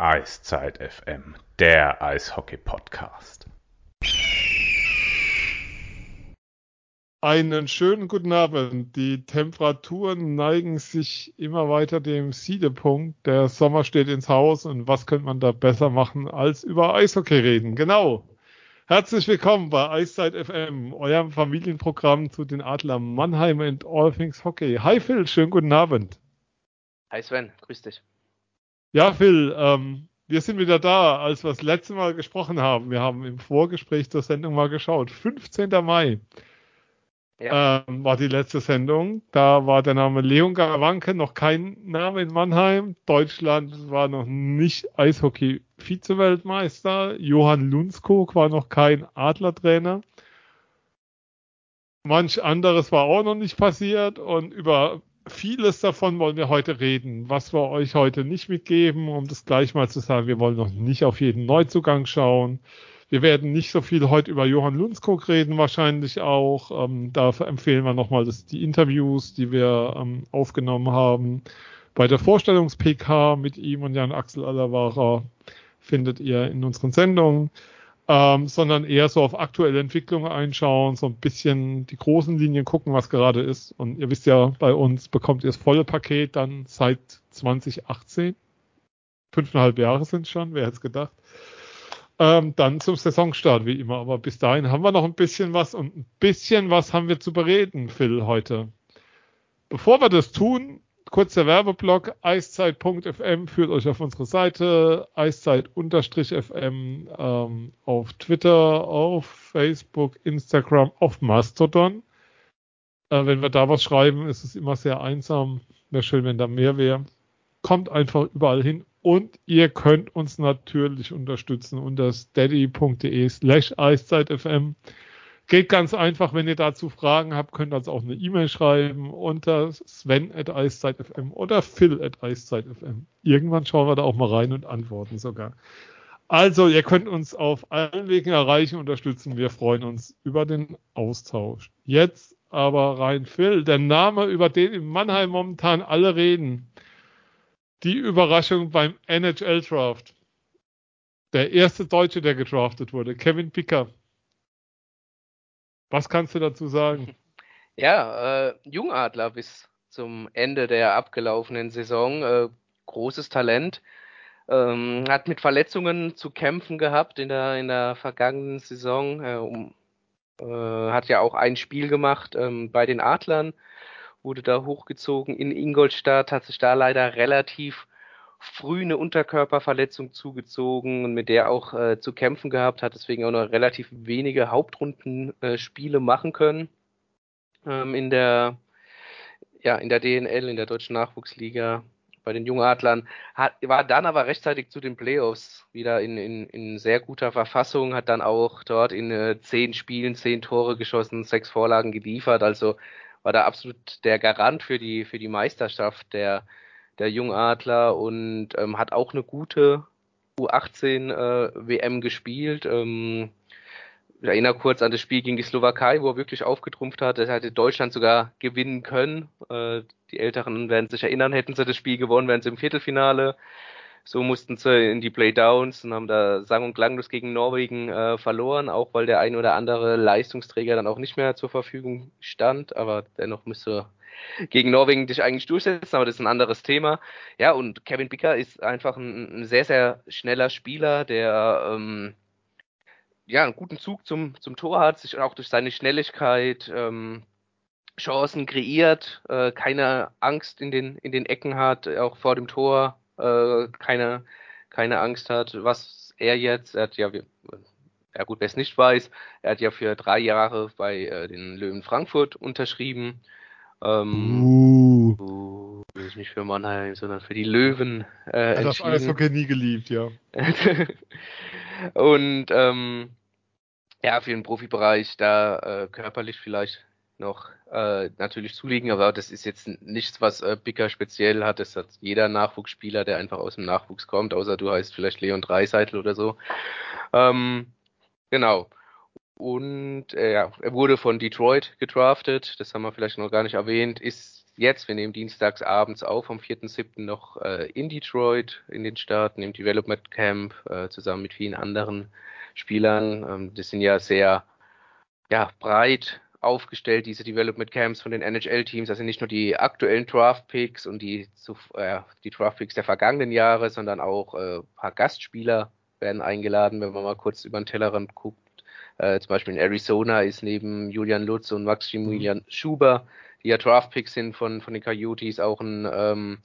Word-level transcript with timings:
Eiszeit 0.00 0.78
FM, 0.78 1.34
der 1.58 2.00
Eishockey-Podcast. 2.00 3.46
Einen 7.20 7.66
schönen 7.66 8.06
guten 8.06 8.32
Abend. 8.32 8.94
Die 8.94 9.26
Temperaturen 9.26 10.36
neigen 10.36 10.78
sich 10.78 11.36
immer 11.36 11.68
weiter 11.68 11.98
dem 11.98 12.32
Siedepunkt. 12.32 13.26
Der 13.26 13.48
Sommer 13.48 13.82
steht 13.82 14.06
ins 14.06 14.28
Haus 14.28 14.66
und 14.66 14.86
was 14.86 15.04
könnte 15.06 15.24
man 15.24 15.40
da 15.40 15.50
besser 15.50 15.90
machen, 15.90 16.30
als 16.30 16.62
über 16.62 16.94
Eishockey 16.94 17.40
reden? 17.40 17.74
Genau. 17.74 18.28
Herzlich 18.86 19.26
willkommen 19.26 19.68
bei 19.68 19.90
Eiszeit 19.90 20.36
FM, 20.36 20.94
eurem 20.94 21.32
Familienprogramm 21.32 22.30
zu 22.30 22.44
den 22.44 22.62
Adler 22.62 23.00
Mannheim 23.00 23.60
and 23.60 23.84
All 23.84 24.12
Things 24.12 24.44
Hockey. 24.44 24.76
Hi 24.76 25.00
Phil, 25.00 25.26
schönen 25.26 25.50
guten 25.50 25.72
Abend. 25.72 26.20
Hi 27.10 27.20
Sven, 27.20 27.50
grüß 27.62 27.82
dich. 27.82 28.00
Ja, 28.92 29.12
Phil, 29.12 29.54
ähm, 29.56 30.08
wir 30.28 30.40
sind 30.40 30.58
wieder 30.58 30.78
da, 30.78 31.18
als 31.18 31.44
wir 31.44 31.50
das 31.50 31.62
letzte 31.62 31.94
Mal 31.94 32.14
gesprochen 32.14 32.60
haben. 32.60 32.90
Wir 32.90 33.00
haben 33.00 33.24
im 33.24 33.38
Vorgespräch 33.38 34.10
zur 34.10 34.22
Sendung 34.22 34.54
mal 34.54 34.68
geschaut. 34.68 35.10
15. 35.10 35.70
Mai 35.84 36.20
ja. 37.38 37.84
ähm, 37.88 38.04
war 38.04 38.16
die 38.16 38.28
letzte 38.28 38.60
Sendung. 38.60 39.22
Da 39.32 39.66
war 39.66 39.82
der 39.82 39.94
Name 39.94 40.20
Leon 40.22 40.54
Garawanke 40.54 41.14
noch 41.14 41.34
kein 41.34 41.76
Name 41.84 42.22
in 42.22 42.32
Mannheim. 42.32 42.96
Deutschland 43.06 43.90
war 43.90 44.08
noch 44.08 44.24
nicht 44.24 44.98
Eishockey-Vize-Weltmeister. 44.98 47.16
Johann 47.18 47.70
Lundskog 47.70 48.34
war 48.34 48.48
noch 48.48 48.70
kein 48.70 49.06
Adlertrainer. 49.14 50.00
Manch 52.04 52.42
anderes 52.42 52.90
war 52.90 53.04
auch 53.04 53.22
noch 53.22 53.34
nicht 53.34 53.58
passiert 53.58 54.18
und 54.18 54.54
über 54.54 55.02
vieles 55.28 55.80
davon 55.80 56.18
wollen 56.18 56.36
wir 56.36 56.48
heute 56.48 56.80
reden. 56.80 57.28
Was 57.28 57.52
wir 57.52 57.60
euch 57.68 57.94
heute 57.94 58.24
nicht 58.24 58.48
mitgeben, 58.48 59.08
um 59.08 59.26
das 59.26 59.44
gleich 59.44 59.74
mal 59.74 59.88
zu 59.88 60.00
sagen, 60.00 60.26
wir 60.26 60.38
wollen 60.38 60.56
noch 60.56 60.70
nicht 60.70 61.04
auf 61.04 61.20
jeden 61.20 61.46
Neuzugang 61.46 62.06
schauen. 62.06 62.60
Wir 63.10 63.22
werden 63.22 63.52
nicht 63.52 63.70
so 63.70 63.80
viel 63.80 64.10
heute 64.10 64.30
über 64.30 64.44
Johann 64.44 64.74
Lundskog 64.74 65.28
reden, 65.28 65.56
wahrscheinlich 65.56 66.20
auch. 66.20 66.84
Ähm, 66.84 67.12
dafür 67.12 67.46
empfehlen 67.48 67.84
wir 67.84 67.94
nochmal 67.94 68.28
die 68.50 68.62
Interviews, 68.62 69.34
die 69.34 69.50
wir 69.50 69.94
ähm, 69.96 70.24
aufgenommen 70.30 70.90
haben. 70.90 71.42
Bei 71.94 72.06
der 72.06 72.18
Vorstellungs-PK 72.18 73.36
mit 73.36 73.56
ihm 73.56 73.82
und 73.82 73.94
Jan 73.94 74.12
Axel 74.12 74.44
Allerwarer 74.44 75.24
findet 75.80 76.20
ihr 76.20 76.50
in 76.50 76.64
unseren 76.64 76.92
Sendungen 76.92 77.50
ähm, 78.08 78.48
sondern 78.48 78.84
eher 78.84 79.10
so 79.10 79.22
auf 79.22 79.38
aktuelle 79.38 79.80
Entwicklungen 79.80 80.32
einschauen, 80.32 80.96
so 80.96 81.06
ein 81.06 81.16
bisschen 81.16 81.86
die 81.86 81.96
großen 81.96 82.38
Linien 82.38 82.64
gucken, 82.64 82.94
was 82.94 83.10
gerade 83.10 83.42
ist. 83.42 83.72
Und 83.72 83.98
ihr 83.98 84.10
wisst 84.10 84.24
ja, 84.24 84.46
bei 84.58 84.72
uns 84.72 85.08
bekommt 85.08 85.44
ihr 85.44 85.48
das 85.48 85.58
volle 85.58 85.84
Paket 85.84 86.34
dann 86.34 86.64
seit 86.66 87.00
2018. 87.30 88.34
Fünfeinhalb 89.32 89.78
Jahre 89.78 90.06
sind 90.06 90.26
schon, 90.26 90.54
wer 90.54 90.62
hätte 90.62 90.74
es 90.76 90.80
gedacht. 90.80 91.12
Ähm, 92.18 92.54
dann 92.56 92.80
zum 92.80 92.96
Saisonstart, 92.96 93.66
wie 93.66 93.78
immer. 93.78 93.98
Aber 93.98 94.18
bis 94.18 94.38
dahin 94.38 94.70
haben 94.70 94.82
wir 94.82 94.90
noch 94.90 95.04
ein 95.04 95.14
bisschen 95.14 95.52
was 95.52 95.74
und 95.74 95.94
ein 95.94 96.06
bisschen 96.18 96.70
was 96.70 96.94
haben 96.94 97.08
wir 97.08 97.20
zu 97.20 97.32
bereden, 97.34 97.90
Phil, 97.90 98.24
heute. 98.24 98.68
Bevor 99.68 100.00
wir 100.00 100.08
das 100.08 100.32
tun, 100.32 100.80
kurzer 101.10 101.46
Werbeblock, 101.46 102.14
eiszeit.fm 102.22 103.46
führt 103.48 103.70
euch 103.70 103.88
auf 103.88 104.00
unsere 104.00 104.26
Seite, 104.26 105.08
eiszeit-fm 105.14 107.08
ähm, 107.18 107.72
auf 107.84 108.12
Twitter, 108.14 108.84
auf 108.86 109.26
Facebook, 109.26 110.18
Instagram, 110.24 110.92
auf 110.98 111.20
Mastodon. 111.20 112.02
Äh, 113.10 113.26
wenn 113.26 113.42
wir 113.42 113.50
da 113.50 113.68
was 113.68 113.82
schreiben, 113.82 114.28
ist 114.28 114.44
es 114.44 114.56
immer 114.56 114.76
sehr 114.76 115.00
einsam. 115.00 115.60
Wäre 115.90 116.02
schön, 116.02 116.24
wenn 116.24 116.38
da 116.38 116.46
mehr 116.46 116.76
wäre. 116.76 117.04
Kommt 117.62 117.90
einfach 117.90 118.28
überall 118.34 118.62
hin 118.62 118.84
und 119.02 119.38
ihr 119.46 119.68
könnt 119.68 120.14
uns 120.14 120.38
natürlich 120.38 121.12
unterstützen 121.12 121.78
unter 121.78 122.12
steady.de 122.12 123.28
slash 123.28 123.72
eiszeitfm. 123.76 124.74
Geht 125.48 125.70
ganz 125.70 125.94
einfach, 125.94 126.34
wenn 126.34 126.46
ihr 126.46 126.56
dazu 126.56 126.90
Fragen 126.90 127.34
habt, 127.34 127.52
könnt 127.52 127.72
ihr 127.72 127.78
uns 127.78 127.88
auch 127.88 128.02
eine 128.02 128.14
E-Mail 128.14 128.48
schreiben 128.48 129.10
unter 129.10 129.72
sven.eiszeit.fm 129.72 131.32
oder 131.32 131.62
phil.eiszeit.fm. 131.62 133.06
Irgendwann 133.22 133.64
schauen 133.64 133.88
wir 133.88 133.94
da 133.94 134.02
auch 134.02 134.14
mal 134.14 134.28
rein 134.28 134.52
und 134.52 134.66
antworten 134.66 135.18
sogar. 135.18 135.56
Also, 136.28 136.68
ihr 136.68 136.82
könnt 136.82 137.08
uns 137.08 137.34
auf 137.34 137.72
allen 137.72 138.08
Wegen 138.08 138.30
erreichen, 138.30 138.78
unterstützen. 138.78 139.38
Wir 139.38 139.48
freuen 139.48 139.84
uns 139.84 140.14
über 140.22 140.44
den 140.44 140.76
Austausch. 140.92 141.70
Jetzt 141.86 142.36
aber 142.50 142.98
rein, 142.98 143.24
Phil, 143.24 143.64
der 143.64 143.78
Name, 143.78 144.26
über 144.26 144.50
den 144.50 144.74
in 144.74 144.86
Mannheim 144.86 145.30
momentan 145.30 145.80
alle 145.80 146.14
reden. 146.14 146.70
Die 147.84 147.96
Überraschung 147.96 148.70
beim 148.70 148.94
NHL 149.06 149.62
Draft. 149.62 150.14
Der 151.32 151.52
erste 151.52 151.86
Deutsche, 151.86 152.20
der 152.20 152.34
gedraftet 152.34 152.92
wurde, 152.92 153.14
Kevin 153.16 153.50
Picker. 153.50 153.88
Was 155.90 156.08
kannst 156.08 156.34
du 156.34 156.38
dazu 156.38 156.66
sagen? 156.68 157.14
Ja, 157.80 158.48
äh, 158.48 158.54
Jungadler 158.64 159.30
bis 159.30 159.68
zum 159.88 160.28
Ende 160.32 160.66
der 160.66 160.94
abgelaufenen 160.94 161.70
Saison. 161.70 162.24
Äh, 162.24 162.48
großes 162.86 163.28
Talent. 163.28 163.82
Ähm, 164.48 165.04
hat 165.08 165.28
mit 165.28 165.40
Verletzungen 165.40 166.16
zu 166.16 166.30
kämpfen 166.30 166.78
gehabt 166.78 167.20
in 167.20 167.28
der, 167.28 167.56
in 167.56 167.68
der 167.68 167.94
vergangenen 167.94 168.58
Saison. 168.58 169.22
Äh, 169.22 169.36
um, 169.36 169.74
äh, 170.40 170.44
hat 170.90 171.06
ja 171.06 171.20
auch 171.20 171.34
ein 171.34 171.54
Spiel 171.54 171.86
gemacht 171.86 172.34
ähm, 172.34 172.72
bei 172.72 172.84
den 172.84 173.00
Adlern. 173.00 173.54
Wurde 174.24 174.42
da 174.42 174.64
hochgezogen 174.64 175.36
in 175.36 175.52
Ingolstadt, 175.52 176.32
hat 176.32 176.46
sich 176.46 176.58
da 176.58 176.74
leider 176.74 177.14
relativ 177.14 177.86
früh 178.38 178.82
eine 178.82 178.96
Unterkörperverletzung 178.96 180.12
zugezogen 180.12 181.04
und 181.04 181.14
mit 181.14 181.28
der 181.28 181.50
auch 181.50 181.74
äh, 181.74 182.00
zu 182.00 182.12
kämpfen 182.12 182.50
gehabt, 182.50 182.82
hat 182.82 182.94
deswegen 182.94 183.24
auch 183.24 183.30
noch 183.30 183.50
relativ 183.50 183.88
wenige 183.90 184.50
Hauptrundenspiele 184.50 186.00
machen 186.00 186.32
können 186.32 186.68
ähm, 187.66 187.94
in 187.94 188.10
der 188.10 188.56
ja 189.62 189.76
in 189.76 189.88
der 189.88 190.00
DNL, 190.00 190.48
in 190.48 190.56
der 190.56 190.66
deutschen 190.66 190.94
Nachwuchsliga 190.94 191.82
bei 192.24 192.32
den 192.32 192.46
Jungadlern, 192.46 193.08
hat, 193.34 193.54
war 193.62 193.84
dann 193.84 194.06
aber 194.06 194.26
rechtzeitig 194.26 194.68
zu 194.70 194.80
den 194.80 194.96
Playoffs 194.96 195.66
wieder 195.72 196.00
in, 196.02 196.18
in, 196.18 196.46
in 196.50 196.78
sehr 196.78 197.00
guter 197.00 197.32
Verfassung, 197.32 197.94
hat 197.94 198.08
dann 198.08 198.20
auch 198.20 198.64
dort 198.64 198.92
in 198.92 199.10
äh, 199.10 199.40
zehn 199.40 199.72
Spielen 199.72 200.14
zehn 200.14 200.42
Tore 200.42 200.76
geschossen, 200.76 201.24
sechs 201.24 201.48
Vorlagen 201.48 201.90
geliefert, 201.92 202.42
also 202.42 202.76
war 203.22 203.32
da 203.32 203.44
absolut 203.44 204.04
der 204.04 204.18
Garant 204.18 204.62
für 204.62 204.78
die 204.78 205.04
für 205.04 205.18
die 205.18 205.28
Meisterschaft 205.28 206.12
der 206.12 206.44
der 206.98 207.10
Jungadler 207.10 207.96
und 207.96 208.50
ähm, 208.56 208.78
hat 208.78 208.92
auch 208.92 209.12
eine 209.12 209.22
gute 209.22 209.84
U18 210.38 211.12
äh, 211.12 211.50
WM 211.54 212.00
gespielt. 212.00 212.66
Ähm, 212.66 213.30
ich 214.20 214.28
erinnere 214.28 214.54
kurz 214.54 214.82
an 214.82 214.90
das 214.90 215.00
Spiel 215.00 215.22
gegen 215.22 215.36
die 215.36 215.44
Slowakei, 215.44 216.02
wo 216.02 216.10
er 216.10 216.16
wirklich 216.16 216.42
aufgetrumpft 216.42 217.02
hat. 217.02 217.18
Das 217.18 217.28
hätte 217.28 217.52
Deutschland 217.52 217.92
sogar 217.92 218.32
gewinnen 218.40 218.82
können. 218.82 219.28
Äh, 219.48 219.82
die 220.10 220.18
Älteren 220.18 220.68
werden 220.68 220.90
sich 220.90 221.04
erinnern, 221.04 221.32
hätten 221.32 221.54
sie 221.54 221.64
das 221.64 221.76
Spiel 221.76 221.98
gewonnen, 221.98 222.26
wären 222.26 222.42
sie 222.42 222.48
im 222.48 222.56
Viertelfinale. 222.56 223.36
So 224.04 224.22
mussten 224.22 224.56
sie 224.56 224.90
in 224.90 225.00
die 225.00 225.10
Playdowns 225.10 225.84
und 225.84 225.92
haben 225.92 226.08
da 226.08 226.44
sang- 226.46 226.64
und 226.64 226.74
klanglos 226.74 227.10
gegen 227.10 227.32
Norwegen 227.32 227.90
äh, 227.90 228.16
verloren, 228.18 228.70
auch 228.70 228.94
weil 228.94 229.06
der 229.06 229.20
ein 229.20 229.36
oder 229.36 229.54
andere 229.54 229.96
Leistungsträger 229.96 230.76
dann 230.76 230.86
auch 230.86 230.98
nicht 230.98 231.16
mehr 231.16 231.36
zur 231.36 231.50
Verfügung 231.50 232.10
stand. 232.18 232.74
Aber 232.76 233.04
dennoch 233.18 233.44
müsste 233.44 233.86
gegen 234.50 234.70
Norwegen 234.70 235.06
dich 235.06 235.22
eigentlich 235.22 235.46
durchsetzen, 235.46 235.96
aber 235.96 236.04
das 236.04 236.16
ist 236.16 236.20
ein 236.20 236.26
anderes 236.26 236.62
Thema. 236.62 237.00
Ja, 237.38 237.52
und 237.52 237.84
Kevin 237.84 238.08
Bicker 238.08 238.36
ist 238.36 238.62
einfach 238.62 238.96
ein, 238.96 239.40
ein 239.40 239.44
sehr, 239.44 239.64
sehr 239.64 240.02
schneller 240.08 240.50
Spieler, 240.50 241.04
der 241.04 241.72
ähm, 241.72 242.14
ja 243.26 243.44
einen 243.44 243.56
guten 243.56 243.78
Zug 243.78 244.06
zum, 244.06 244.40
zum 244.40 244.56
Tor 244.56 244.80
hat, 244.80 244.98
sich 244.98 245.18
auch 245.18 245.34
durch 245.34 245.48
seine 245.48 245.70
Schnelligkeit 245.70 246.70
ähm, 246.74 247.24
Chancen 247.98 248.46
kreiert, 248.46 249.22
äh, 249.28 249.52
keine 249.52 250.12
Angst 250.20 250.60
in 250.60 250.70
den, 250.70 250.96
in 250.98 251.12
den 251.12 251.26
Ecken 251.26 251.56
hat, 251.56 251.88
auch 251.88 252.16
vor 252.16 252.34
dem 252.36 252.46
Tor 252.46 252.98
äh, 253.18 253.68
keine, 253.78 254.24
keine 254.70 255.00
Angst 255.00 255.30
hat, 255.30 255.52
was 255.62 256.14
er 256.16 256.36
jetzt, 256.38 256.74
er 256.74 256.84
hat 256.84 256.96
ja, 256.96 257.10
ja 257.10 258.24
gut, 258.24 258.40
wer 258.40 258.46
es 258.46 258.56
nicht 258.56 258.76
weiß, 258.76 259.10
er 259.42 259.50
hat 259.52 259.60
ja 259.60 259.70
für 259.70 259.94
drei 259.96 260.18
Jahre 260.18 260.70
bei 260.76 261.06
äh, 261.06 261.28
den 261.28 261.56
Löwen 261.56 261.82
Frankfurt 261.82 262.36
unterschrieben 262.36 263.20
ähm, 263.82 264.42
uh. 264.42 265.16
Uh, 265.18 265.82
nicht 266.16 266.30
für 266.30 266.44
Mannheim, 266.44 266.94
sondern 266.94 267.20
für 267.20 267.34
die 267.34 267.44
Löwen. 267.44 268.04
Äh, 268.32 268.56
ja, 268.56 268.62
das 268.62 268.80
Eishockey 268.80 269.30
nie 269.30 269.46
geliebt, 269.46 269.90
ja. 269.90 270.08
und 271.94 272.46
ähm, 272.50 273.10
ja, 274.02 274.20
für 274.20 274.30
den 274.30 274.42
Profibereich 274.42 275.16
da 275.16 275.58
äh, 275.58 275.88
körperlich 275.88 276.38
vielleicht 276.38 276.84
noch 277.18 277.50
äh, 277.72 278.10
natürlich 278.18 278.54
zulegen, 278.54 278.90
aber 278.90 279.12
das 279.12 279.30
ist 279.30 279.44
jetzt 279.44 279.68
nichts, 279.82 280.20
was 280.20 280.40
äh, 280.40 280.56
Bicker 280.62 280.88
speziell 280.88 281.44
hat. 281.44 281.58
Das 281.58 281.76
hat 281.76 281.86
jeder 282.00 282.28
Nachwuchsspieler, 282.28 283.04
der 283.04 283.18
einfach 283.18 283.38
aus 283.38 283.56
dem 283.56 283.64
Nachwuchs 283.64 284.06
kommt, 284.06 284.34
außer 284.34 284.56
du 284.56 284.70
heißt 284.70 284.94
vielleicht 284.94 285.20
Leon 285.20 285.42
Dreiseitel 285.42 285.98
oder 285.98 286.14
so. 286.14 286.36
Ähm, 287.12 287.72
genau. 288.30 288.68
Und 289.38 290.14
äh, 290.14 290.32
ja, 290.32 290.52
er 290.60 290.72
wurde 290.72 290.96
von 290.96 291.20
Detroit 291.20 291.76
gedraftet, 291.78 292.56
das 292.58 292.74
haben 292.74 292.82
wir 292.82 292.90
vielleicht 292.90 293.18
noch 293.18 293.30
gar 293.30 293.44
nicht 293.44 293.54
erwähnt, 293.54 294.00
ist 294.00 294.44
jetzt, 294.56 294.88
wir 294.88 294.96
nehmen 294.96 295.12
dienstags 295.12 295.62
abends 295.62 296.02
auf, 296.02 296.26
vom 296.26 296.38
4.7. 296.40 297.02
noch 297.02 297.40
äh, 297.40 297.70
in 297.70 297.88
Detroit 297.88 298.64
in 298.66 298.82
den 298.82 298.96
Start, 298.96 299.38
im 299.38 299.52
Development 299.52 300.10
Camp, 300.10 300.54
äh, 300.68 300.88
zusammen 300.88 301.22
mit 301.22 301.34
vielen 301.34 301.54
anderen 301.54 302.10
Spielern. 302.54 303.22
Ähm, 303.22 303.54
das 303.54 303.70
sind 303.70 303.80
ja 303.80 304.00
sehr 304.00 304.42
ja, 305.30 305.52
breit 305.60 306.20
aufgestellt, 306.40 307.06
diese 307.06 307.22
Development 307.22 307.70
Camps 307.70 308.02
von 308.02 308.10
den 308.10 308.22
NHL-Teams. 308.22 308.90
Also 308.90 309.04
nicht 309.04 309.20
nur 309.20 309.28
die 309.28 309.56
aktuellen 309.56 310.06
Draft-Picks 310.06 310.84
und 310.84 311.00
die, 311.00 311.28
äh, 311.74 312.00
die 312.24 312.30
Draft-Picks 312.30 312.74
der 312.74 312.82
vergangenen 312.82 313.30
Jahre, 313.30 313.70
sondern 313.70 314.00
auch 314.00 314.34
äh, 314.34 314.62
paar 314.74 314.90
Gastspieler 314.90 315.70
werden 316.00 316.22
eingeladen, 316.22 316.80
wenn 316.80 316.90
man 316.90 317.04
mal 317.04 317.14
kurz 317.14 317.44
über 317.44 317.60
den 317.60 317.66
Tellerrand 317.66 318.16
guckt. 318.16 318.47
Äh, 318.98 319.20
zum 319.20 319.28
Beispiel 319.28 319.54
in 319.54 319.60
Arizona 319.60 320.22
ist 320.22 320.42
neben 320.42 320.90
Julian 320.90 321.24
Lutz 321.24 321.52
und 321.52 321.64
Maximilian 321.64 322.38
mhm. 322.38 322.44
Schuber, 322.48 323.06
die 323.42 323.48
ja 323.48 323.56
Draft-Picks 323.56 324.12
sind 324.12 324.36
von, 324.36 324.60
von 324.60 324.74
den 324.74 324.82
Coyotes, 324.82 325.40
auch 325.40 325.60
ein 325.60 325.88
ähm, 325.90 326.38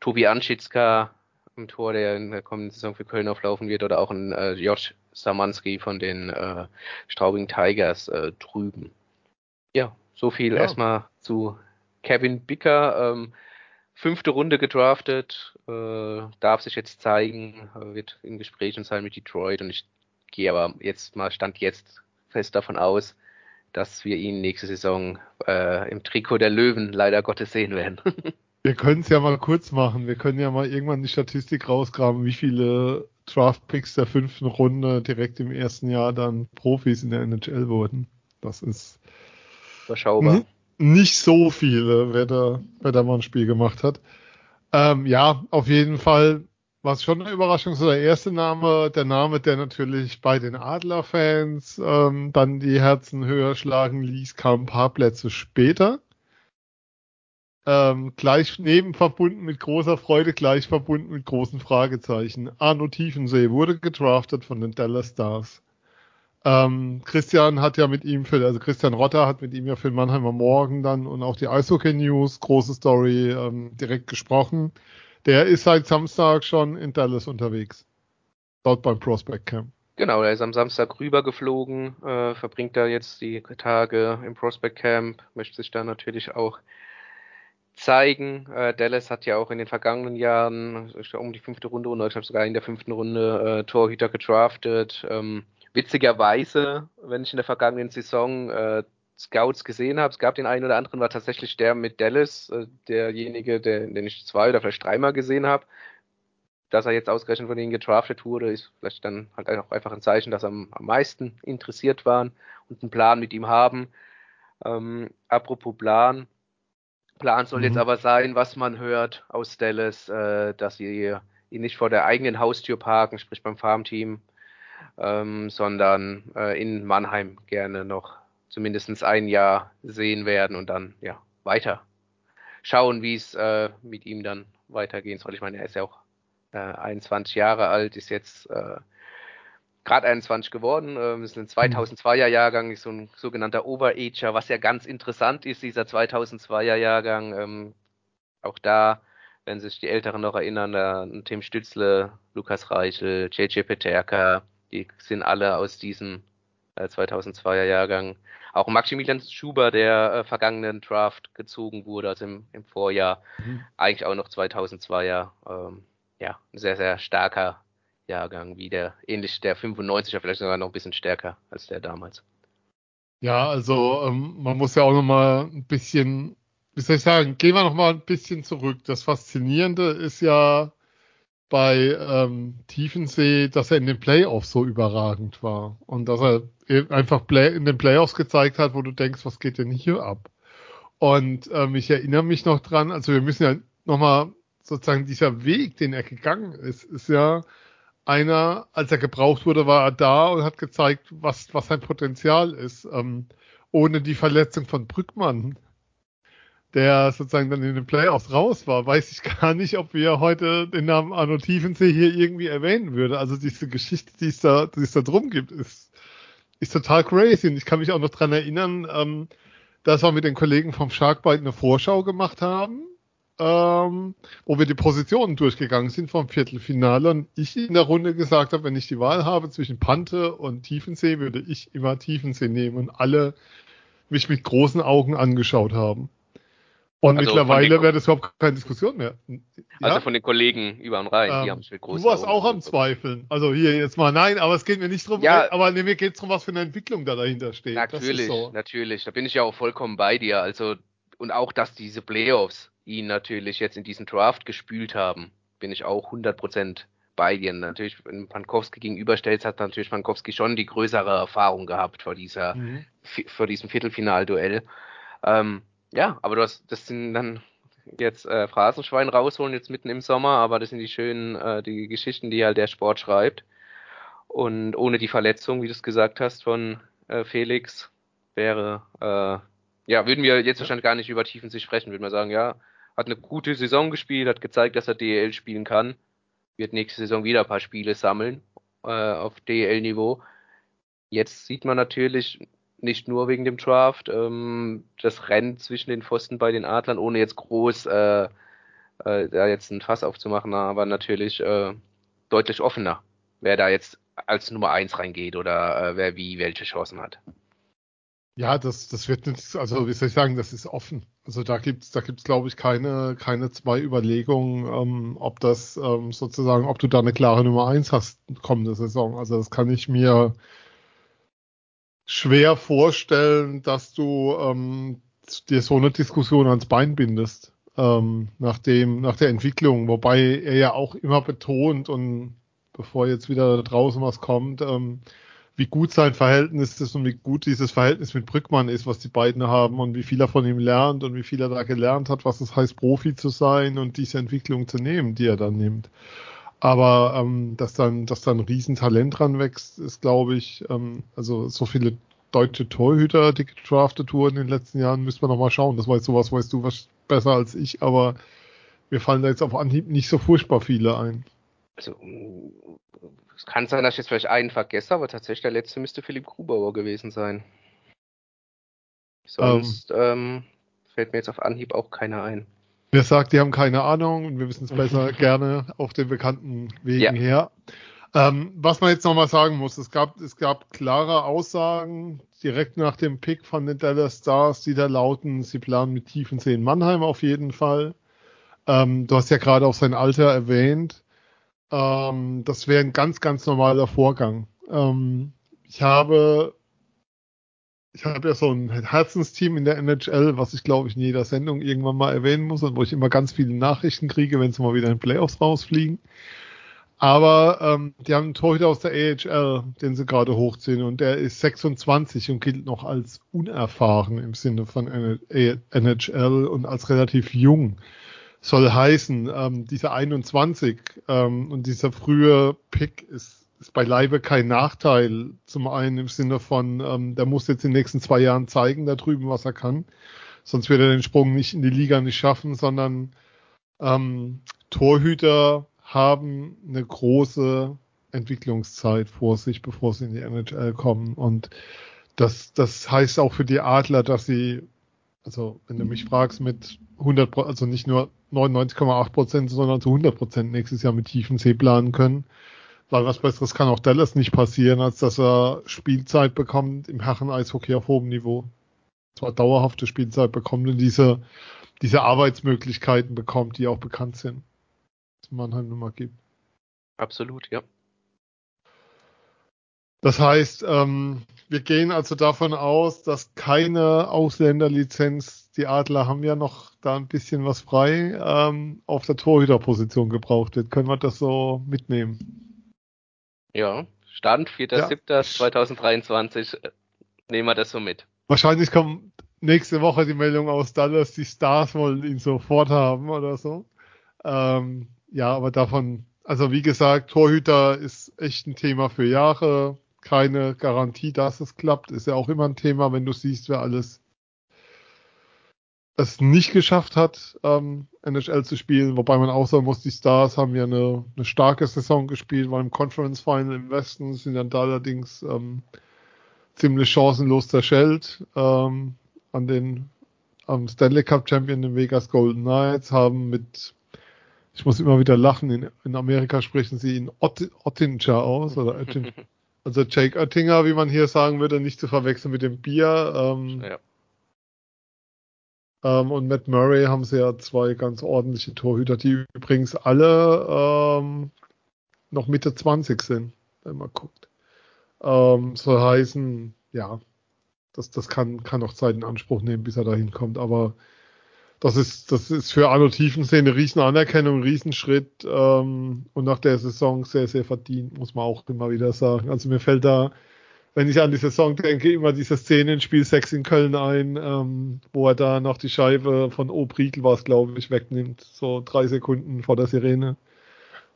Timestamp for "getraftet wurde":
107.72-108.52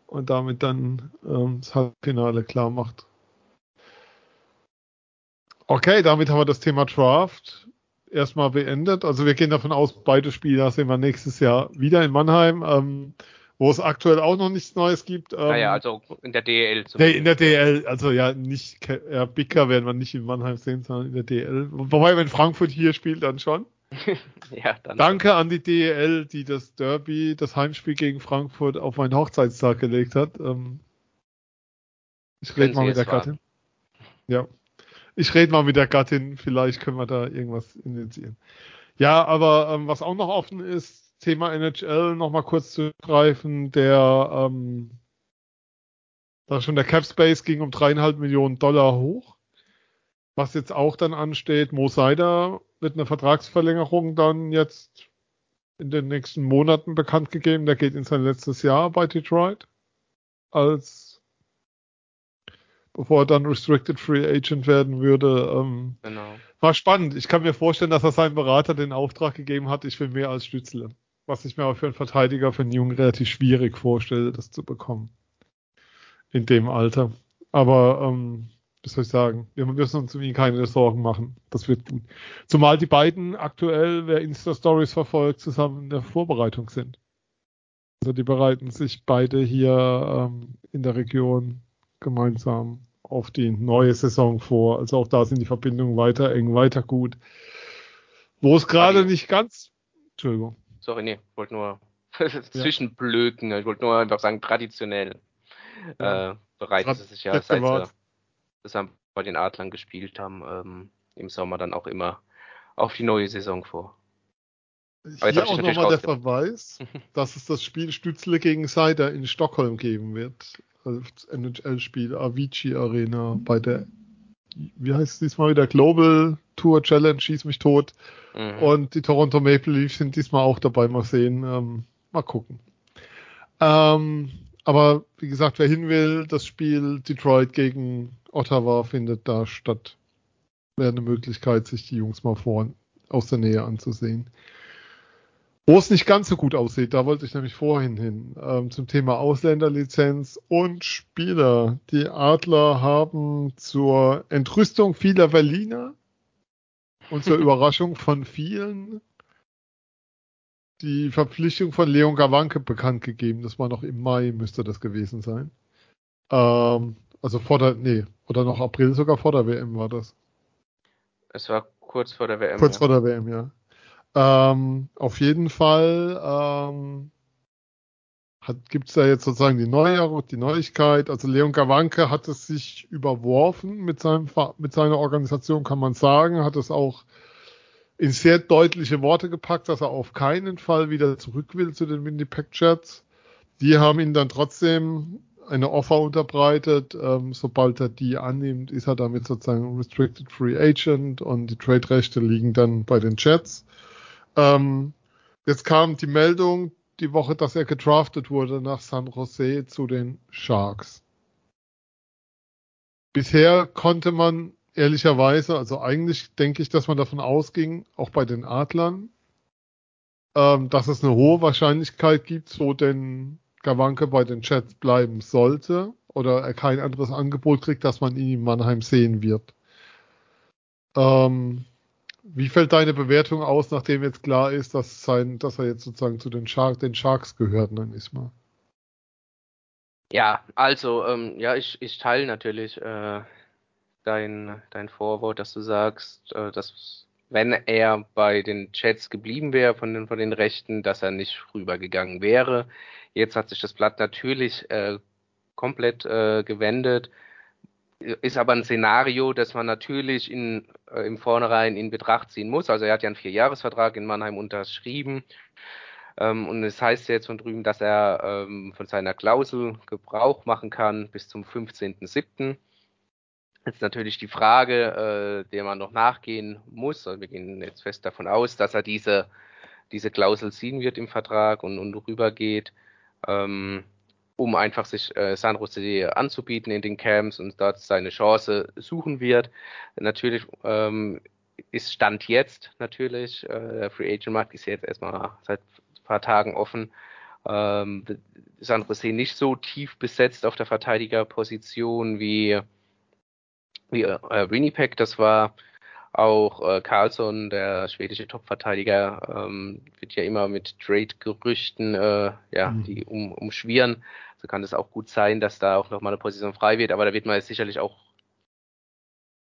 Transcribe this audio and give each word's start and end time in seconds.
und 0.07 0.31
damit 0.31 0.62
dann 0.62 1.11
ähm, 1.29 1.62
das 1.62 1.75
Halbfinale 1.75 2.45
klar 2.45 2.71
macht. 2.71 3.07
Okay, 5.67 6.01
damit 6.03 6.31
haben 6.31 6.39
wir 6.39 6.45
das 6.45 6.61
Thema 6.61 6.85
Draft 6.85 7.67
erstmal 8.09 8.51
beendet. 8.51 9.05
Also 9.05 9.27
wir 9.27 9.35
gehen 9.35 9.51
davon 9.51 9.73
aus, 9.73 10.05
beide 10.05 10.31
Spieler 10.31 10.71
sehen 10.71 10.87
wir 10.87 10.97
nächstes 10.97 11.41
Jahr 11.41 11.71
wieder 11.73 12.05
in 12.05 12.12
Mannheim. 12.12 12.62
Ähm, 12.65 13.15
wo 13.62 13.71
es 13.71 13.78
aktuell 13.78 14.19
auch 14.19 14.37
noch 14.37 14.49
nichts 14.49 14.75
Neues 14.75 15.04
gibt. 15.04 15.35
Ähm, 15.35 15.38
naja, 15.38 15.71
also 15.73 16.02
in 16.23 16.33
der 16.33 16.42
DL. 16.42 16.85
Nee, 16.99 17.12
in 17.12 17.25
der 17.25 17.37
DL, 17.37 17.87
also 17.87 18.11
ja, 18.11 18.33
nicht, 18.33 18.88
ja, 19.09 19.25
Bicker 19.25 19.69
werden 19.69 19.87
wir 19.87 19.92
nicht 19.92 20.16
in 20.16 20.25
Mannheim 20.25 20.57
sehen, 20.57 20.83
sondern 20.83 21.07
in 21.07 21.12
der 21.12 21.23
DL. 21.23 21.69
Wobei, 21.71 22.16
wenn 22.16 22.26
Frankfurt 22.26 22.73
hier 22.73 22.92
spielt, 22.92 23.23
dann 23.23 23.38
schon. 23.38 23.64
ja, 24.50 24.75
dann 24.83 24.99
Danke 24.99 25.28
schon. 25.28 25.37
an 25.37 25.49
die 25.49 25.62
DL, 25.62 26.26
die 26.26 26.42
das 26.42 26.75
Derby, 26.75 27.37
das 27.37 27.54
Heimspiel 27.54 27.95
gegen 27.95 28.19
Frankfurt 28.19 28.76
auf 28.76 28.97
meinen 28.97 29.14
Hochzeitstag 29.14 29.78
gelegt 29.78 30.16
hat. 30.16 30.40
Ähm, 30.40 30.81
ich 32.40 32.57
rede 32.57 32.75
mal 32.75 32.87
mit 32.87 32.97
der 32.97 33.04
Gattin. 33.04 33.38
Ja. 34.26 34.49
Ich 35.14 35.35
rede 35.35 35.52
mal 35.52 35.62
mit 35.62 35.76
der 35.76 35.87
Gattin, 35.87 36.37
vielleicht 36.37 36.81
können 36.81 36.97
wir 36.97 37.07
da 37.07 37.28
irgendwas 37.28 37.76
initiieren. 37.76 38.37
Ja, 38.99 39.25
aber 39.25 39.69
ähm, 39.73 39.87
was 39.87 40.02
auch 40.02 40.16
noch 40.16 40.31
offen 40.31 40.59
ist, 40.59 41.02
Thema 41.23 41.55
NHL 41.55 42.17
nochmal 42.17 42.43
kurz 42.43 42.73
zu 42.73 42.91
greifen, 43.00 43.71
der 43.71 44.29
ähm, 44.33 44.91
da 46.47 46.61
schon 46.61 46.75
der 46.75 46.85
Cap 46.85 47.05
Space 47.07 47.45
ging 47.45 47.61
um 47.61 47.71
dreieinhalb 47.71 48.19
Millionen 48.19 48.59
Dollar 48.59 48.97
hoch. 48.97 49.37
Was 50.35 50.55
jetzt 50.55 50.73
auch 50.73 50.97
dann 50.97 51.14
ansteht, 51.14 51.73
Mo 51.73 51.87
Seider 51.87 52.61
wird 52.81 52.95
eine 52.95 53.07
Vertragsverlängerung 53.07 54.17
dann 54.17 54.50
jetzt 54.50 55.09
in 55.79 55.91
den 55.91 56.09
nächsten 56.09 56.43
Monaten 56.43 56.97
bekannt 56.97 57.31
gegeben. 57.31 57.67
Der 57.67 57.76
geht 57.76 57.95
in 57.95 58.05
sein 58.05 58.25
letztes 58.25 58.62
Jahr 58.62 58.91
bei 58.91 59.07
Detroit 59.07 59.69
als 60.50 61.23
bevor 62.95 63.23
er 63.23 63.26
dann 63.26 63.47
Restricted 63.47 63.99
Free 63.99 64.26
Agent 64.26 64.67
werden 64.67 65.00
würde. 65.00 65.50
Ähm, 65.55 65.97
genau. 66.02 66.35
War 66.61 66.75
spannend. 66.75 67.14
Ich 67.14 67.26
kann 67.29 67.43
mir 67.43 67.55
vorstellen, 67.55 67.91
dass 67.91 68.05
er 68.05 68.12
seinem 68.12 68.35
Berater 68.35 68.75
den 68.75 68.93
Auftrag 68.93 69.35
gegeben 69.35 69.71
hat, 69.71 69.85
ich 69.85 69.99
will 69.99 70.09
mehr 70.09 70.29
als 70.29 70.45
Stützle 70.45 70.91
was 71.26 71.45
ich 71.45 71.57
mir 71.57 71.64
aber 71.64 71.75
für 71.75 71.87
einen 71.87 71.95
Verteidiger, 71.95 72.52
für 72.52 72.62
einen 72.62 72.73
Jungen 72.73 72.97
relativ 72.97 73.29
schwierig 73.29 73.79
vorstelle, 73.79 74.33
das 74.33 74.50
zu 74.50 74.64
bekommen. 74.64 75.11
In 76.31 76.47
dem 76.47 76.69
Alter. 76.69 77.12
Aber, 77.52 78.00
ähm, 78.02 78.49
was 78.83 78.93
soll 78.93 79.02
ich 79.02 79.11
sagen? 79.11 79.47
Wir 79.55 79.67
müssen 79.67 80.00
uns 80.00 80.14
um 80.14 80.23
ihn 80.23 80.35
keine 80.35 80.67
Sorgen 80.67 81.02
machen. 81.02 81.37
Das 81.50 81.69
wird 81.69 81.88
gut. 81.88 82.02
Zumal 82.47 82.79
die 82.79 82.87
beiden 82.87 83.37
aktuell, 83.37 84.07
wer 84.07 84.21
Insta-Stories 84.21 84.93
verfolgt, 84.93 85.41
zusammen 85.41 85.85
in 85.85 85.91
der 85.91 86.02
Vorbereitung 86.02 86.69
sind. 86.69 86.99
Also 88.02 88.12
die 88.12 88.25
bereiten 88.25 88.71
sich 88.71 89.05
beide 89.05 89.41
hier 89.41 90.31
ähm, 90.33 90.55
in 90.73 90.83
der 90.83 90.97
Region 90.97 91.61
gemeinsam 92.00 92.81
auf 93.02 93.31
die 93.31 93.50
neue 93.50 93.95
Saison 93.95 94.41
vor. 94.41 94.81
Also 94.81 94.99
auch 94.99 95.09
da 95.09 95.25
sind 95.25 95.41
die 95.41 95.47
Verbindungen 95.47 95.97
weiter 95.97 96.35
eng, 96.35 96.55
weiter 96.55 96.83
gut. 96.83 97.17
Wo 98.41 98.57
es 98.57 98.67
gerade 98.67 99.05
nicht 99.05 99.29
ganz, 99.29 99.71
Entschuldigung. 100.12 100.57
Sorry, 100.83 101.05
nee, 101.05 101.21
wollte 101.37 101.55
nur 101.55 101.81
zwischenblöken. 102.51 103.53
Ich 103.53 103.65
wollte 103.65 103.83
nur 103.83 103.99
einfach 103.99 104.19
sagen, 104.19 104.41
traditionell 104.41 105.21
ja. 105.99 106.33
äh, 106.33 106.37
bereiten 106.59 106.95
sie 106.95 107.05
sich 107.05 107.25
ja, 107.25 107.41
seit 107.41 107.62
sie 107.62 107.93
zusammen 108.65 108.91
bei 109.15 109.23
den 109.23 109.37
Adlern 109.37 109.71
gespielt 109.71 110.19
haben, 110.19 110.43
ähm, 110.47 110.91
im 111.15 111.29
Sommer 111.29 111.57
dann 111.57 111.73
auch 111.73 111.87
immer 111.87 112.21
auf 112.77 112.95
die 112.95 113.05
neue 113.05 113.29
Saison 113.29 113.65
vor. 113.65 113.97
Aber 115.21 115.31
Hier 115.31 115.47
auch 115.47 115.59
nochmal 115.59 115.89
der 115.89 115.99
Verweis, 115.99 116.79
dass 117.12 117.37
es 117.37 117.47
das 117.47 117.62
Spiel 117.62 117.93
Stützle 117.93 118.39
gegen 118.41 118.67
Seider 118.67 119.12
in 119.12 119.27
Stockholm 119.27 119.77
geben 119.77 120.14
wird. 120.14 120.62
Also 120.85 121.01
das 121.01 121.25
NHL-Spiel 121.27 122.16
Avicii 122.16 122.75
Arena 122.75 123.37
bei 123.38 123.61
der, 123.61 123.87
wie 124.55 124.95
heißt 124.95 125.14
es 125.14 125.18
diesmal 125.21 125.51
wieder, 125.51 125.66
Global 125.66 126.38
Tour 126.57 126.83
Challenge, 126.83 127.21
schieß 127.21 127.45
mich 127.45 127.61
tot. 127.61 127.95
Mhm. 128.35 128.62
Und 128.62 128.95
die 128.95 129.03
Toronto 129.03 129.40
Maple 129.40 129.73
Leafs 129.73 129.99
sind 129.99 130.16
diesmal 130.16 130.42
auch 130.42 130.59
dabei. 130.59 130.88
Mal 130.88 131.05
sehen. 131.05 131.45
Ähm, 131.45 131.85
mal 132.12 132.23
gucken. 132.23 132.59
Ähm, 133.61 134.31
aber 134.64 135.05
wie 135.18 135.29
gesagt, 135.29 135.59
wer 135.59 135.68
hin 135.68 135.88
will, 135.88 136.27
das 136.27 136.47
Spiel 136.47 137.01
Detroit 137.01 137.53
gegen 137.53 138.16
Ottawa 138.31 138.85
findet 138.85 139.27
da 139.29 139.47
statt. 139.47 139.97
Wäre 140.77 140.90
eine 140.90 141.01
Möglichkeit, 141.01 141.66
sich 141.66 141.88
die 141.88 141.97
Jungs 141.97 142.25
mal 142.25 142.35
vor 142.35 142.68
aus 143.09 143.27
der 143.27 143.38
Nähe 143.38 143.62
anzusehen. 143.62 144.31
Wo 145.66 145.79
es 145.79 145.90
nicht 145.90 146.07
ganz 146.07 146.29
so 146.29 146.37
gut 146.37 146.57
aussieht, 146.57 146.92
da 146.92 147.07
wollte 147.07 147.25
ich 147.25 147.35
nämlich 147.35 147.55
vorhin 147.55 147.97
hin, 147.97 148.35
ähm, 148.40 148.73
zum 148.73 148.88
Thema 148.88 149.18
Ausländerlizenz 149.18 150.40
und 150.49 150.85
Spieler. 150.85 151.79
Die 151.90 152.09
Adler 152.09 152.81
haben 152.81 153.53
zur 153.57 154.25
Entrüstung 154.29 154.95
vieler 154.95 155.29
Berliner 155.29 155.95
und 157.11 157.25
zur 157.25 157.37
Überraschung 157.37 157.97
von 157.97 158.25
vielen 158.25 159.01
die 160.83 161.11
Verpflichtung 161.11 161.73
von 161.73 161.88
Leon 161.88 162.17
Gawanke 162.17 162.61
bekannt 162.61 163.03
gegeben. 163.03 163.43
Das 163.43 163.59
war 163.59 163.69
noch 163.69 163.83
im 163.83 164.01
Mai, 164.01 164.33
müsste 164.33 164.65
das 164.65 164.81
gewesen 164.81 165.23
sein. 165.23 165.51
Ähm, 166.31 166.97
also 167.23 167.38
vor 167.38 167.59
der, 167.59 167.75
nee, 167.75 168.05
oder 168.27 168.45
noch 168.45 168.61
April 168.61 168.95
sogar 168.95 169.17
vor 169.17 169.33
der 169.33 169.47
WM 169.47 169.77
war 169.77 169.88
das. 169.88 170.17
Es 171.29 171.49
war 171.49 171.67
kurz 171.81 172.12
vor 172.12 172.27
der 172.27 172.41
WM. 172.41 172.59
Kurz 172.59 172.75
ja. 172.75 172.79
vor 172.81 172.88
der 172.88 173.05
WM, 173.05 173.29
ja. 173.29 173.51
Ähm, 174.15 174.88
auf 174.97 175.21
jeden 175.21 175.49
Fall 175.49 176.21
ähm, 176.23 177.11
gibt 178.68 178.88
es 178.88 178.94
da 178.94 179.07
jetzt 179.07 179.24
sozusagen 179.24 179.59
die 179.59 179.68
neue 179.68 180.22
die 180.31 180.37
Neuigkeit. 180.37 181.11
Also 181.11 181.28
Leon 181.28 181.52
Gawanke 181.52 182.11
hat 182.11 182.28
es 182.28 182.46
sich 182.46 182.88
überworfen 182.90 183.76
mit, 183.85 184.00
seinem, 184.00 184.26
mit 184.59 184.72
seiner 184.72 184.98
Organisation, 184.98 185.64
kann 185.64 185.78
man 185.78 185.94
sagen, 185.94 186.44
hat 186.44 186.57
es 186.57 186.70
auch 186.70 187.05
in 187.98 188.11
sehr 188.11 188.38
deutliche 188.40 189.00
Worte 189.00 189.31
gepackt, 189.31 189.68
dass 189.68 189.81
er 189.81 189.90
auf 189.90 190.12
keinen 190.12 190.59
Fall 190.59 190.90
wieder 190.90 191.18
zurück 191.18 191.55
will 191.55 191.72
zu 191.72 191.87
den 191.87 192.05
Winnipeg 192.05 192.48
Jets. 192.52 193.05
Die 193.61 193.78
haben 193.78 194.00
ihn 194.00 194.12
dann 194.12 194.28
trotzdem 194.28 195.20
eine 195.48 195.70
Offer 195.70 196.00
unterbreitet. 196.00 196.96
Ähm, 197.00 197.35
sobald 197.35 197.78
er 197.81 197.88
die 197.88 198.18
annimmt, 198.18 198.72
ist 198.72 198.88
er 198.88 198.96
damit 198.96 199.26
sozusagen 199.26 199.76
Restricted 199.76 200.33
Free 200.33 200.59
Agent 200.59 201.22
und 201.22 201.46
die 201.46 201.57
Trade-Rechte 201.57 202.18
liegen 202.18 202.52
dann 202.52 202.85
bei 202.85 202.98
den 202.98 203.14
Jets. 203.16 203.64
Ähm, 204.35 204.94
jetzt 205.46 205.64
kam 205.64 205.96
die 205.96 206.07
Meldung, 206.07 206.72
die 207.00 207.12
Woche, 207.12 207.35
dass 207.35 207.57
er 207.57 207.64
gedraftet 207.64 208.31
wurde 208.31 208.61
nach 208.61 208.81
San 208.81 209.07
Jose 209.07 209.66
zu 209.66 209.87
den 209.87 210.20
Sharks. 210.31 211.02
Bisher 213.12 213.66
konnte 213.66 214.12
man 214.12 214.52
ehrlicherweise, 214.74 215.57
also 215.57 215.81
eigentlich 215.81 216.35
denke 216.35 216.62
ich, 216.62 216.68
dass 216.68 216.88
man 216.88 216.96
davon 216.96 217.20
ausging, 217.20 217.85
auch 217.96 218.11
bei 218.11 218.24
den 218.24 218.44
Adlern, 218.44 219.11
ähm, 220.35 220.70
dass 220.70 220.88
es 220.88 221.05
eine 221.05 221.14
hohe 221.14 221.42
Wahrscheinlichkeit 221.42 222.24
gibt, 222.24 222.59
wo 222.59 222.72
denn 222.72 223.38
Gawanke 223.62 224.07
bei 224.07 224.24
den 224.24 224.40
Jets 224.42 224.74
bleiben 224.74 225.20
sollte 225.20 225.92
oder 226.09 226.40
er 226.40 226.55
kein 226.55 226.81
anderes 226.81 227.11
Angebot 227.11 227.62
kriegt, 227.62 227.85
dass 227.85 228.00
man 228.00 228.16
ihn 228.16 228.38
in 228.38 228.44
Mannheim 228.44 228.83
sehen 228.83 229.22
wird. 229.22 229.55
Ähm, 230.96 231.64
wie 232.23 232.49
fällt 232.49 232.73
deine 232.73 232.95
Bewertung 232.95 233.43
aus, 233.43 233.71
nachdem 233.71 234.03
jetzt 234.03 234.23
klar 234.23 234.53
ist, 234.53 234.75
dass, 234.75 235.03
sein, 235.03 235.39
dass 235.39 235.59
er 235.59 235.67
jetzt 235.67 235.85
sozusagen 235.85 236.21
zu 236.21 236.31
den, 236.31 236.47
Shark, 236.47 236.79
den 236.79 236.95
Sharks 236.95 237.37
gehört, 237.37 237.71
dann 237.77 237.93
ist 237.93 238.13
mal? 238.13 238.31
Ja, 240.13 240.45
also, 240.55 241.07
ähm, 241.07 241.39
ja, 241.39 241.57
ich, 241.57 241.79
ich 241.81 241.99
teile 241.99 242.27
natürlich 242.27 242.81
äh, 242.81 243.23
dein, 244.05 244.63
dein 244.71 244.89
Vorwort, 244.89 245.39
dass 245.39 245.53
du 245.53 245.61
sagst, 245.61 246.33
äh, 246.35 246.53
dass 246.53 247.07
wenn 247.31 247.53
er 247.53 248.05
bei 248.15 248.43
den 248.43 248.73
Chats 248.73 249.09
geblieben 249.09 249.55
wäre 249.55 249.75
von 249.75 249.95
den, 249.95 250.07
von 250.07 250.19
den 250.19 250.35
Rechten, 250.35 250.83
dass 250.83 251.03
er 251.03 251.11
nicht 251.11 251.43
rübergegangen 251.55 252.21
wäre. 252.21 252.69
Jetzt 253.15 253.37
hat 253.37 253.49
sich 253.49 253.61
das 253.61 253.73
Blatt 253.73 253.99
natürlich 253.99 254.71
äh, 254.71 254.99
komplett 255.55 256.05
äh, 256.05 256.43
gewendet 256.45 257.11
ist 258.03 258.37
aber 258.37 258.53
ein 258.53 258.65
Szenario, 258.65 259.33
das 259.33 259.55
man 259.55 259.67
natürlich 259.67 260.31
in, 260.31 260.69
äh, 260.91 261.07
im 261.07 261.19
Vornherein 261.19 261.77
in 261.77 261.91
Betracht 261.91 262.31
ziehen 262.31 262.51
muss. 262.51 262.71
Also 262.71 262.85
er 262.85 262.95
hat 262.95 263.03
ja 263.03 263.09
einen 263.09 263.17
Vierjahresvertrag 263.17 263.97
in 263.97 264.07
Mannheim 264.07 264.37
unterschrieben. 264.37 265.25
Ähm, 266.19 266.49
und 266.49 266.65
es 266.65 266.81
heißt 266.81 267.09
jetzt 267.09 267.27
von 267.27 267.38
drüben, 267.38 267.65
dass 267.65 267.81
er 267.81 268.21
ähm, 268.23 268.73
von 268.77 268.87
seiner 268.87 269.15
Klausel 269.15 269.77
Gebrauch 269.87 270.45
machen 270.45 270.71
kann 270.71 271.09
bis 271.09 271.29
zum 271.29 271.45
15.07. 271.45 272.57
Jetzt 273.65 273.81
natürlich 273.81 274.19
die 274.19 274.29
Frage, 274.29 275.45
äh, 275.47 275.51
der 275.51 275.65
man 275.65 275.79
noch 275.79 275.93
nachgehen 275.93 276.61
muss. 276.71 277.07
Also 277.07 277.21
wir 277.21 277.29
gehen 277.29 277.62
jetzt 277.62 277.83
fest 277.83 278.05
davon 278.05 278.27
aus, 278.27 278.57
dass 278.57 278.75
er 278.75 278.83
diese, 278.83 279.29
diese 279.93 280.11
Klausel 280.11 280.53
ziehen 280.53 280.81
wird 280.81 280.99
im 280.99 281.09
Vertrag 281.09 281.62
und, 281.62 281.79
und 281.79 281.95
rübergeht. 281.95 282.73
Ähm, 283.27 283.85
um 284.37 284.55
einfach 284.55 284.87
sich 284.87 285.14
äh, 285.16 285.37
San 285.37 285.57
Jose 285.57 286.16
anzubieten 286.16 286.73
in 286.73 286.83
den 286.83 286.97
Camps 286.97 287.38
und 287.38 287.61
dort 287.61 287.79
seine 287.79 288.09
Chance 288.09 288.73
suchen 288.77 289.21
wird. 289.21 289.51
Natürlich 289.97 290.47
ähm, 290.64 291.21
ist 291.71 291.92
Stand 291.92 292.29
jetzt 292.29 292.73
natürlich, 292.79 293.45
äh, 293.45 293.49
der 293.49 293.90
Free 293.90 294.12
Agent 294.12 294.33
Markt 294.33 294.55
ist 294.55 294.66
jetzt 294.66 294.85
erstmal 294.85 295.31
seit 295.42 295.61
ein 295.61 296.05
paar 296.05 296.21
Tagen 296.21 296.55
offen. 296.55 296.90
Ähm, 297.47 298.05
San 298.61 298.85
Jose 298.88 299.09
nicht 299.09 299.37
so 299.37 299.57
tief 299.57 299.97
besetzt 299.99 300.47
auf 300.47 300.57
der 300.57 300.66
Verteidigerposition 300.66 302.18
wie, 302.21 302.61
wie 303.90 304.03
äh, 304.03 304.51
Winnipeg 304.51 304.97
das 304.97 305.18
war. 305.18 305.55
Auch 306.12 306.61
äh, 306.68 306.81
Carlson, 306.83 307.48
der 307.48 307.88
schwedische 307.88 308.27
Topverteidiger, 308.27 309.46
ähm, 309.46 309.81
wird 310.01 310.14
ja 310.14 310.25
immer 310.25 310.46
mit 310.48 310.79
Trade-Gerüchten, 310.79 311.94
äh, 311.94 312.33
ja, 312.51 312.70
mhm. 312.70 312.85
die 312.85 313.05
um, 313.05 313.33
umschwirren. 313.33 314.05
So 314.37 314.48
kann 314.48 314.62
es 314.62 314.75
auch 314.75 314.90
gut 314.90 315.09
sein, 315.09 315.40
dass 315.40 315.59
da 315.59 315.77
auch 315.77 315.90
nochmal 315.90 316.12
eine 316.12 316.18
Position 316.18 316.53
frei 316.53 316.79
wird, 316.79 316.92
aber 316.92 317.07
da 317.07 317.12
wird 317.12 317.27
man 317.27 317.37
jetzt 317.37 317.46
sicherlich 317.46 317.79
auch 317.79 317.96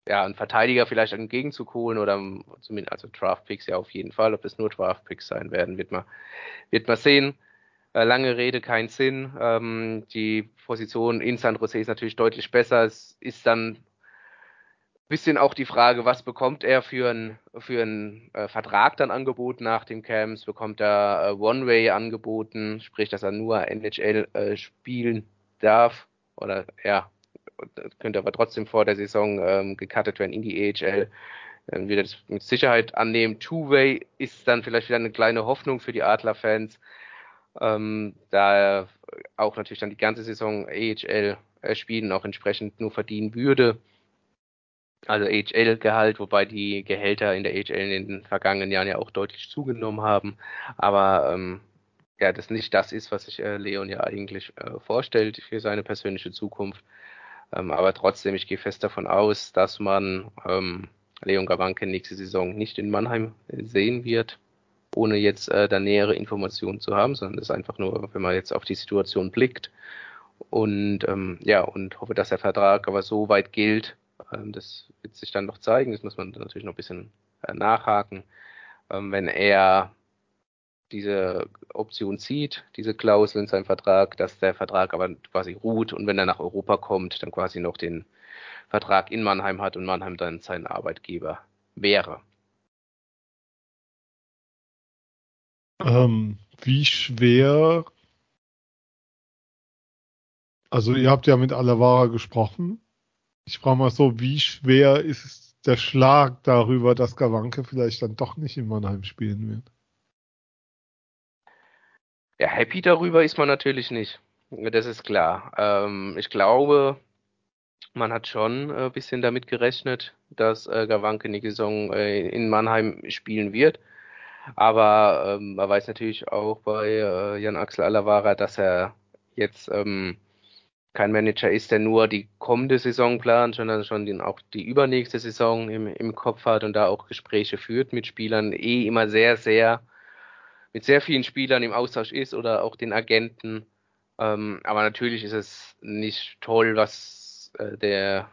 ja, 0.07 0.25
einen 0.25 0.35
Verteidiger 0.35 0.87
vielleicht 0.87 1.15
einen 1.15 1.29
Gegenzug 1.29 1.73
holen 1.73 1.97
oder 1.97 2.17
zumindest, 2.61 2.93
also 2.93 3.09
Draft-Picks 3.13 3.67
ja 3.67 3.77
auf 3.77 3.91
jeden 3.91 4.13
Fall. 4.13 4.35
Ob 4.35 4.45
es 4.45 4.59
nur 4.59 4.69
Draft-Picks 4.69 5.29
sein 5.29 5.51
werden, 5.53 5.79
wird 5.79 5.93
man, 5.93 6.05
wird 6.71 6.89
man 6.89 6.97
sehen. 6.97 7.39
Äh, 7.93 8.05
lange 8.05 8.37
Rede, 8.37 8.61
kein 8.61 8.89
Sinn. 8.89 9.33
Ähm, 9.39 10.05
die 10.13 10.51
Position 10.67 11.21
in 11.21 11.37
San 11.39 11.57
Jose 11.57 11.79
ist 11.79 11.89
natürlich 11.89 12.17
deutlich 12.17 12.51
besser. 12.51 12.85
Es 12.85 13.17
ist 13.21 13.47
dann 13.47 13.79
bisschen 15.11 15.39
auch 15.39 15.55
die 15.55 15.65
Frage, 15.65 16.05
was 16.05 16.23
bekommt 16.23 16.63
er 16.63 16.83
für 16.83 17.11
einen 17.11 17.39
für 17.59 17.83
äh, 17.83 18.47
Vertrag 18.47 18.97
dann 18.97 19.11
angeboten 19.11 19.65
nach 19.65 19.85
dem 19.85 20.03
Camps? 20.03 20.45
Bekommt 20.45 20.81
er 20.81 21.31
äh, 21.31 21.33
One-Way 21.33 21.91
angeboten, 21.91 22.81
sprich, 22.81 23.09
dass 23.09 23.25
er 23.25 23.33
nur 23.33 23.69
NHL 23.69 24.29
äh, 24.35 24.57
spielen 24.57 25.29
darf? 25.59 26.07
Oder 26.37 26.65
ja, 26.85 27.11
könnte 27.99 28.21
aber 28.21 28.31
trotzdem 28.31 28.69
vor 28.69 28.85
der 28.85 28.95
Saison 28.95 29.41
ähm, 29.45 29.77
gecuttet 29.77 30.21
werden 30.21 30.33
in 30.33 30.43
die 30.43 30.73
AHL. 30.81 31.11
Dann 31.67 31.89
wird 31.89 31.99
er 31.99 32.03
das 32.05 32.17
mit 32.29 32.43
Sicherheit 32.43 32.95
annehmen. 32.95 33.41
Two-Way 33.41 34.07
ist 34.19 34.47
dann 34.47 34.63
vielleicht 34.63 34.89
wieder 34.89 34.97
eine 34.97 35.11
kleine 35.11 35.45
Hoffnung 35.45 35.81
für 35.81 35.93
die 35.93 36.05
Adler-Fans, 36.05 36.79
ähm, 37.61 38.15
da 38.31 38.57
er 38.57 38.89
auch 39.37 39.57
natürlich 39.57 39.81
dann 39.81 39.91
die 39.91 39.97
ganze 39.97 40.23
Saison 40.23 40.69
AHL 40.69 41.37
äh, 41.63 41.75
spielen, 41.75 42.13
auch 42.13 42.25
entsprechend 42.25 42.79
nur 42.81 42.93
verdienen 42.93 43.35
würde 43.35 43.81
also 45.07 45.27
HL-Gehalt, 45.27 46.19
wobei 46.21 46.45
die 46.45 46.85
Gehälter 46.85 47.35
in 47.35 47.43
der 47.45 47.53
HL 47.53 47.93
in 47.93 48.09
den 48.09 48.25
vergangenen 48.25 48.71
Jahren 48.71 48.89
ja 48.89 48.99
auch 48.99 49.11
deutlich 49.11 49.49
zugenommen 49.49 50.03
haben. 50.03 50.37
Aber 50.77 51.33
ähm, 51.33 51.61
ja, 52.21 52.33
das 52.33 52.51
nicht 52.51 52.75
das 52.75 52.93
ist, 52.93 53.11
was 53.13 53.25
sich 53.25 53.41
äh, 53.41 53.57
Leon 53.57 53.89
ja 53.89 54.01
eigentlich 54.01 54.53
äh, 54.57 54.79
vorstellt 54.81 55.43
für 55.49 55.61
seine 55.61 55.83
persönliche 55.83 56.31
Zukunft. 56.33 56.85
Ähm, 57.53 57.71
aber 57.71 57.95
trotzdem, 57.95 58.35
ich 58.35 58.47
gehe 58.47 58.59
fest 58.59 58.85
davon 58.85 59.07
aus, 59.07 59.53
dass 59.53 59.81
man 59.81 60.31
ähm, 60.47 60.89
Leon 61.23 61.47
Gawanke 61.47 61.87
nächste 61.87 62.15
Saison 62.17 62.55
nicht 62.57 62.79
in 62.79 62.91
Mannheim 62.91 63.35
sehen 63.49 64.05
wird, 64.05 64.39
ohne 64.95 65.17
jetzt 65.17 65.49
äh, 65.51 65.69
da 65.69 65.81
nähere 65.81 66.15
Informationen 66.15 66.81
zu 66.81 66.97
haben, 66.97 67.15
sondern 67.15 67.37
das 67.37 67.49
ist 67.49 67.55
einfach 67.55 67.79
nur, 67.79 68.09
wenn 68.13 68.23
man 68.23 68.35
jetzt 68.35 68.53
auf 68.53 68.65
die 68.65 68.75
Situation 68.75 69.31
blickt. 69.31 69.71
Und 70.51 71.01
ähm, 71.09 71.39
ja, 71.43 71.63
und 71.63 72.01
hoffe, 72.01 72.15
dass 72.15 72.31
der 72.31 72.39
Vertrag 72.39 72.89
aber 72.89 73.03
so 73.03 73.29
weit 73.29 73.53
gilt, 73.53 73.97
das 74.31 74.93
wird 75.03 75.17
sich 75.17 75.33
dann 75.33 75.47
noch 75.47 75.59
zeigen. 75.59 75.93
Das 75.93 76.03
muss 76.03 76.17
man 76.17 76.31
natürlich 76.31 76.65
noch 76.65 76.73
ein 76.73 76.77
bisschen 76.77 77.13
äh, 77.43 77.55
nachhaken. 77.55 78.25
Ähm, 78.91 79.13
wenn 79.13 79.29
er 79.29 79.93
diese 80.93 81.49
Option 81.73 82.19
zieht, 82.19 82.65
diese 82.77 82.95
Klausel 82.95 83.43
in 83.43 83.47
seinem 83.47 83.65
Vertrag, 83.65 84.17
dass 84.17 84.39
der 84.39 84.55
Vertrag 84.55 84.93
aber 84.95 85.15
quasi 85.33 85.53
ruht 85.53 85.93
und 85.93 86.07
wenn 86.07 86.19
er 86.19 86.27
nach 86.27 86.41
Europa 86.41 86.77
kommt, 86.77 87.23
dann 87.23 87.31
quasi 87.31 87.61
noch 87.61 87.77
den 87.77 88.05
Vertrag 88.69 89.11
in 89.11 89.23
Mannheim 89.23 89.61
hat 89.61 89.77
und 89.77 89.85
Mannheim 89.85 90.17
dann 90.17 90.41
sein 90.41 90.67
Arbeitgeber 90.67 91.41
wäre. 91.75 92.21
Ähm, 95.81 96.39
wie 96.63 96.85
schwer, 96.85 97.85
also 100.69 100.95
ihr 100.95 101.11
habt 101.11 101.27
ja 101.27 101.37
mit 101.37 101.53
Alavara 101.53 102.07
gesprochen, 102.07 102.81
ich 103.51 103.59
frage 103.59 103.79
mal 103.79 103.91
so, 103.91 104.21
wie 104.21 104.39
schwer 104.39 105.01
ist 105.01 105.57
der 105.67 105.77
Schlag 105.77 106.43
darüber, 106.45 106.95
dass 106.95 107.17
Gawanke 107.17 107.65
vielleicht 107.65 108.01
dann 108.03 108.17
doch 108.17 108.37
nicht 108.37 108.57
in 108.57 108.69
Mannheim 108.69 109.03
spielen 109.03 109.51
wird? 109.51 109.73
Ja, 112.39 112.49
happy 112.49 112.81
darüber 112.81 113.25
ist 113.25 113.37
man 113.37 113.49
natürlich 113.49 113.91
nicht. 113.91 114.21
Das 114.51 114.87
ist 114.87 115.03
klar. 115.03 115.53
Ähm, 115.59 116.17
ich 116.17 116.31
glaube, 116.31 116.99
man 117.93 118.13
hat 118.13 118.29
schon 118.29 118.71
ein 118.71 118.93
bisschen 118.93 119.21
damit 119.21 119.47
gerechnet, 119.47 120.15
dass 120.31 120.67
äh, 120.67 120.87
Gawanke 120.87 121.29
die 121.29 121.41
Saison 121.41 121.93
äh, 121.93 122.29
in 122.29 122.49
Mannheim 122.49 123.03
spielen 123.09 123.53
wird. 123.53 123.81
Aber 124.57 125.37
ähm, 125.39 125.57
man 125.57 125.69
weiß 125.69 125.89
natürlich 125.89 126.29
auch 126.29 126.61
bei 126.61 126.87
äh, 126.89 127.39
Jan 127.39 127.57
Axel 127.57 127.85
Alavara, 127.85 128.35
dass 128.35 128.59
er 128.59 128.95
jetzt 129.35 129.69
ähm, 129.73 130.17
kein 130.93 131.13
Manager 131.13 131.51
ist, 131.51 131.71
der 131.71 131.79
nur 131.79 132.09
die 132.09 132.29
kommende 132.39 132.79
Saison 132.79 133.19
plant, 133.19 133.55
sondern 133.55 133.85
schon 133.85 134.07
den, 134.07 134.21
auch 134.21 134.41
die 134.53 134.65
übernächste 134.65 135.19
Saison 135.19 135.71
im, 135.71 135.87
im 135.87 136.15
Kopf 136.15 136.45
hat 136.45 136.65
und 136.65 136.73
da 136.73 136.87
auch 136.87 137.07
Gespräche 137.07 137.59
führt 137.59 137.93
mit 137.93 138.07
Spielern, 138.07 138.53
eh 138.53 138.87
immer 138.87 139.09
sehr, 139.09 139.37
sehr, 139.37 139.83
mit 140.73 140.85
sehr 140.85 141.01
vielen 141.01 141.25
Spielern 141.25 141.63
im 141.63 141.73
Austausch 141.73 142.13
ist 142.13 142.35
oder 142.35 142.65
auch 142.65 142.77
den 142.77 142.93
Agenten. 142.93 143.67
Ähm, 144.19 144.61
aber 144.65 144.83
natürlich 144.83 145.25
ist 145.25 145.33
es 145.33 145.77
nicht 145.81 146.41
toll, 146.41 146.77
was 146.77 147.53
äh, 147.59 147.77
der, 147.79 148.29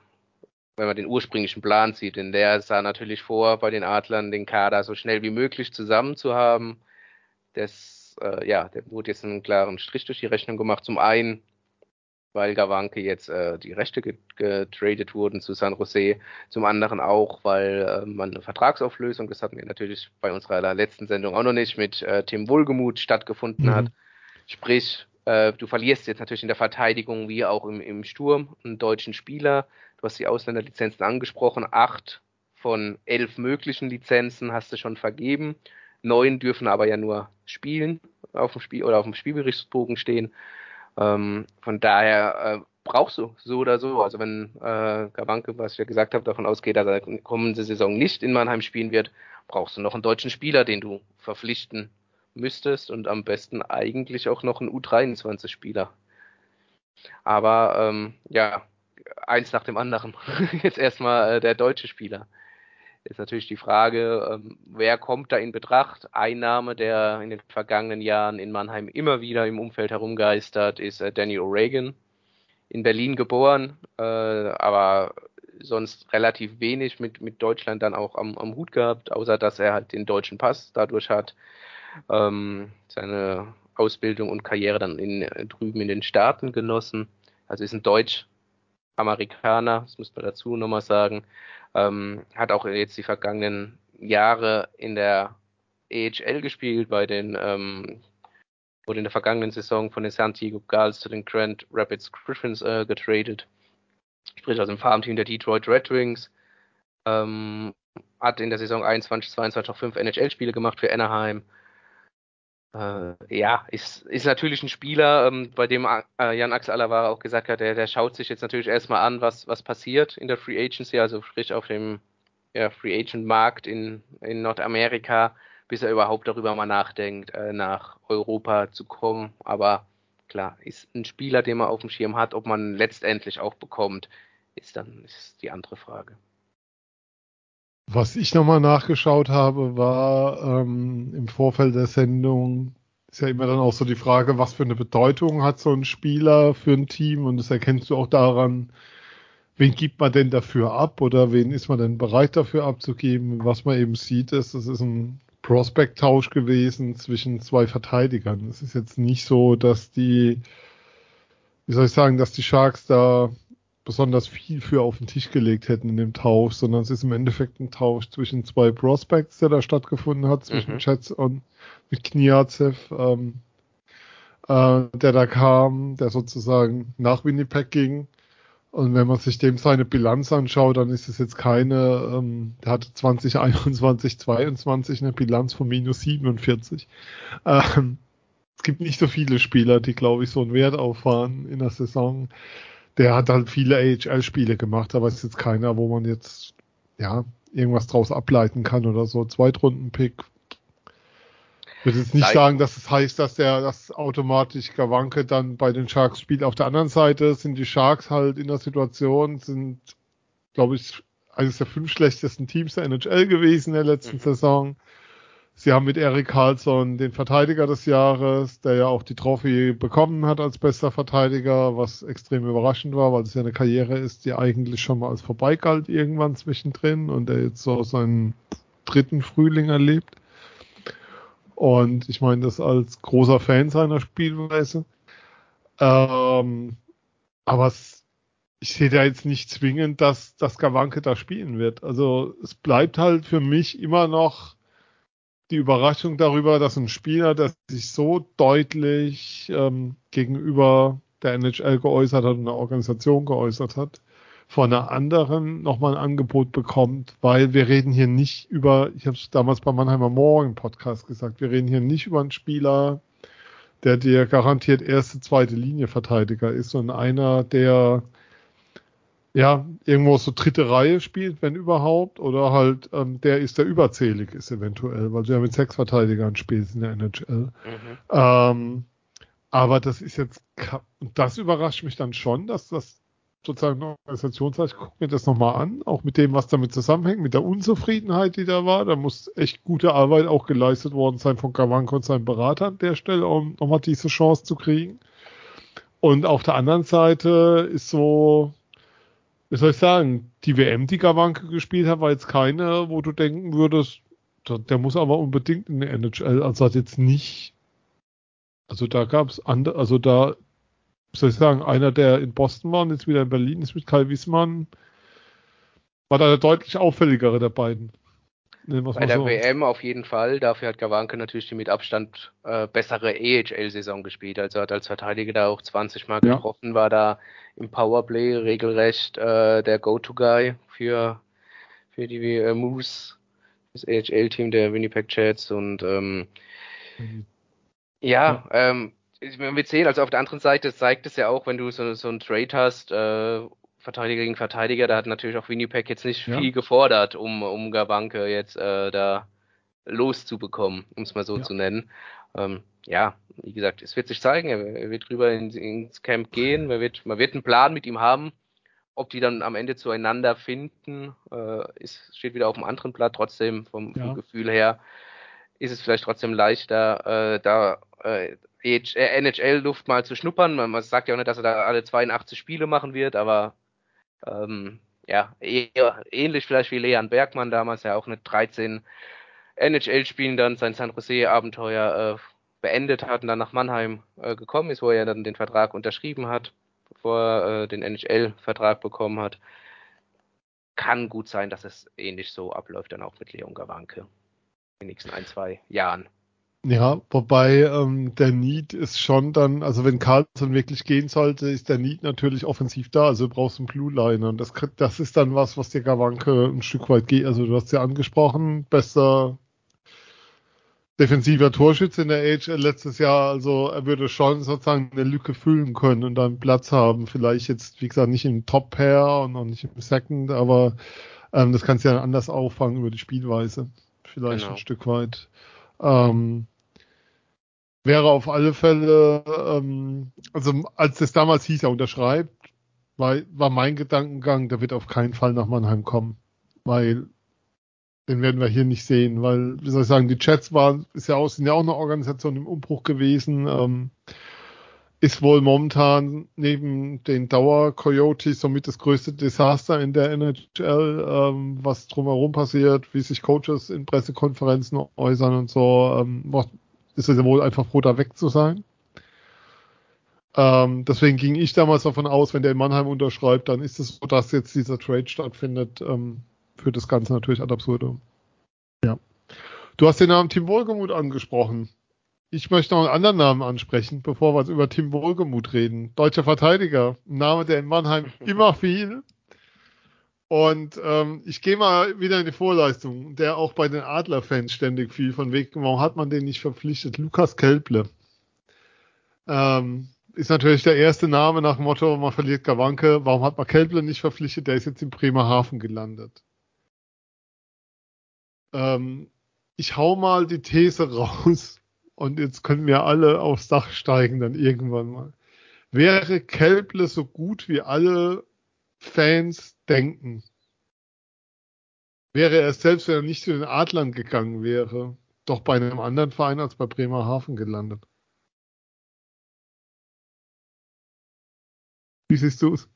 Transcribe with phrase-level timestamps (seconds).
[0.75, 4.45] wenn man den ursprünglichen Plan sieht, denn der sah natürlich vor, bei den Adlern den
[4.47, 6.81] Kader so schnell wie möglich zusammen zu haben.
[7.53, 10.85] Das, äh, ja, der wurde jetzt einen klaren Strich durch die Rechnung gemacht.
[10.85, 11.43] Zum einen
[12.37, 16.17] weil Gawanke jetzt äh, die Rechte getradet wurden zu San Jose.
[16.49, 21.07] Zum anderen auch, weil äh, man eine Vertragsauflösung, das hatten wir natürlich bei unserer letzten
[21.07, 23.75] Sendung auch noch nicht, mit äh, Tim Wohlgemuth stattgefunden mhm.
[23.75, 23.85] hat.
[24.45, 28.77] Sprich, äh, du verlierst jetzt natürlich in der Verteidigung wie auch im, im Sturm einen
[28.77, 29.67] deutschen Spieler.
[29.97, 31.65] Du hast die Ausländerlizenzen angesprochen.
[31.71, 32.21] Acht
[32.53, 35.55] von elf möglichen Lizenzen hast du schon vergeben.
[36.03, 37.99] Neun dürfen aber ja nur spielen
[38.33, 40.31] auf dem Spiel oder auf dem Spielberichtsbogen stehen.
[40.97, 44.01] Ähm, von daher äh, brauchst du so oder so.
[44.01, 48.23] Also wenn äh, Gawanke, was ja gesagt habe, davon ausgeht, dass er kommende Saison nicht
[48.23, 49.11] in Mannheim spielen wird,
[49.47, 51.89] brauchst du noch einen deutschen Spieler, den du verpflichten
[52.33, 55.91] müsstest und am besten eigentlich auch noch einen U23-Spieler.
[57.23, 58.63] Aber ähm, ja,
[59.25, 60.15] eins nach dem anderen.
[60.63, 62.27] Jetzt erstmal äh, der deutsche Spieler.
[63.09, 66.09] Ist natürlich die Frage, ähm, wer kommt da in Betracht?
[66.13, 70.99] Ein Name, der in den vergangenen Jahren in Mannheim immer wieder im Umfeld herumgeistert, ist
[70.99, 71.93] äh, Danny O'Regan.
[72.69, 75.15] In Berlin geboren, äh, aber
[75.61, 79.71] sonst relativ wenig mit, mit Deutschland dann auch am, am Hut gehabt, außer dass er
[79.71, 81.33] halt den deutschen Pass dadurch hat.
[82.09, 87.07] Ähm, seine Ausbildung und Karriere dann in, drüben in den Staaten genossen.
[87.47, 87.83] Also ist ein
[88.97, 91.23] Deutsch-Amerikaner, das muss man dazu nochmal sagen.
[91.73, 95.35] Ähm, hat auch jetzt die vergangenen Jahre in der
[95.89, 98.01] EHL gespielt, bei den ähm,
[98.85, 102.61] wurde in der vergangenen Saison von den San Diego Gulls zu den Grand Rapids Griffins
[102.61, 103.47] äh, getradet.
[104.35, 106.31] Sprich aus dem Farmteam der Detroit Red Wings.
[107.05, 107.73] Ähm,
[108.19, 111.43] hat in der Saison 21, 22 noch fünf NHL-Spiele gemacht für Anaheim.
[112.73, 115.85] Äh, ja, ist, ist natürlich ein Spieler, ähm, bei dem
[116.19, 119.21] äh, Jan Axel Alavara auch gesagt hat, der, der schaut sich jetzt natürlich erstmal an,
[119.21, 121.99] was, was passiert in der Free Agency, also sprich auf dem
[122.53, 125.35] ja, Free Agent Markt in, in Nordamerika,
[125.67, 129.33] bis er überhaupt darüber mal nachdenkt, äh, nach Europa zu kommen.
[129.43, 129.87] Aber
[130.27, 134.09] klar, ist ein Spieler, den man auf dem Schirm hat, ob man letztendlich auch bekommt,
[134.55, 136.17] ist dann ist die andere Frage.
[137.89, 142.75] Was ich nochmal nachgeschaut habe, war ähm, im Vorfeld der Sendung,
[143.09, 145.85] ist ja immer dann auch so die Frage, was für eine Bedeutung hat so ein
[145.85, 148.71] Spieler für ein Team und das erkennst du auch daran,
[149.55, 153.45] wen gibt man denn dafür ab oder wen ist man denn bereit dafür abzugeben?
[153.45, 158.49] Was man eben sieht, ist, das ist ein Prospect-Tausch gewesen zwischen zwei Verteidigern.
[158.49, 160.41] Es ist jetzt nicht so, dass die,
[161.67, 163.29] wie soll ich sagen, dass die Sharks da
[163.87, 167.13] besonders viel für auf den Tisch gelegt hätten in dem Tausch, sondern es ist im
[167.13, 170.79] Endeffekt ein Tausch zwischen zwei Prospects, der da stattgefunden hat, zwischen mhm.
[170.79, 171.41] Chats und
[171.89, 173.35] mit Kniazev, ähm,
[174.49, 178.07] äh, der da kam, der sozusagen nach Winnipeg ging.
[178.71, 182.73] Und wenn man sich dem seine Bilanz anschaut, dann ist es jetzt keine, ähm, der
[182.73, 186.89] hatte 2021, 22 eine Bilanz von minus 47.
[187.45, 187.99] Ähm,
[188.57, 191.69] es gibt nicht so viele Spieler, die, glaube ich, so einen Wert auffahren in der
[191.69, 192.27] Saison
[192.97, 196.53] der hat halt viele AHL-Spiele gemacht, aber ist jetzt keiner, wo man jetzt
[196.97, 199.25] ja irgendwas draus ableiten kann oder so.
[199.25, 200.13] Zweitrunden-Pick.
[201.79, 202.33] Ich würde jetzt nicht Nein.
[202.33, 206.43] sagen, dass es heißt, dass der das automatisch Gawanke dann bei den Sharks spielt.
[206.43, 209.79] Auf der anderen Seite sind die Sharks halt in der Situation, sind,
[210.53, 214.21] glaube ich, eines der fünf schlechtesten Teams der NHL gewesen in der letzten mhm.
[214.21, 214.75] Saison.
[215.59, 220.23] Sie haben mit Eric Carlson den Verteidiger des Jahres, der ja auch die Trophy bekommen
[220.27, 224.33] hat als bester Verteidiger, was extrem überraschend war, weil es ja eine Karriere ist, die
[224.33, 228.35] eigentlich schon mal als vorbei galt irgendwann zwischendrin und der jetzt so seinen
[228.85, 230.17] dritten Frühling erlebt.
[231.55, 234.85] Und ich meine das als großer Fan seiner Spielweise.
[235.79, 236.77] Ähm,
[237.45, 238.05] aber es,
[238.59, 241.83] ich sehe da jetzt nicht zwingend, dass, dass Gawanke da spielen wird.
[241.83, 244.56] Also es bleibt halt für mich immer noch
[245.51, 252.23] die Überraschung darüber, dass ein Spieler, der sich so deutlich ähm, gegenüber der NHL geäußert
[252.25, 254.01] hat und der Organisation geäußert hat,
[254.47, 259.17] von einer anderen nochmal ein Angebot bekommt, weil wir reden hier nicht über, ich habe
[259.17, 263.01] es damals beim Mannheimer Morgen Podcast gesagt, wir reden hier nicht über einen Spieler,
[263.83, 268.03] der dir garantiert erste, zweite Linie Verteidiger ist, sondern einer, der
[269.33, 274.33] ja, irgendwo so dritte Reihe spielt, wenn überhaupt, oder halt ähm, der ist, der überzählig
[274.33, 277.51] ist eventuell, weil du ja mit sechs Verteidigern spielst in der NHL.
[277.51, 277.51] Mhm.
[278.11, 278.83] Ähm,
[279.51, 280.41] aber das ist jetzt,
[281.13, 283.01] das überrascht mich dann schon, dass das
[283.45, 286.73] sozusagen eine Organisation sagt, ich gucke mir das nochmal an, auch mit dem, was damit
[286.73, 288.85] zusammenhängt, mit der Unzufriedenheit, die da war.
[288.85, 292.77] Da muss echt gute Arbeit auch geleistet worden sein von Gawanko und seinem Berater an
[292.77, 294.99] der Stelle, um nochmal diese Chance zu kriegen.
[295.99, 298.53] Und auf der anderen Seite ist so,
[299.49, 303.11] wie soll ich sagen, die WM, die Gawanke gespielt hat, war jetzt keine, wo du
[303.11, 304.01] denken würdest,
[304.47, 306.43] der, der muss aber unbedingt in der NHL.
[306.43, 307.53] Also hat jetzt nicht,
[308.67, 310.35] also da gab es andere, also da,
[311.11, 313.75] wie soll ich sagen, einer, der in Boston war und jetzt wieder in Berlin ist
[313.75, 314.67] mit Kai Wiesmann,
[316.09, 317.91] war da der deutlich auffälligere der beiden.
[318.67, 319.25] Bei der so.
[319.25, 320.41] WM auf jeden Fall.
[320.41, 324.39] Dafür hat Gawanke natürlich die mit Abstand äh, bessere EHL-Saison gespielt.
[324.39, 326.73] Also hat als Verteidiger da auch 20 Mal getroffen, ja.
[326.73, 327.19] war da
[327.55, 331.21] im Powerplay regelrecht äh, der Go-To-Guy für,
[331.91, 333.15] für die äh, Moose,
[333.71, 336.27] das AHL-Team der Winnipeg Jets und ähm,
[336.97, 337.25] mhm.
[338.01, 338.69] ja, ja.
[338.69, 341.93] Ähm, wir zählen, also auf der anderen Seite zeigt es ja auch, wenn du so,
[341.93, 343.39] so einen Trade hast, äh,
[343.87, 346.37] Verteidiger gegen Verteidiger, da hat natürlich auch Winnipeg jetzt nicht ja.
[346.37, 349.29] viel gefordert, um, um Gabanke jetzt äh, da
[349.85, 351.43] loszubekommen, um es mal so ja.
[351.43, 351.89] zu nennen.
[352.35, 356.67] Ähm, ja, wie gesagt, es wird sich zeigen, er, wird rüber in, ins Camp gehen,
[356.67, 358.33] man wird, man wird einen Plan mit ihm haben.
[358.93, 363.15] Ob die dann am Ende zueinander finden, äh, ist, steht wieder auf einem anderen Blatt.
[363.15, 364.03] Trotzdem vom, ja.
[364.03, 364.81] vom Gefühl her
[365.59, 370.55] ist es vielleicht trotzdem leichter, äh, da äh, NHL-Luft mal zu schnuppern.
[370.55, 373.55] Man, man sagt ja auch nicht, dass er da alle 82 Spiele machen wird, aber
[374.25, 378.81] ähm, ja, ähnlich vielleicht wie Leon Bergmann damals, ja auch mit 13
[379.55, 382.21] NHL-Spielen dann sein San Jose-Abenteuer äh,
[382.61, 386.27] beendet hat und dann nach Mannheim äh, gekommen ist, wo er dann den Vertrag unterschrieben
[386.27, 386.53] hat,
[386.89, 389.39] bevor er äh, den NHL-Vertrag bekommen hat.
[390.75, 394.07] Kann gut sein, dass es ähnlich so abläuft dann auch mit Leon Gawanke in
[394.81, 396.07] den nächsten ein, zwei Jahren.
[396.65, 401.69] Ja, wobei ähm, der Need ist schon dann, also wenn Carlson wirklich gehen sollte, ist
[401.69, 403.05] der Need natürlich offensiv da.
[403.05, 404.29] Also du brauchst einen Blue Liner.
[404.29, 407.25] Und das, das ist dann was, was dir Gawanke ein Stück weit geht.
[407.25, 409.37] Also du hast ja angesprochen, besser
[410.99, 413.29] defensiver Torschütze in der AHL letztes Jahr.
[413.29, 417.07] Also er würde schon sozusagen eine Lücke füllen können und dann Platz haben.
[417.07, 420.75] Vielleicht jetzt, wie gesagt, nicht im Top-Pair und auch nicht im Second, aber
[421.33, 423.69] ähm, das kannst du ja anders auffangen über die Spielweise.
[424.03, 424.55] Vielleicht genau.
[424.55, 425.29] ein Stück weit.
[425.81, 426.47] Ähm,
[427.83, 432.33] wäre auf alle Fälle, ähm, also als es damals hieß, er unterschreibt,
[432.97, 436.17] war, war mein Gedankengang, der wird auf keinen Fall nach Mannheim kommen.
[436.63, 437.07] Weil
[438.07, 441.07] den werden wir hier nicht sehen, weil, wie soll ich sagen, die Chats waren, ist
[441.07, 443.91] ja auch, sind ja auch eine Organisation im Umbruch gewesen, ähm,
[444.99, 451.59] ist wohl momentan neben den Dauer Coyotes somit das größte Desaster in der NHL, ähm,
[451.61, 456.33] was drumherum passiert, wie sich Coaches in Pressekonferenzen äußern und so, ähm,
[456.95, 458.63] ist es wohl einfach froh, da weg zu sein.
[460.35, 463.97] Ähm, deswegen ging ich damals davon aus, wenn der in Mannheim unterschreibt, dann ist es
[463.97, 465.81] so, dass jetzt dieser Trade stattfindet.
[465.81, 466.21] Ähm,
[466.57, 468.01] führt das Ganze natürlich ad absurdum.
[468.83, 468.97] Ja.
[469.77, 471.69] Du hast den Namen Tim Wohlgemuth angesprochen.
[472.29, 475.95] Ich möchte noch einen anderen Namen ansprechen, bevor wir über Tim Wohlgemuth reden.
[475.95, 476.97] Deutscher Verteidiger.
[477.07, 479.03] Ein Name, der in Mannheim immer fiel.
[480.27, 484.93] Und ähm, ich gehe mal wieder in die Vorleistung, der auch bei den Adler-Fans ständig
[484.93, 486.97] fiel, von wegen, warum hat man den nicht verpflichtet?
[486.97, 487.87] Lukas Kelple.
[489.25, 493.47] Ähm, ist natürlich der erste Name nach dem Motto, man verliert Gawanke, warum hat man
[493.47, 494.47] Kelple nicht verpflichtet?
[494.47, 496.23] Der ist jetzt in Bremerhaven gelandet.
[498.51, 499.09] Ähm,
[499.55, 501.61] ich hau mal die These raus
[501.97, 505.13] und jetzt können wir alle aufs Dach steigen dann irgendwann mal.
[505.71, 508.23] Wäre Kelple so gut wie alle
[508.77, 510.23] Fans denken?
[512.13, 516.11] Wäre er selbst, wenn er nicht zu den Adlern gegangen wäre, doch bei einem anderen
[516.11, 517.83] Verein als bei Bremerhaven gelandet?
[522.09, 522.69] Wie siehst du es?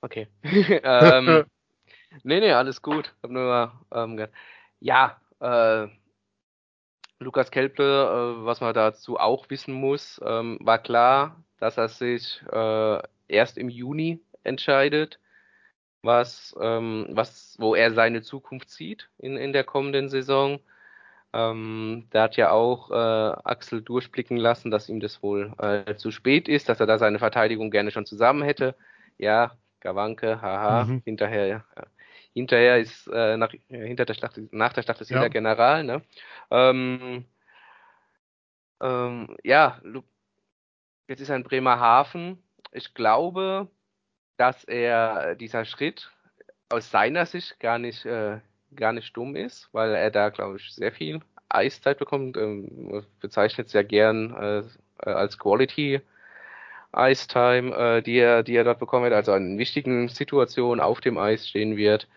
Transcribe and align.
Okay. 0.00 0.26
ähm, 0.42 1.44
nee, 2.24 2.40
nee, 2.40 2.52
alles 2.52 2.82
gut. 2.82 3.14
Hab 3.22 3.30
nur 3.30 3.44
mal, 3.44 3.72
ähm, 3.92 4.26
ja, 4.80 5.20
äh, 5.38 5.88
Lukas 7.22 7.50
Kelple, 7.50 7.84
äh, 7.84 8.44
was 8.44 8.60
man 8.60 8.74
dazu 8.74 9.18
auch 9.18 9.48
wissen 9.50 9.74
muss, 9.74 10.20
ähm, 10.24 10.58
war 10.60 10.78
klar, 10.78 11.42
dass 11.58 11.78
er 11.78 11.88
sich 11.88 12.42
äh, 12.50 13.02
erst 13.28 13.58
im 13.58 13.68
Juni 13.68 14.20
entscheidet, 14.44 15.18
was, 16.02 16.54
ähm, 16.60 17.06
was, 17.10 17.56
wo 17.58 17.74
er 17.74 17.92
seine 17.92 18.22
Zukunft 18.22 18.70
sieht 18.70 19.08
in, 19.18 19.36
in 19.36 19.52
der 19.52 19.64
kommenden 19.64 20.08
Saison. 20.08 20.60
Ähm, 21.32 22.08
der 22.12 22.22
hat 22.22 22.36
ja 22.36 22.50
auch 22.50 22.90
äh, 22.90 22.94
Axel 23.44 23.80
durchblicken 23.80 24.36
lassen, 24.36 24.70
dass 24.70 24.88
ihm 24.88 25.00
das 25.00 25.22
wohl 25.22 25.54
äh, 25.58 25.94
zu 25.94 26.10
spät 26.10 26.48
ist, 26.48 26.68
dass 26.68 26.80
er 26.80 26.86
da 26.86 26.98
seine 26.98 27.18
Verteidigung 27.18 27.70
gerne 27.70 27.90
schon 27.90 28.04
zusammen 28.04 28.42
hätte. 28.42 28.74
Ja, 29.16 29.52
Gawanke, 29.80 30.42
haha, 30.42 30.84
mhm. 30.84 31.02
hinterher 31.04 31.46
ja, 31.46 31.64
hinterher 32.34 32.78
ist 32.78 33.06
äh, 33.08 33.36
nach, 33.36 33.52
hinter 33.68 34.04
der 34.04 34.14
Schlacht, 34.14 34.40
nach 34.52 34.72
der 34.72 34.82
Schlacht 34.82 35.00
ist 35.00 35.10
jeder 35.10 35.22
ja. 35.22 35.28
General, 35.28 35.84
ne? 35.84 36.02
Ähm, 36.50 37.24
ähm, 38.80 39.36
ja, 39.44 39.80
jetzt 41.08 41.20
ist 41.20 41.28
er 41.28 41.36
in 41.36 41.44
Bremerhaven. 41.44 42.42
Ich 42.72 42.94
glaube, 42.94 43.68
dass 44.36 44.64
er 44.64 45.34
dieser 45.36 45.64
Schritt 45.64 46.10
aus 46.68 46.90
seiner 46.90 47.26
Sicht 47.26 47.60
gar 47.60 47.78
nicht, 47.78 48.04
äh, 48.06 48.40
gar 48.74 48.92
nicht 48.92 49.16
dumm 49.16 49.36
ist, 49.36 49.68
weil 49.72 49.94
er 49.94 50.10
da, 50.10 50.30
glaube 50.30 50.56
ich, 50.56 50.74
sehr 50.74 50.92
viel 50.92 51.20
Eiszeit 51.48 51.98
bekommt. 51.98 52.36
Ähm, 52.36 53.04
bezeichnet 53.20 53.68
sehr 53.68 53.84
gern 53.84 54.34
äh, 54.34 54.62
als 54.98 55.38
Quality 55.38 56.00
Ice 56.96 57.26
Time, 57.28 57.74
äh, 57.74 58.02
die 58.02 58.18
er, 58.18 58.42
die 58.42 58.54
er 58.54 58.64
dort 58.64 58.78
bekommen 58.78 59.04
wird, 59.04 59.14
also 59.14 59.34
in 59.34 59.58
wichtigen 59.58 60.08
Situationen 60.08 60.80
auf 60.80 61.00
dem 61.00 61.18
Eis 61.18 61.48
stehen 61.48 61.76
wird 61.76 62.08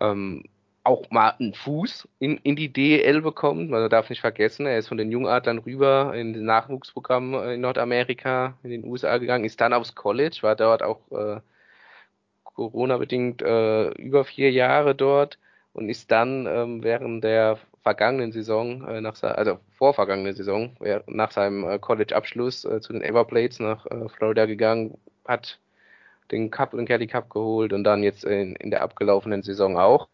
ähm, 0.00 0.44
auch 0.84 1.10
mal 1.10 1.34
einen 1.38 1.54
Fuß 1.54 2.08
in, 2.20 2.38
in 2.38 2.54
die 2.56 2.72
DEL 2.72 3.20
bekommt. 3.22 3.70
Man 3.70 3.90
darf 3.90 4.08
nicht 4.08 4.20
vergessen, 4.20 4.66
er 4.66 4.78
ist 4.78 4.88
von 4.88 4.98
den 4.98 5.10
Jungadlern 5.10 5.58
rüber 5.58 6.12
in 6.14 6.32
den 6.32 6.44
Nachwuchsprogramm 6.44 7.34
in 7.50 7.60
Nordamerika, 7.60 8.56
in 8.62 8.70
den 8.70 8.84
USA 8.84 9.18
gegangen, 9.18 9.44
ist 9.44 9.60
dann 9.60 9.72
aufs 9.72 9.94
College, 9.94 10.38
war 10.42 10.54
dort 10.54 10.82
auch 10.82 11.00
äh, 11.10 11.40
Corona-bedingt 12.44 13.42
äh, 13.42 13.88
über 13.94 14.24
vier 14.24 14.50
Jahre 14.52 14.94
dort 14.94 15.38
und 15.72 15.88
ist 15.88 16.10
dann 16.10 16.46
ähm, 16.46 16.82
während 16.84 17.24
der 17.24 17.58
vergangenen 17.86 18.32
Saison, 18.32 18.84
äh, 18.88 19.00
nach, 19.00 19.22
also 19.22 19.60
vorvergangenen 19.70 20.34
Saison, 20.34 20.76
nach 21.06 21.30
seinem 21.30 21.62
äh, 21.68 21.78
College-Abschluss 21.78 22.64
äh, 22.64 22.80
zu 22.80 22.92
den 22.92 23.00
Everblades 23.00 23.60
nach 23.60 23.86
äh, 23.86 24.08
Florida 24.08 24.46
gegangen, 24.46 24.98
hat 25.24 25.60
den 26.32 26.50
Cup 26.50 26.74
und 26.74 26.86
Kelly 26.86 27.06
Cup 27.06 27.30
geholt 27.30 27.72
und 27.72 27.84
dann 27.84 28.02
jetzt 28.02 28.24
in, 28.24 28.56
in 28.56 28.72
der 28.72 28.82
abgelaufenen 28.82 29.44
Saison 29.44 29.76
auch. 29.76 30.08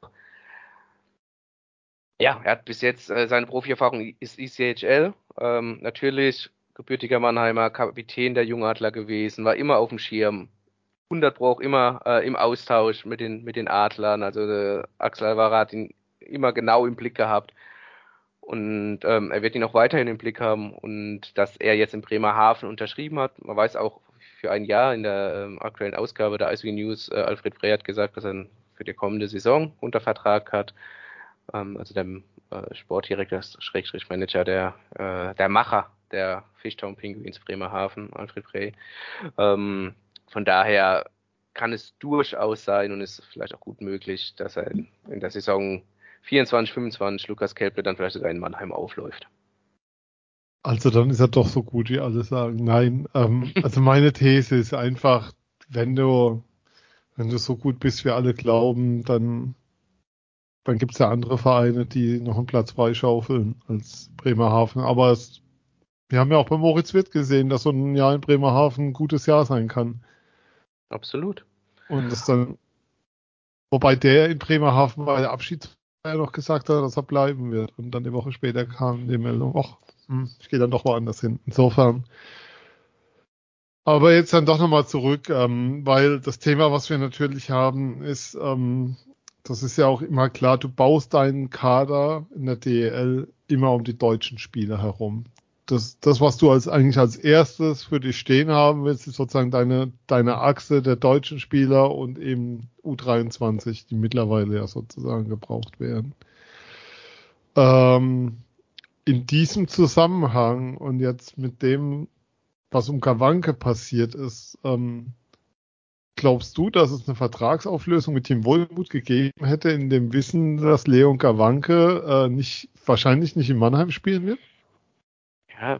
Ja, 2.20 2.42
er 2.44 2.52
hat 2.52 2.66
bis 2.66 2.82
jetzt 2.82 3.10
äh, 3.10 3.26
seine 3.26 3.46
Profierfahrung 3.46 4.14
ist 4.20 4.38
ECHL. 4.38 5.14
Ähm, 5.40 5.78
natürlich 5.80 6.50
gebürtiger 6.74 7.20
Mannheimer, 7.20 7.70
Kapitän 7.70 8.34
der 8.34 8.44
Jungadler 8.44 8.92
gewesen, 8.92 9.46
war 9.46 9.56
immer 9.56 9.78
auf 9.78 9.88
dem 9.88 9.98
Schirm. 9.98 10.50
100 11.08 11.34
Pro 11.34 11.46
auch 11.46 11.60
immer 11.60 12.02
äh, 12.04 12.26
im 12.26 12.36
Austausch 12.36 13.06
mit 13.06 13.20
den, 13.20 13.44
mit 13.44 13.56
den 13.56 13.68
Adlern. 13.68 14.22
Also 14.22 14.42
äh, 14.42 14.82
Axel 14.98 15.28
Alvara 15.28 15.60
hat 15.60 15.72
ihn 15.72 15.94
immer 16.26 16.52
genau 16.52 16.86
im 16.86 16.96
Blick 16.96 17.14
gehabt. 17.14 17.54
Und 18.40 19.00
ähm, 19.04 19.30
er 19.30 19.42
wird 19.42 19.54
ihn 19.54 19.62
auch 19.62 19.74
weiterhin 19.74 20.08
im 20.08 20.18
Blick 20.18 20.40
haben. 20.40 20.72
Und 20.74 21.36
dass 21.38 21.56
er 21.56 21.76
jetzt 21.76 21.94
in 21.94 22.02
Bremerhaven 22.02 22.68
unterschrieben 22.68 23.18
hat, 23.18 23.42
man 23.44 23.56
weiß 23.56 23.76
auch 23.76 24.00
für 24.40 24.50
ein 24.50 24.64
Jahr 24.64 24.94
in 24.94 25.04
der 25.04 25.44
ähm, 25.46 25.62
aktuellen 25.62 25.94
Ausgabe 25.94 26.38
der 26.38 26.52
ISW 26.52 26.72
News. 26.72 27.08
Äh, 27.08 27.16
Alfred 27.16 27.54
Frey 27.54 27.70
hat 27.70 27.84
gesagt, 27.84 28.16
dass 28.16 28.24
er 28.24 28.46
für 28.74 28.84
die 28.84 28.94
kommende 28.94 29.28
Saison 29.28 29.72
unter 29.80 30.00
Vertrag 30.00 30.52
hat. 30.52 30.74
Ähm, 31.54 31.76
also 31.76 31.94
der 31.94 32.04
äh, 32.50 32.74
Sportdirektor, 32.74 33.40
Schrägstrich 33.42 34.08
Manager, 34.08 34.44
der, 34.44 34.74
äh, 34.96 35.34
der 35.36 35.48
Macher 35.48 35.90
der 36.10 36.44
Fishtown 36.56 36.96
Penguins 36.96 37.38
Bremerhaven, 37.38 38.12
Alfred 38.12 38.44
Frey. 38.44 38.72
Ähm, 39.38 39.94
von 40.28 40.44
daher 40.44 41.06
kann 41.54 41.72
es 41.72 41.96
durchaus 41.98 42.64
sein 42.64 42.92
und 42.92 43.00
ist 43.00 43.24
vielleicht 43.32 43.54
auch 43.54 43.60
gut 43.60 43.80
möglich, 43.80 44.34
dass 44.36 44.56
er 44.56 44.70
in 44.70 44.88
der 45.20 45.30
Saison 45.30 45.82
24, 46.22 46.72
25 46.72 47.28
Lukas 47.28 47.54
Kelpe 47.54 47.82
dann 47.82 47.96
vielleicht 47.96 48.14
sogar 48.14 48.30
in 48.30 48.38
Mannheim 48.38 48.72
aufläuft. 48.72 49.28
Also 50.62 50.90
dann 50.90 51.10
ist 51.10 51.20
er 51.20 51.28
doch 51.28 51.48
so 51.48 51.62
gut, 51.62 51.90
wie 51.90 51.98
alle 51.98 52.22
sagen. 52.22 52.64
Nein, 52.64 53.08
ähm, 53.14 53.52
also 53.62 53.80
meine 53.80 54.12
These 54.12 54.56
ist 54.56 54.74
einfach, 54.74 55.32
wenn 55.68 55.96
du, 55.96 56.44
wenn 57.16 57.30
du 57.30 57.38
so 57.38 57.56
gut 57.56 57.80
bist, 57.80 58.04
wie 58.04 58.10
alle 58.10 58.32
glauben, 58.32 59.02
dann, 59.02 59.56
dann 60.62 60.78
gibt 60.78 60.92
es 60.92 60.98
ja 60.98 61.10
andere 61.10 61.36
Vereine, 61.36 61.84
die 61.84 62.20
noch 62.20 62.36
einen 62.36 62.46
Platz 62.46 62.70
freischaufeln 62.70 63.60
als 63.66 64.10
Bremerhaven. 64.16 64.82
Aber 64.82 65.10
es, 65.10 65.42
wir 66.08 66.20
haben 66.20 66.30
ja 66.30 66.36
auch 66.36 66.48
bei 66.48 66.56
Moritz 66.56 66.94
Wirt 66.94 67.10
gesehen, 67.10 67.48
dass 67.48 67.64
so 67.64 67.70
ein 67.70 67.96
Jahr 67.96 68.14
in 68.14 68.20
Bremerhaven 68.20 68.88
ein 68.88 68.92
gutes 68.92 69.26
Jahr 69.26 69.44
sein 69.44 69.66
kann. 69.66 70.04
Absolut. 70.90 71.44
Und 71.88 72.12
das 72.12 72.24
dann, 72.24 72.56
wobei 73.70 73.96
der 73.96 74.30
in 74.30 74.38
Bremerhaven 74.38 75.06
bei 75.06 75.20
der 75.20 75.32
Abschiedsfeier 76.04 76.18
noch 76.20 76.32
gesagt 76.32 76.68
hat, 76.68 76.82
dass 76.82 76.96
er 76.96 77.04
bleiben 77.04 77.52
wird. 77.52 77.72
Und 77.78 77.92
dann 77.92 78.02
die 78.02 78.12
Woche 78.12 78.32
später 78.32 78.66
kam 78.66 79.06
die 79.06 79.18
Meldung, 79.18 79.54
ach, 79.56 79.76
hm, 80.08 80.28
ich 80.40 80.48
gehe 80.48 80.58
dann 80.58 80.70
doch 80.72 80.84
woanders 80.84 81.20
hin. 81.20 81.38
Insofern. 81.46 82.04
Aber 83.84 84.12
jetzt 84.12 84.32
dann 84.32 84.46
doch 84.46 84.58
nochmal 84.58 84.86
zurück, 84.86 85.28
ähm, 85.30 85.86
weil 85.86 86.20
das 86.20 86.40
Thema, 86.40 86.72
was 86.72 86.90
wir 86.90 86.98
natürlich 86.98 87.50
haben, 87.50 88.02
ist, 88.02 88.34
ähm, 88.34 88.96
das 89.44 89.62
ist 89.62 89.76
ja 89.76 89.86
auch 89.86 90.02
immer 90.02 90.28
klar, 90.28 90.58
du 90.58 90.68
baust 90.68 91.14
deinen 91.14 91.50
Kader 91.50 92.26
in 92.34 92.46
der 92.46 92.56
DEL 92.56 93.32
immer 93.48 93.72
um 93.72 93.84
die 93.84 93.96
deutschen 93.96 94.38
Spieler 94.38 94.82
herum. 94.82 95.24
Das, 95.66 96.00
das, 96.00 96.20
was 96.20 96.38
du 96.38 96.50
als 96.50 96.66
eigentlich 96.66 96.98
als 96.98 97.16
erstes 97.16 97.84
für 97.84 98.00
dich 98.00 98.18
stehen 98.18 98.50
haben 98.50 98.84
willst, 98.84 99.06
ist 99.06 99.16
sozusagen 99.16 99.50
deine, 99.50 99.92
deine 100.06 100.38
Achse 100.38 100.82
der 100.82 100.96
deutschen 100.96 101.38
Spieler 101.38 101.94
und 101.94 102.18
eben 102.18 102.68
U23, 102.84 103.86
die 103.86 103.94
mittlerweile 103.94 104.56
ja 104.56 104.66
sozusagen 104.66 105.28
gebraucht 105.28 105.78
werden. 105.78 106.14
Ähm, 107.54 108.38
in 109.04 109.26
diesem 109.26 109.68
Zusammenhang 109.68 110.76
und 110.76 111.00
jetzt 111.00 111.38
mit 111.38 111.62
dem, 111.62 112.08
was 112.70 112.88
um 112.88 113.00
Gawanke 113.00 113.52
passiert 113.52 114.14
ist, 114.14 114.58
ähm, 114.64 115.12
glaubst 116.16 116.56
du, 116.56 116.70
dass 116.70 116.90
es 116.90 117.08
eine 117.08 117.16
Vertragsauflösung 117.16 118.14
mit 118.14 118.24
Team 118.24 118.44
Wohlmut 118.44 118.90
gegeben 118.90 119.44
hätte, 119.44 119.70
in 119.70 119.90
dem 119.90 120.12
Wissen, 120.12 120.56
dass 120.56 120.86
Leon 120.86 121.18
Gawanke 121.18 122.04
äh, 122.06 122.28
nicht, 122.28 122.68
wahrscheinlich 122.86 123.36
nicht 123.36 123.50
in 123.50 123.58
Mannheim 123.58 123.90
spielen 123.90 124.26
wird? 124.26 124.38
Ja, 125.62 125.78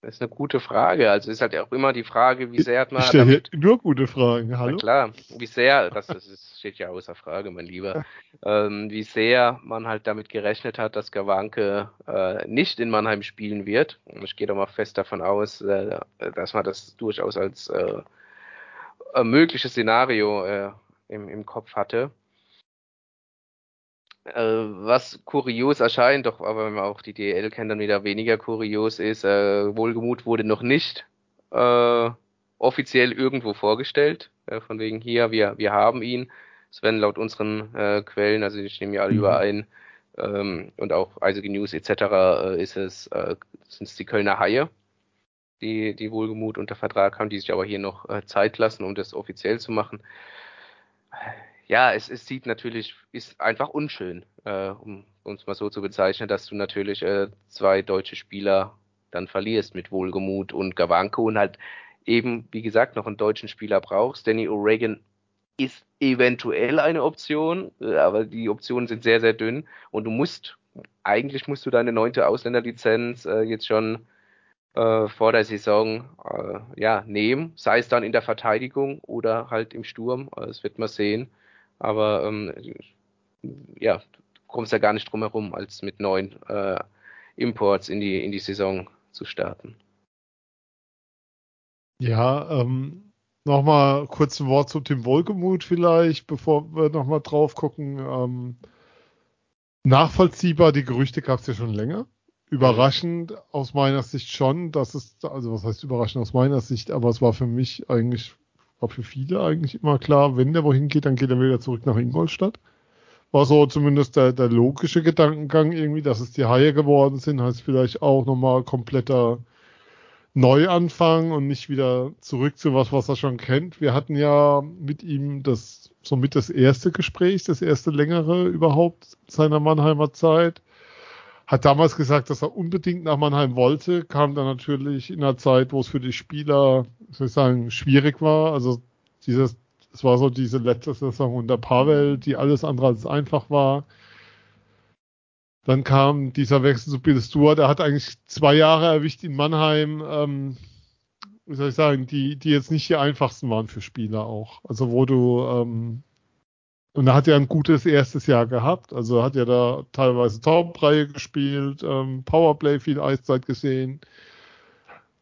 das 0.00 0.16
ist 0.16 0.22
eine 0.22 0.30
gute 0.30 0.58
Frage. 0.58 1.10
Also 1.10 1.30
ist 1.30 1.42
halt 1.42 1.54
auch 1.54 1.70
immer 1.70 1.92
die 1.92 2.02
Frage, 2.02 2.50
wie 2.50 2.60
sehr 2.60 2.80
hat 2.80 2.90
man. 2.90 3.02
Ich 3.02 3.10
hier 3.10 3.42
nur 3.52 3.78
gute 3.78 4.08
Fragen, 4.08 4.58
hallo? 4.58 4.72
Na 4.72 4.76
klar, 4.78 5.12
wie 5.38 5.46
sehr, 5.46 5.90
das, 5.90 6.08
das 6.08 6.26
ist, 6.26 6.58
steht 6.58 6.78
ja 6.78 6.88
außer 6.88 7.14
Frage, 7.14 7.50
mein 7.50 7.66
Lieber, 7.66 8.04
ähm, 8.44 8.90
wie 8.90 9.04
sehr 9.04 9.60
man 9.62 9.86
halt 9.86 10.06
damit 10.06 10.28
gerechnet 10.28 10.78
hat, 10.78 10.96
dass 10.96 11.12
Gawanke 11.12 11.90
äh, 12.08 12.48
nicht 12.48 12.80
in 12.80 12.90
Mannheim 12.90 13.22
spielen 13.22 13.66
wird. 13.66 14.00
Und 14.06 14.24
ich 14.24 14.34
gehe 14.34 14.46
doch 14.46 14.56
mal 14.56 14.66
fest 14.66 14.98
davon 14.98 15.20
aus, 15.20 15.60
äh, 15.60 16.00
dass 16.34 16.54
man 16.54 16.64
das 16.64 16.96
durchaus 16.96 17.36
als 17.36 17.68
äh, 17.68 18.02
mögliches 19.22 19.72
Szenario 19.72 20.44
äh, 20.46 20.70
im, 21.08 21.28
im 21.28 21.46
Kopf 21.46 21.74
hatte. 21.74 22.10
Äh, 24.24 24.34
was 24.34 25.20
kurios 25.24 25.80
erscheint, 25.80 26.26
doch 26.26 26.40
aber 26.40 26.66
wenn 26.66 26.74
man 26.74 26.84
auch 26.84 27.02
die 27.02 27.12
DL 27.12 27.50
kennt, 27.50 27.70
dann 27.70 27.80
wieder 27.80 28.04
weniger 28.04 28.38
kurios 28.38 29.00
ist, 29.00 29.24
äh, 29.24 29.76
Wohlgemut 29.76 30.26
wurde 30.26 30.44
noch 30.44 30.62
nicht 30.62 31.06
äh, 31.50 32.10
offiziell 32.58 33.12
irgendwo 33.12 33.52
vorgestellt. 33.52 34.30
Äh, 34.46 34.60
von 34.60 34.78
wegen 34.78 35.00
hier, 35.00 35.32
wir, 35.32 35.58
wir 35.58 35.72
haben 35.72 36.02
ihn. 36.02 36.30
Es 36.70 36.82
werden 36.82 37.00
laut 37.00 37.18
unseren 37.18 37.74
äh, 37.74 38.02
Quellen, 38.02 38.44
also 38.44 38.58
ich 38.58 38.80
nehme 38.80 38.94
ja 38.94 39.02
alle 39.02 39.12
mhm. 39.12 39.18
überein, 39.18 39.66
ähm, 40.18 40.72
und 40.76 40.92
auch 40.92 41.20
Eisige 41.20 41.50
News 41.50 41.74
etc. 41.74 41.90
Äh, 41.90 42.62
ist 42.62 42.76
es, 42.76 43.08
äh, 43.08 43.36
sind 43.68 43.88
es 43.88 43.96
die 43.96 44.04
Kölner 44.04 44.38
Haie, 44.38 44.70
die, 45.60 45.94
die 45.96 46.12
Wohlgemut 46.12 46.58
unter 46.58 46.76
Vertrag 46.76 47.18
haben, 47.18 47.30
die 47.30 47.40
sich 47.40 47.52
aber 47.52 47.64
hier 47.64 47.80
noch 47.80 48.08
äh, 48.08 48.24
Zeit 48.24 48.58
lassen, 48.58 48.84
um 48.84 48.94
das 48.94 49.14
offiziell 49.14 49.58
zu 49.60 49.72
machen 49.72 50.00
ja, 51.72 51.94
es, 51.94 52.10
es 52.10 52.26
sieht 52.26 52.44
natürlich, 52.44 52.94
ist 53.12 53.40
einfach 53.40 53.70
unschön, 53.70 54.26
äh, 54.44 54.68
um 54.68 55.06
uns 55.22 55.46
mal 55.46 55.54
so 55.54 55.70
zu 55.70 55.80
bezeichnen, 55.80 56.28
dass 56.28 56.44
du 56.44 56.54
natürlich 56.54 57.00
äh, 57.02 57.28
zwei 57.48 57.80
deutsche 57.80 58.14
Spieler 58.14 58.76
dann 59.10 59.26
verlierst 59.26 59.74
mit 59.74 59.90
Wohlgemut 59.90 60.52
und 60.52 60.76
Gawanke 60.76 61.22
und 61.22 61.38
halt 61.38 61.58
eben, 62.04 62.46
wie 62.50 62.60
gesagt, 62.60 62.94
noch 62.94 63.06
einen 63.06 63.16
deutschen 63.16 63.48
Spieler 63.48 63.80
brauchst. 63.80 64.26
Danny 64.26 64.48
O'Regan 64.48 65.00
ist 65.56 65.86
eventuell 65.98 66.78
eine 66.78 67.02
Option, 67.02 67.72
äh, 67.80 67.96
aber 67.96 68.26
die 68.26 68.50
Optionen 68.50 68.86
sind 68.86 69.02
sehr, 69.02 69.22
sehr 69.22 69.32
dünn 69.32 69.66
und 69.90 70.04
du 70.04 70.10
musst, 70.10 70.58
eigentlich 71.04 71.48
musst 71.48 71.64
du 71.64 71.70
deine 71.70 71.92
neunte 71.92 72.26
Ausländerlizenz 72.28 73.24
äh, 73.24 73.40
jetzt 73.44 73.66
schon 73.66 74.06
äh, 74.74 75.08
vor 75.08 75.32
der 75.32 75.44
Saison 75.46 76.04
äh, 76.22 76.80
ja, 76.82 77.02
nehmen, 77.06 77.54
sei 77.56 77.78
es 77.78 77.88
dann 77.88 78.02
in 78.02 78.12
der 78.12 78.20
Verteidigung 78.20 78.98
oder 78.98 79.48
halt 79.48 79.72
im 79.72 79.84
Sturm, 79.84 80.28
das 80.36 80.62
wird 80.62 80.78
man 80.78 80.88
sehen. 80.88 81.30
Aber 81.82 82.24
ähm, 82.24 82.52
ja, 83.80 83.98
du 83.98 84.40
kommst 84.46 84.70
ja 84.70 84.78
gar 84.78 84.92
nicht 84.92 85.10
drum 85.10 85.22
herum, 85.22 85.52
als 85.52 85.82
mit 85.82 85.98
neuen 85.98 86.40
äh, 86.44 86.78
Imports 87.34 87.88
in 87.88 87.98
die, 88.00 88.24
in 88.24 88.30
die 88.30 88.38
Saison 88.38 88.88
zu 89.10 89.24
starten. 89.24 89.74
Ja, 92.00 92.60
ähm, 92.60 93.12
nochmal 93.44 94.06
kurz 94.06 94.38
ein 94.38 94.46
Wort 94.46 94.68
zu 94.68 94.78
Tim 94.78 95.04
Wolkemuth 95.04 95.64
vielleicht, 95.64 96.28
bevor 96.28 96.72
wir 96.72 96.88
nochmal 96.88 97.20
drauf 97.20 97.56
gucken. 97.56 97.98
Ähm, 97.98 98.56
nachvollziehbar, 99.82 100.70
die 100.70 100.84
Gerüchte 100.84 101.20
gab 101.20 101.40
es 101.40 101.48
ja 101.48 101.54
schon 101.54 101.74
länger. 101.74 102.06
Überraschend 102.48 103.34
aus 103.52 103.74
meiner 103.74 104.04
Sicht 104.04 104.30
schon, 104.30 104.70
dass 104.70 104.94
es, 104.94 105.16
also 105.24 105.52
was 105.52 105.64
heißt 105.64 105.82
überraschend 105.82 106.22
aus 106.22 106.32
meiner 106.32 106.60
Sicht, 106.60 106.92
aber 106.92 107.08
es 107.08 107.20
war 107.20 107.32
für 107.32 107.46
mich 107.46 107.90
eigentlich 107.90 108.36
war 108.82 108.88
für 108.88 109.04
viele 109.04 109.40
eigentlich 109.40 109.80
immer 109.82 109.98
klar, 109.98 110.36
wenn 110.36 110.52
der 110.52 110.64
wohin 110.64 110.88
geht, 110.88 111.06
dann 111.06 111.16
geht 111.16 111.30
er 111.30 111.40
wieder 111.40 111.60
zurück 111.60 111.86
nach 111.86 111.96
Ingolstadt. 111.96 112.58
War 113.30 113.46
so 113.46 113.64
zumindest 113.66 114.16
der, 114.16 114.32
der 114.32 114.48
logische 114.48 115.02
Gedankengang 115.02 115.72
irgendwie, 115.72 116.02
dass 116.02 116.20
es 116.20 116.32
die 116.32 116.44
Haie 116.44 116.74
geworden 116.74 117.18
sind, 117.18 117.40
heißt 117.40 117.62
vielleicht 117.62 118.02
auch 118.02 118.26
nochmal 118.26 118.64
kompletter 118.64 119.38
Neuanfang 120.34 121.30
und 121.30 121.46
nicht 121.46 121.68
wieder 121.70 122.10
zurück 122.20 122.58
zu 122.58 122.74
was, 122.74 122.92
was 122.92 123.08
er 123.08 123.16
schon 123.16 123.36
kennt. 123.36 123.80
Wir 123.80 123.94
hatten 123.94 124.16
ja 124.16 124.62
mit 124.80 125.02
ihm 125.02 125.42
das 125.42 125.90
somit 126.02 126.34
das 126.34 126.50
erste 126.50 126.90
Gespräch, 126.90 127.44
das 127.44 127.62
erste 127.62 127.90
längere 127.90 128.48
überhaupt 128.48 129.16
seiner 129.28 129.60
Mannheimer 129.60 130.12
Zeit. 130.12 130.60
Hat 131.52 131.66
damals 131.66 131.96
gesagt, 131.96 132.30
dass 132.30 132.40
er 132.40 132.56
unbedingt 132.56 133.04
nach 133.04 133.18
Mannheim 133.18 133.56
wollte, 133.56 134.06
kam 134.06 134.34
dann 134.34 134.46
natürlich 134.46 135.10
in 135.10 135.22
einer 135.22 135.36
Zeit, 135.36 135.70
wo 135.74 135.80
es 135.80 135.86
für 135.86 136.00
die 136.00 136.14
Spieler, 136.14 136.86
soll 137.10 137.26
ich 137.26 137.32
sagen, 137.34 137.70
schwierig 137.70 138.22
war. 138.22 138.54
Also 138.54 138.80
dieses, 139.26 139.58
es 139.92 140.02
war 140.02 140.16
so 140.16 140.30
diese 140.30 140.56
letzte 140.56 140.94
Saison 140.94 141.34
unter 141.34 141.58
Pavel, 141.58 142.16
die 142.16 142.36
alles 142.36 142.64
andere 142.64 142.86
als 142.86 143.04
einfach 143.04 143.50
war. 143.50 143.84
Dann 145.64 145.84
kam 145.84 146.32
dieser 146.32 146.62
Wechsel 146.62 146.90
zu 146.90 147.00
Bill 147.02 147.20
Stewart. 147.20 147.58
Er 147.58 147.68
hat 147.68 147.82
eigentlich 147.82 148.14
zwei 148.24 148.54
Jahre 148.54 148.86
erwischt 148.86 149.22
in 149.22 149.36
Mannheim, 149.36 150.02
ähm, 150.08 150.56
wie 151.44 151.56
soll 151.56 151.68
ich 151.68 151.74
sagen, 151.74 152.06
die, 152.06 152.36
die 152.36 152.48
jetzt 152.48 152.70
nicht 152.70 152.88
die 152.88 152.96
einfachsten 152.96 153.50
waren 153.50 153.68
für 153.68 153.82
Spieler 153.82 154.24
auch. 154.24 154.60
Also 154.64 154.90
wo 154.90 155.04
du 155.04 155.42
ähm, 155.42 156.02
und 156.94 157.06
er 157.06 157.14
hat 157.14 157.26
ja 157.26 157.36
ein 157.36 157.48
gutes 157.48 157.86
erstes 157.86 158.26
Jahr 158.26 158.46
gehabt. 158.46 158.92
Also 158.92 159.22
hat 159.22 159.34
ja 159.34 159.44
da 159.44 159.84
teilweise 159.92 160.40
Taubenreihe 160.40 161.08
gespielt, 161.08 161.82
ähm, 161.82 162.22
Powerplay 162.24 162.80
viel 162.80 163.00
Eiszeit 163.00 163.46
gesehen. 163.46 164.00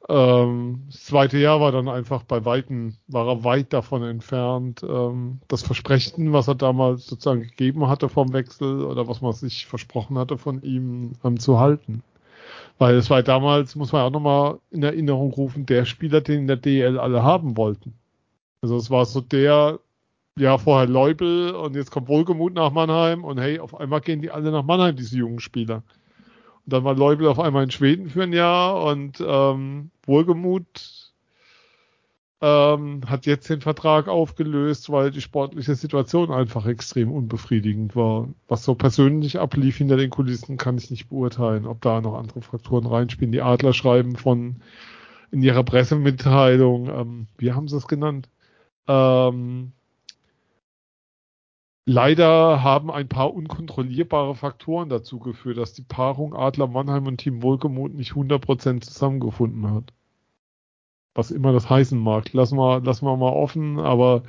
Ähm, 0.08 0.84
das 0.90 1.04
zweite 1.04 1.38
Jahr 1.38 1.60
war 1.60 1.70
dann 1.70 1.88
einfach 1.88 2.24
bei 2.24 2.44
Weitem, 2.44 2.96
war 3.06 3.28
er 3.28 3.44
weit 3.44 3.72
davon 3.72 4.02
entfernt, 4.02 4.82
ähm, 4.82 5.40
das 5.46 5.62
Versprechen, 5.62 6.32
was 6.32 6.48
er 6.48 6.56
damals 6.56 7.06
sozusagen 7.06 7.42
gegeben 7.42 7.86
hatte 7.86 8.08
vom 8.08 8.32
Wechsel 8.32 8.84
oder 8.84 9.06
was 9.06 9.20
man 9.20 9.32
sich 9.32 9.66
versprochen 9.66 10.18
hatte 10.18 10.38
von 10.38 10.62
ihm 10.62 11.12
ähm, 11.22 11.38
zu 11.38 11.60
halten. 11.60 12.02
Weil 12.78 12.96
es 12.96 13.10
war 13.10 13.22
damals, 13.22 13.76
muss 13.76 13.92
man 13.92 14.02
auch 14.02 14.10
nochmal 14.10 14.58
in 14.70 14.82
Erinnerung 14.82 15.32
rufen, 15.32 15.66
der 15.66 15.84
Spieler, 15.84 16.20
den 16.20 16.40
in 16.40 16.46
der 16.48 16.56
DL 16.56 16.98
alle 16.98 17.22
haben 17.22 17.56
wollten. 17.56 17.94
Also 18.62 18.76
es 18.76 18.90
war 18.90 19.04
so 19.06 19.20
der 19.20 19.78
ja, 20.38 20.58
vorher 20.58 20.88
Leubel 20.88 21.50
und 21.54 21.76
jetzt 21.76 21.90
kommt 21.90 22.08
Wohlgemut 22.08 22.54
nach 22.54 22.72
Mannheim 22.72 23.24
und 23.24 23.38
hey, 23.38 23.58
auf 23.58 23.78
einmal 23.78 24.00
gehen 24.00 24.22
die 24.22 24.30
alle 24.30 24.50
nach 24.50 24.64
Mannheim, 24.64 24.96
diese 24.96 25.16
jungen 25.16 25.40
Spieler. 25.40 25.82
Und 26.64 26.72
dann 26.72 26.84
war 26.84 26.94
Leubel 26.94 27.26
auf 27.26 27.38
einmal 27.38 27.64
in 27.64 27.70
Schweden 27.70 28.08
für 28.08 28.22
ein 28.22 28.32
Jahr 28.32 28.84
und 28.84 29.22
ähm, 29.26 29.90
Wohlgemut 30.04 31.10
ähm, 32.42 33.02
hat 33.06 33.26
jetzt 33.26 33.50
den 33.50 33.60
Vertrag 33.60 34.08
aufgelöst, 34.08 34.90
weil 34.90 35.10
die 35.10 35.20
sportliche 35.20 35.74
Situation 35.74 36.30
einfach 36.30 36.66
extrem 36.66 37.12
unbefriedigend 37.12 37.94
war. 37.94 38.28
Was 38.48 38.64
so 38.64 38.74
persönlich 38.74 39.38
ablief 39.38 39.76
hinter 39.76 39.96
den 39.96 40.10
Kulissen, 40.10 40.56
kann 40.56 40.78
ich 40.78 40.90
nicht 40.90 41.08
beurteilen, 41.10 41.66
ob 41.66 41.82
da 41.82 42.00
noch 42.00 42.14
andere 42.14 42.40
Faktoren 42.40 42.86
reinspielen. 42.86 43.32
Die 43.32 43.42
Adler 43.42 43.74
schreiben 43.74 44.16
von 44.16 44.62
in 45.30 45.42
ihrer 45.42 45.64
Pressemitteilung, 45.64 46.88
ähm, 46.88 47.26
wie 47.36 47.52
haben 47.52 47.68
sie 47.68 47.76
es 47.76 47.86
genannt? 47.86 48.28
Ähm, 48.88 49.72
Leider 51.86 52.62
haben 52.62 52.90
ein 52.90 53.08
paar 53.08 53.34
unkontrollierbare 53.34 54.34
Faktoren 54.34 54.88
dazu 54.88 55.18
geführt, 55.18 55.58
dass 55.58 55.72
die 55.72 55.82
Paarung 55.82 56.34
Adler 56.34 56.66
Mannheim 56.68 57.06
und 57.06 57.18
Team 57.18 57.42
Wohlgemuth 57.42 57.94
nicht 57.94 58.12
100% 58.12 58.82
zusammengefunden 58.82 59.70
hat. 59.72 59.92
Was 61.14 61.30
immer 61.30 61.52
das 61.52 61.68
heißen 61.68 61.98
mag. 61.98 62.32
Lassen 62.32 62.56
wir, 62.58 62.80
lassen 62.80 63.06
wir 63.06 63.16
mal 63.16 63.32
offen, 63.32 63.78
aber 63.80 64.22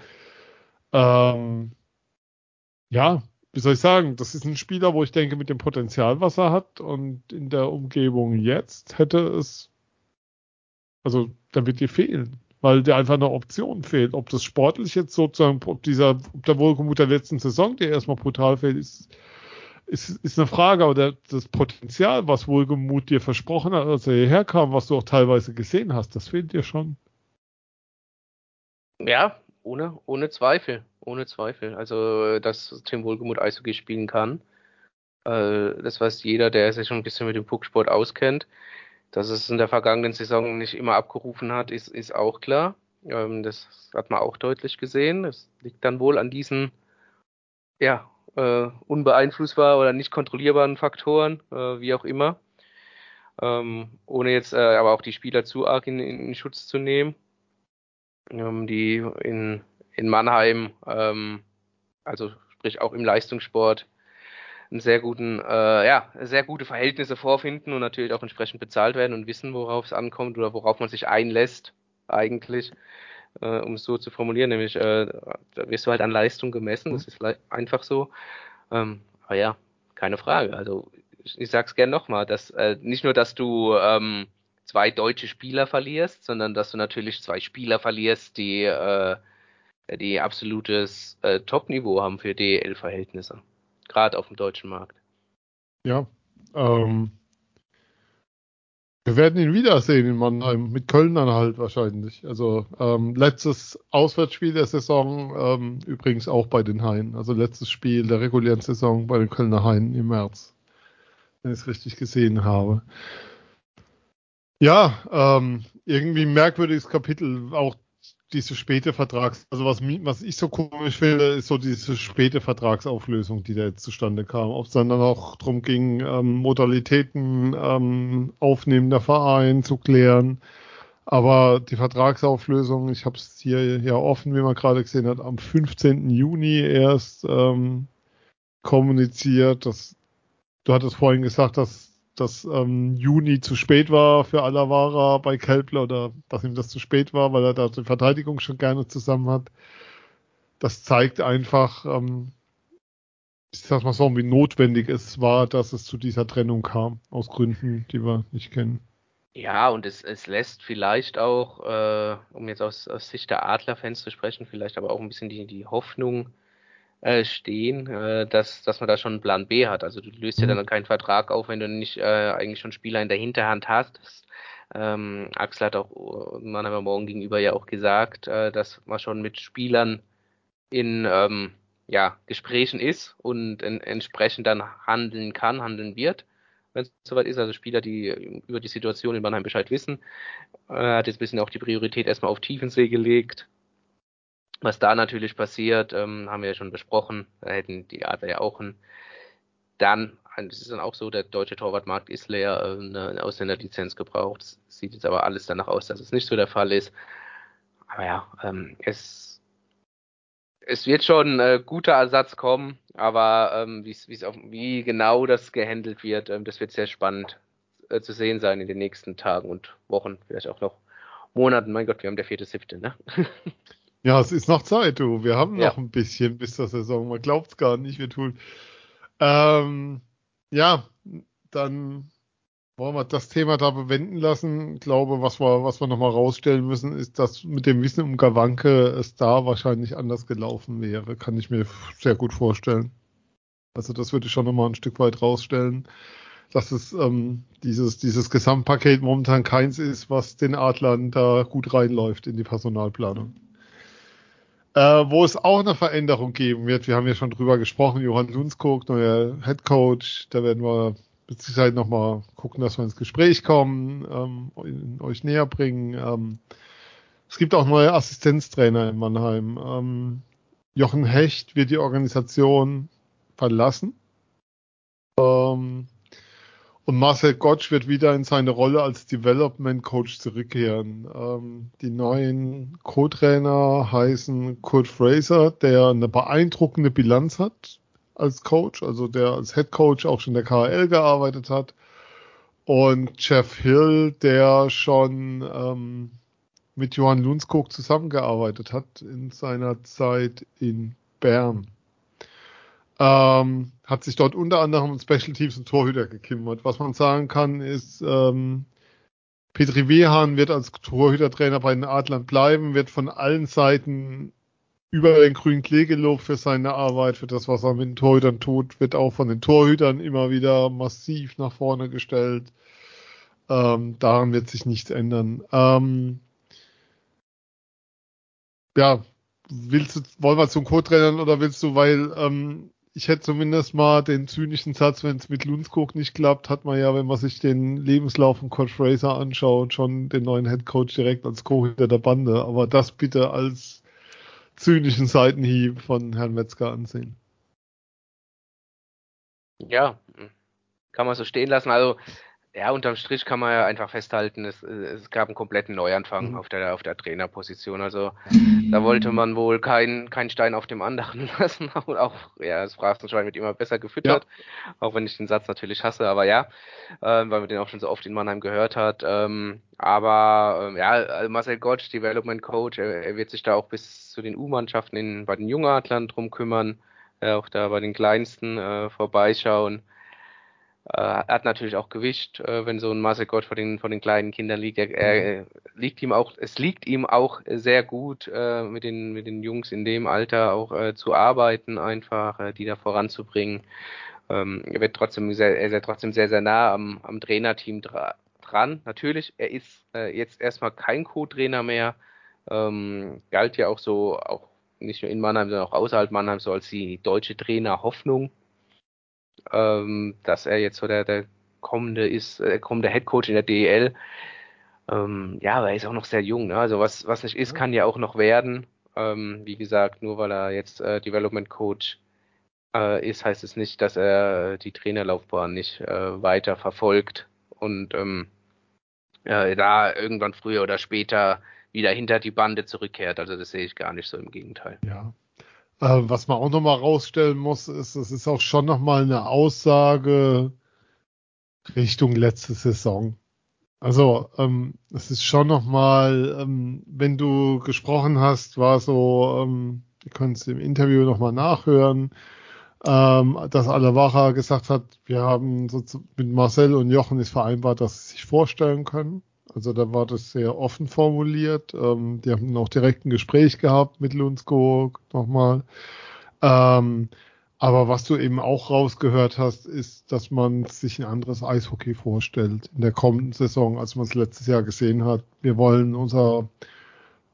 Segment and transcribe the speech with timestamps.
[0.93, 1.73] ähm,
[2.89, 3.23] ja,
[3.53, 6.37] wie soll ich sagen, das ist ein Spieler, wo ich denke, mit dem Potenzial, was
[6.37, 9.71] er hat und in der Umgebung jetzt hätte es,
[11.03, 14.13] also dann wird dir fehlen weil dir einfach eine Option fehlt.
[14.13, 18.17] Ob das sportlich jetzt sozusagen, ob dieser, ob der Wohlgemut der letzten Saison, der erstmal
[18.17, 19.09] brutal fehlt, ist,
[19.87, 24.13] ist, ist eine Frage, aber der, das Potenzial, was Wohlgemut dir versprochen hat, als er
[24.13, 26.97] hierher kam, was du auch teilweise gesehen hast, das fehlt dir schon.
[28.99, 31.75] Ja, ohne, ohne Zweifel, ohne Zweifel.
[31.75, 34.41] Also, dass Tim Wohlgemut Eishockey spielen kann,
[35.25, 38.47] Äh, das weiß jeder, der sich schon ein bisschen mit dem Pucksport auskennt.
[39.11, 42.75] Dass es in der vergangenen Saison nicht immer abgerufen hat, ist, ist auch klar.
[43.05, 45.25] Ähm, das hat man auch deutlich gesehen.
[45.25, 46.71] Es liegt dann wohl an diesen,
[47.79, 52.39] ja, äh, unbeeinflussbar oder nicht kontrollierbaren Faktoren, äh, wie auch immer.
[53.41, 57.15] Ähm, ohne jetzt äh, aber auch die Spieler zu arg in, in Schutz zu nehmen,
[58.29, 59.61] ähm, die in,
[59.95, 61.43] in Mannheim, ähm,
[62.03, 63.87] also sprich auch im Leistungssport,
[64.71, 69.13] einen sehr guten, äh, ja, sehr gute Verhältnisse vorfinden und natürlich auch entsprechend bezahlt werden
[69.13, 71.73] und wissen, worauf es ankommt oder worauf man sich einlässt,
[72.07, 72.71] eigentlich,
[73.41, 75.05] äh, um es so zu formulieren, nämlich äh,
[75.55, 77.19] da wirst du halt an Leistung gemessen, das ist
[77.49, 78.11] einfach so.
[78.71, 79.57] Ähm, aber ja,
[79.95, 80.55] keine Frage.
[80.55, 80.89] Also
[81.23, 84.27] ich, ich sag's gern nochmal, dass äh, nicht nur, dass du ähm,
[84.63, 89.17] zwei deutsche Spieler verlierst, sondern dass du natürlich zwei Spieler verlierst, die äh,
[89.99, 93.41] die absolutes äh, Top-Niveau haben für DEL-Verhältnisse
[93.91, 94.95] gerade auf dem deutschen Markt.
[95.85, 96.07] Ja,
[96.53, 97.11] ähm,
[99.03, 102.25] wir werden ihn wiedersehen in Mannheim, mit Köln dann halt wahrscheinlich.
[102.25, 107.15] Also ähm, letztes Auswärtsspiel der Saison, ähm, übrigens auch bei den Haien.
[107.15, 110.53] Also letztes Spiel der regulären Saison bei den Kölner Haien im März,
[111.41, 112.83] wenn ich es richtig gesehen habe.
[114.59, 117.75] Ja, ähm, irgendwie merkwürdiges Kapitel, auch
[118.33, 123.43] diese späte Vertrags, also was, was ich so komisch finde, ist so diese späte Vertragsauflösung,
[123.43, 124.49] die da jetzt zustande kam.
[124.49, 130.41] Ob es dann, dann auch darum ging, ähm, Modalitäten ähm, aufnehmender Verein zu klären.
[131.05, 135.37] Aber die Vertragsauflösung, ich habe es hier ja offen, wie man gerade gesehen hat, am
[135.37, 136.09] 15.
[136.09, 137.87] Juni erst ähm,
[138.61, 139.65] kommuniziert.
[139.65, 139.95] Das,
[140.63, 145.83] du hattest vorhin gesagt, dass dass ähm, Juni zu spät war für Alavara bei Kelpler
[145.83, 149.29] oder dass ihm das zu spät war, weil er da die Verteidigung schon gerne zusammen
[149.29, 149.49] hat.
[150.59, 152.31] Das zeigt einfach, ähm,
[153.51, 157.29] ich sag mal so, wie notwendig es war, dass es zu dieser Trennung kam, aus
[157.29, 158.79] Gründen, die wir nicht kennen.
[159.33, 164.03] Ja, und es, es lässt vielleicht auch, äh, um jetzt aus, aus Sicht der Adler-Fans
[164.03, 166.29] zu sprechen, vielleicht aber auch ein bisschen die, die Hoffnung
[167.01, 169.83] äh, stehen, äh, dass, dass man da schon einen Plan B hat.
[169.83, 170.49] Also du löst mhm.
[170.49, 173.67] ja dann keinen Vertrag auf, wenn du nicht äh, eigentlich schon Spieler in der Hinterhand
[173.67, 173.99] hast.
[173.99, 174.23] Das,
[174.73, 179.39] ähm, Axel hat auch Mannheimer Morgen gegenüber ja auch gesagt, äh, dass man schon mit
[179.39, 180.01] Spielern
[180.69, 181.51] in ähm,
[181.87, 186.25] ja, Gesprächen ist und en entsprechend dann handeln kann, handeln wird,
[186.73, 187.37] wenn es soweit ist.
[187.37, 188.07] Also Spieler, die
[188.47, 189.99] über die Situation in Mannheim Bescheid wissen.
[190.69, 193.47] Er hat jetzt ein bisschen auch die Priorität erstmal auf Tiefensee gelegt.
[194.61, 197.25] Was da natürlich passiert, ähm, haben wir ja schon besprochen.
[197.41, 198.77] Da hätten die Adler ja auch einen.
[199.79, 204.43] Dann, es ist dann auch so, der deutsche Torwartmarkt ist leer, äh, eine Ausländerlizenz gebraucht.
[204.43, 206.93] Es sieht jetzt aber alles danach aus, dass es nicht so der Fall ist.
[207.87, 209.41] Aber ja, ähm, es,
[210.61, 215.51] es wird schon ein äh, guter Ersatz kommen, aber ähm, wie's, auf, wie genau das
[215.51, 217.39] gehandelt wird, ähm, das wird sehr spannend
[217.89, 220.77] äh, zu sehen sein in den nächsten Tagen und Wochen, vielleicht auch noch
[221.33, 221.71] Monaten.
[221.71, 222.95] Mein Gott, wir haben der vierte, siebte, ne?
[224.03, 225.23] Ja, es ist noch Zeit, du.
[225.23, 225.67] Wir haben ja.
[225.67, 227.07] noch ein bisschen bis zur Saison.
[227.07, 228.37] Man glaubt es gar nicht, wir tun.
[229.19, 230.01] Ähm,
[230.49, 230.87] ja,
[231.51, 232.09] dann
[232.77, 234.73] wollen wir das Thema da bewenden lassen.
[234.73, 238.17] Ich glaube, was wir, was wir nochmal rausstellen müssen, ist, dass mit dem Wissen um
[238.17, 241.15] Gawanke es da wahrscheinlich anders gelaufen wäre.
[241.15, 241.67] Kann ich mir
[241.99, 242.91] sehr gut vorstellen.
[243.75, 245.87] Also das würde ich schon nochmal ein Stück weit rausstellen,
[246.51, 252.25] dass es ähm, dieses, dieses Gesamtpaket momentan keins ist, was den Adlern da gut reinläuft
[252.25, 253.35] in die Personalplanung.
[254.73, 256.87] Äh, wo es auch eine Veränderung geben wird.
[256.87, 258.01] Wir haben ja schon drüber gesprochen.
[258.01, 260.27] Johann Lundskog, neuer Head Coach.
[260.29, 260.95] Da werden wir
[261.27, 265.93] mit Sicherheit nochmal gucken, dass wir ins Gespräch kommen, ähm, euch näher bringen.
[265.93, 266.39] Ähm,
[267.29, 269.57] es gibt auch neue Assistenztrainer in Mannheim.
[269.57, 270.21] Ähm,
[270.73, 272.87] Jochen Hecht wird die Organisation
[273.35, 273.93] verlassen.
[275.17, 275.87] Ähm,
[276.91, 281.07] und Marcel Gottsch wird wieder in seine Rolle als Development Coach zurückkehren.
[281.15, 287.79] Ähm, die neuen Co-Trainer heißen Kurt Fraser, der eine beeindruckende Bilanz hat
[288.15, 291.73] als Coach, also der als Head Coach auch schon in der KHL gearbeitet hat.
[292.65, 296.11] Und Jeff Hill, der schon ähm,
[296.75, 301.67] mit Johann Lundskog zusammengearbeitet hat in seiner Zeit in Bern.
[303.03, 306.63] Ähm, hat sich dort unter anderem um Special Teams und Torhüter gekümmert.
[306.63, 308.65] Was man sagen kann, ist, ähm,
[309.53, 314.33] Petri Wehan wird als Torhütertrainer bei den Adlern bleiben, wird von allen Seiten
[314.91, 318.39] über den grünen Klee gelobt für seine Arbeit, für das, was er mit den Torhütern
[318.39, 322.53] tut, wird auch von den Torhütern immer wieder massiv nach vorne gestellt.
[323.49, 325.43] Ähm, daran wird sich nichts ändern.
[325.51, 326.19] Ähm,
[328.77, 329.03] ja,
[329.49, 334.01] willst du, wollen wir zum Co-Trainern oder willst du, weil ähm, ich hätte zumindest mal
[334.03, 337.39] den zynischen Satz, wenn es mit Lundskog nicht klappt, hat man ja, wenn man sich
[337.39, 341.87] den Lebenslauf von Coach Fraser anschaut, schon den neuen Head Coach direkt als Co hinter
[341.87, 342.43] der Bande.
[342.43, 343.81] Aber das bitte als
[344.57, 347.15] zynischen Seitenhieb von Herrn Metzger ansehen.
[349.59, 349.99] Ja,
[350.91, 351.69] kann man so stehen lassen.
[351.69, 351.97] Also
[352.53, 356.37] ja, unterm Strich kann man ja einfach festhalten, es, es gab einen kompletten Neuanfang mhm.
[356.37, 357.81] auf der auf der Trainerposition.
[357.81, 358.11] Also
[358.69, 361.71] da wollte man wohl keinen kein Stein auf dem anderen lassen.
[361.85, 364.75] Und auch, ja, das Phrasenschwein wird immer besser gefüttert, ja.
[364.81, 366.47] auch wenn ich den Satz natürlich hasse, aber ja,
[366.99, 369.01] äh, weil man den auch schon so oft in Mannheim gehört hat.
[369.05, 373.69] Ähm, aber äh, ja, also Marcel Gottsch, Development Coach, er, er, wird sich da auch
[373.69, 376.79] bis zu den U-Mannschaften bei den Jungadlern drum kümmern,
[377.21, 379.83] äh, auch da bei den Kleinsten äh, vorbeischauen.
[380.93, 384.01] Äh, hat natürlich auch Gewicht, äh, wenn so ein Marcel Gott vor den, vor den
[384.01, 384.77] kleinen Kindern liegt.
[384.77, 389.25] Er, er, liegt ihm auch, es liegt ihm auch sehr gut, äh, mit den, mit
[389.25, 393.61] den Jungs in dem Alter auch zu arbeiten, einfach, die da voranzubringen.
[394.29, 398.15] Ähm, er wird trotzdem sehr, er ist trotzdem sehr, sehr nah am, am Trainerteam dra
[398.41, 398.81] dran.
[398.85, 401.95] Natürlich, er ist jetzt erstmal kein Co-Trainer mehr.
[402.49, 406.51] Ähm, galt ja auch so, auch nicht nur in Mannheim, sondern auch außerhalb Mannheim, so
[406.51, 408.31] als die deutsche Trainer Hoffnung
[409.51, 411.25] ähm, dass er jetzt so der, der
[411.61, 413.93] kommende ist, der kommende Head Coach in der DEL.
[414.89, 416.47] Ähm, ja, aber er ist auch noch sehr jung.
[416.47, 416.57] Ne?
[416.57, 418.67] Also was, was nicht ist, kann ja auch noch werden.
[418.95, 421.99] Ähm, wie gesagt, nur weil er jetzt äh, Development Coach
[422.75, 428.27] äh, ist, heißt es nicht, dass er die Trainerlaufbahn nicht äh, weiter verfolgt und ähm,
[429.23, 433.19] äh, da irgendwann früher oder später wieder hinter die Bande zurückkehrt.
[433.19, 434.77] Also das sehe ich gar nicht so im Gegenteil.
[434.85, 435.13] Ja,
[435.81, 440.53] äh, was man auch nochmal rausstellen muss, ist, es ist auch schon nochmal eine Aussage
[441.75, 443.17] Richtung letzte Saison.
[443.79, 450.11] Also, ähm, es ist schon nochmal, ähm, wenn du gesprochen hast, war so, ähm, ihr
[450.11, 452.11] könnt es im Interview nochmal nachhören,
[452.85, 455.83] ähm, dass Alavacha gesagt hat, wir haben so
[456.17, 459.23] mit Marcel und Jochen ist vereinbart, dass sie sich vorstellen können.
[459.53, 461.73] Also da war das sehr offen formuliert.
[461.73, 465.63] Ähm, die haben auch direkt ein Gespräch gehabt mit Lundskog nochmal.
[466.41, 467.09] Ähm,
[467.59, 472.71] aber was du eben auch rausgehört hast, ist, dass man sich ein anderes Eishockey vorstellt
[472.73, 475.23] in der kommenden Saison, als man es letztes Jahr gesehen hat.
[475.41, 476.49] Wir wollen unser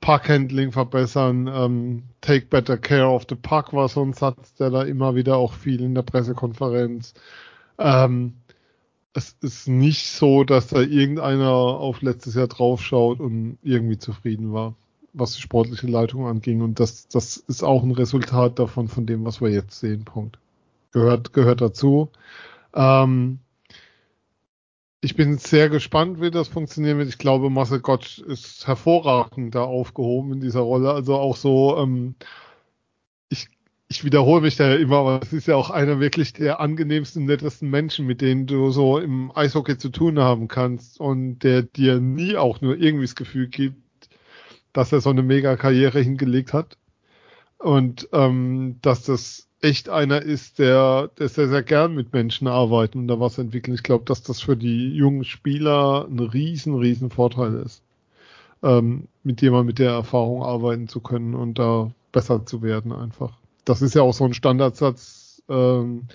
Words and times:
Puckhandling 0.01 0.73
verbessern. 0.73 1.47
Ähm, 1.47 2.03
take 2.21 2.47
better 2.47 2.77
care 2.77 3.07
of 3.07 3.25
the 3.29 3.35
puck 3.35 3.73
war 3.73 3.87
so 3.87 4.03
ein 4.03 4.13
Satz, 4.13 4.53
der 4.55 4.69
da 4.69 4.83
immer 4.83 5.15
wieder 5.15 5.37
auch 5.37 5.53
viel 5.53 5.81
in 5.81 5.95
der 5.95 6.01
Pressekonferenz. 6.01 7.13
Ähm, 7.77 8.33
es 9.17 9.35
ist 9.41 9.67
nicht 9.67 10.11
so, 10.11 10.43
dass 10.43 10.67
da 10.67 10.79
irgendeiner 10.79 11.49
auf 11.49 12.03
letztes 12.03 12.35
Jahr 12.35 12.47
draufschaut 12.47 13.19
und 13.19 13.57
irgendwie 13.63 13.97
zufrieden 13.97 14.53
war, 14.53 14.75
was 15.11 15.33
die 15.33 15.41
sportliche 15.41 15.87
Leitung 15.87 16.27
anging. 16.27 16.61
Und 16.61 16.79
das, 16.79 17.07
das 17.07 17.37
ist 17.37 17.63
auch 17.63 17.81
ein 17.81 17.91
Resultat 17.91 18.59
davon, 18.59 18.87
von 18.87 19.07
dem, 19.07 19.25
was 19.25 19.41
wir 19.41 19.49
jetzt 19.49 19.79
sehen. 19.79 20.05
Punkt. 20.05 20.37
Gehört, 20.91 21.33
gehört 21.33 21.61
dazu. 21.61 22.09
Ähm, 22.75 23.39
ich 25.01 25.15
bin 25.15 25.39
sehr 25.39 25.69
gespannt, 25.69 26.21
wie 26.21 26.29
das 26.29 26.47
funktionieren 26.47 26.99
wird. 26.99 27.09
Ich 27.09 27.17
glaube, 27.17 27.49
Marcel 27.49 27.79
Gottsch 27.79 28.19
ist 28.19 28.67
hervorragend 28.67 29.55
da 29.55 29.63
aufgehoben 29.63 30.33
in 30.33 30.41
dieser 30.41 30.59
Rolle. 30.59 30.91
Also 30.91 31.15
auch 31.15 31.37
so, 31.37 31.75
ähm, 31.79 32.13
ich 33.89 34.03
wiederhole 34.03 34.41
mich 34.41 34.57
da 34.57 34.67
ja 34.69 34.75
immer, 34.75 34.97
aber 34.97 35.19
es 35.23 35.31
ist 35.31 35.47
ja 35.47 35.55
auch 35.55 35.69
einer 35.69 35.99
wirklich 35.99 36.33
der 36.33 36.59
angenehmsten, 36.59 37.25
nettesten 37.25 37.69
Menschen, 37.69 38.05
mit 38.05 38.21
denen 38.21 38.45
du 38.45 38.69
so 38.71 38.99
im 38.99 39.31
Eishockey 39.33 39.77
zu 39.77 39.89
tun 39.89 40.19
haben 40.19 40.47
kannst 40.47 40.99
und 40.99 41.39
der 41.39 41.63
dir 41.63 41.99
nie 41.99 42.35
auch 42.35 42.59
nur 42.61 42.77
irgendwie 42.77 43.05
das 43.05 43.15
Gefühl 43.15 43.47
gibt, 43.47 43.77
dass 44.73 44.91
er 44.91 45.01
so 45.01 45.09
eine 45.09 45.23
mega 45.23 45.55
Karriere 45.55 46.01
hingelegt 46.01 46.53
hat 46.53 46.77
und 47.59 48.09
ähm, 48.11 48.77
dass 48.81 49.03
das 49.03 49.47
echt 49.61 49.89
einer 49.89 50.21
ist, 50.21 50.59
der, 50.59 51.09
der 51.17 51.29
sehr, 51.29 51.47
sehr 51.47 51.63
gern 51.63 51.95
mit 51.95 52.13
Menschen 52.13 52.47
arbeitet 52.47 52.95
und 52.95 53.07
da 53.07 53.19
was 53.19 53.37
entwickeln. 53.37 53.73
Ich 53.73 53.83
glaube, 53.83 54.05
dass 54.05 54.21
das 54.21 54.41
für 54.41 54.57
die 54.57 54.89
jungen 54.95 55.23
Spieler 55.23 56.07
ein 56.09 56.19
riesen, 56.19 56.75
riesen 56.75 57.09
Vorteil 57.09 57.55
ist, 57.55 57.81
ähm, 58.63 59.07
mit 59.23 59.41
jemandem 59.41 59.67
mit 59.67 59.79
der 59.79 59.91
Erfahrung 59.91 60.43
arbeiten 60.43 60.87
zu 60.89 60.99
können 60.99 61.33
und 61.33 61.57
da 61.57 61.91
besser 62.11 62.45
zu 62.45 62.61
werden 62.61 62.91
einfach 62.91 63.33
das 63.67 63.81
ist 63.81 63.95
ja 63.95 64.01
auch 64.01 64.13
so 64.13 64.23
ein 64.23 64.33
Standardsatz, 64.33 65.43
ähm, 65.49 66.07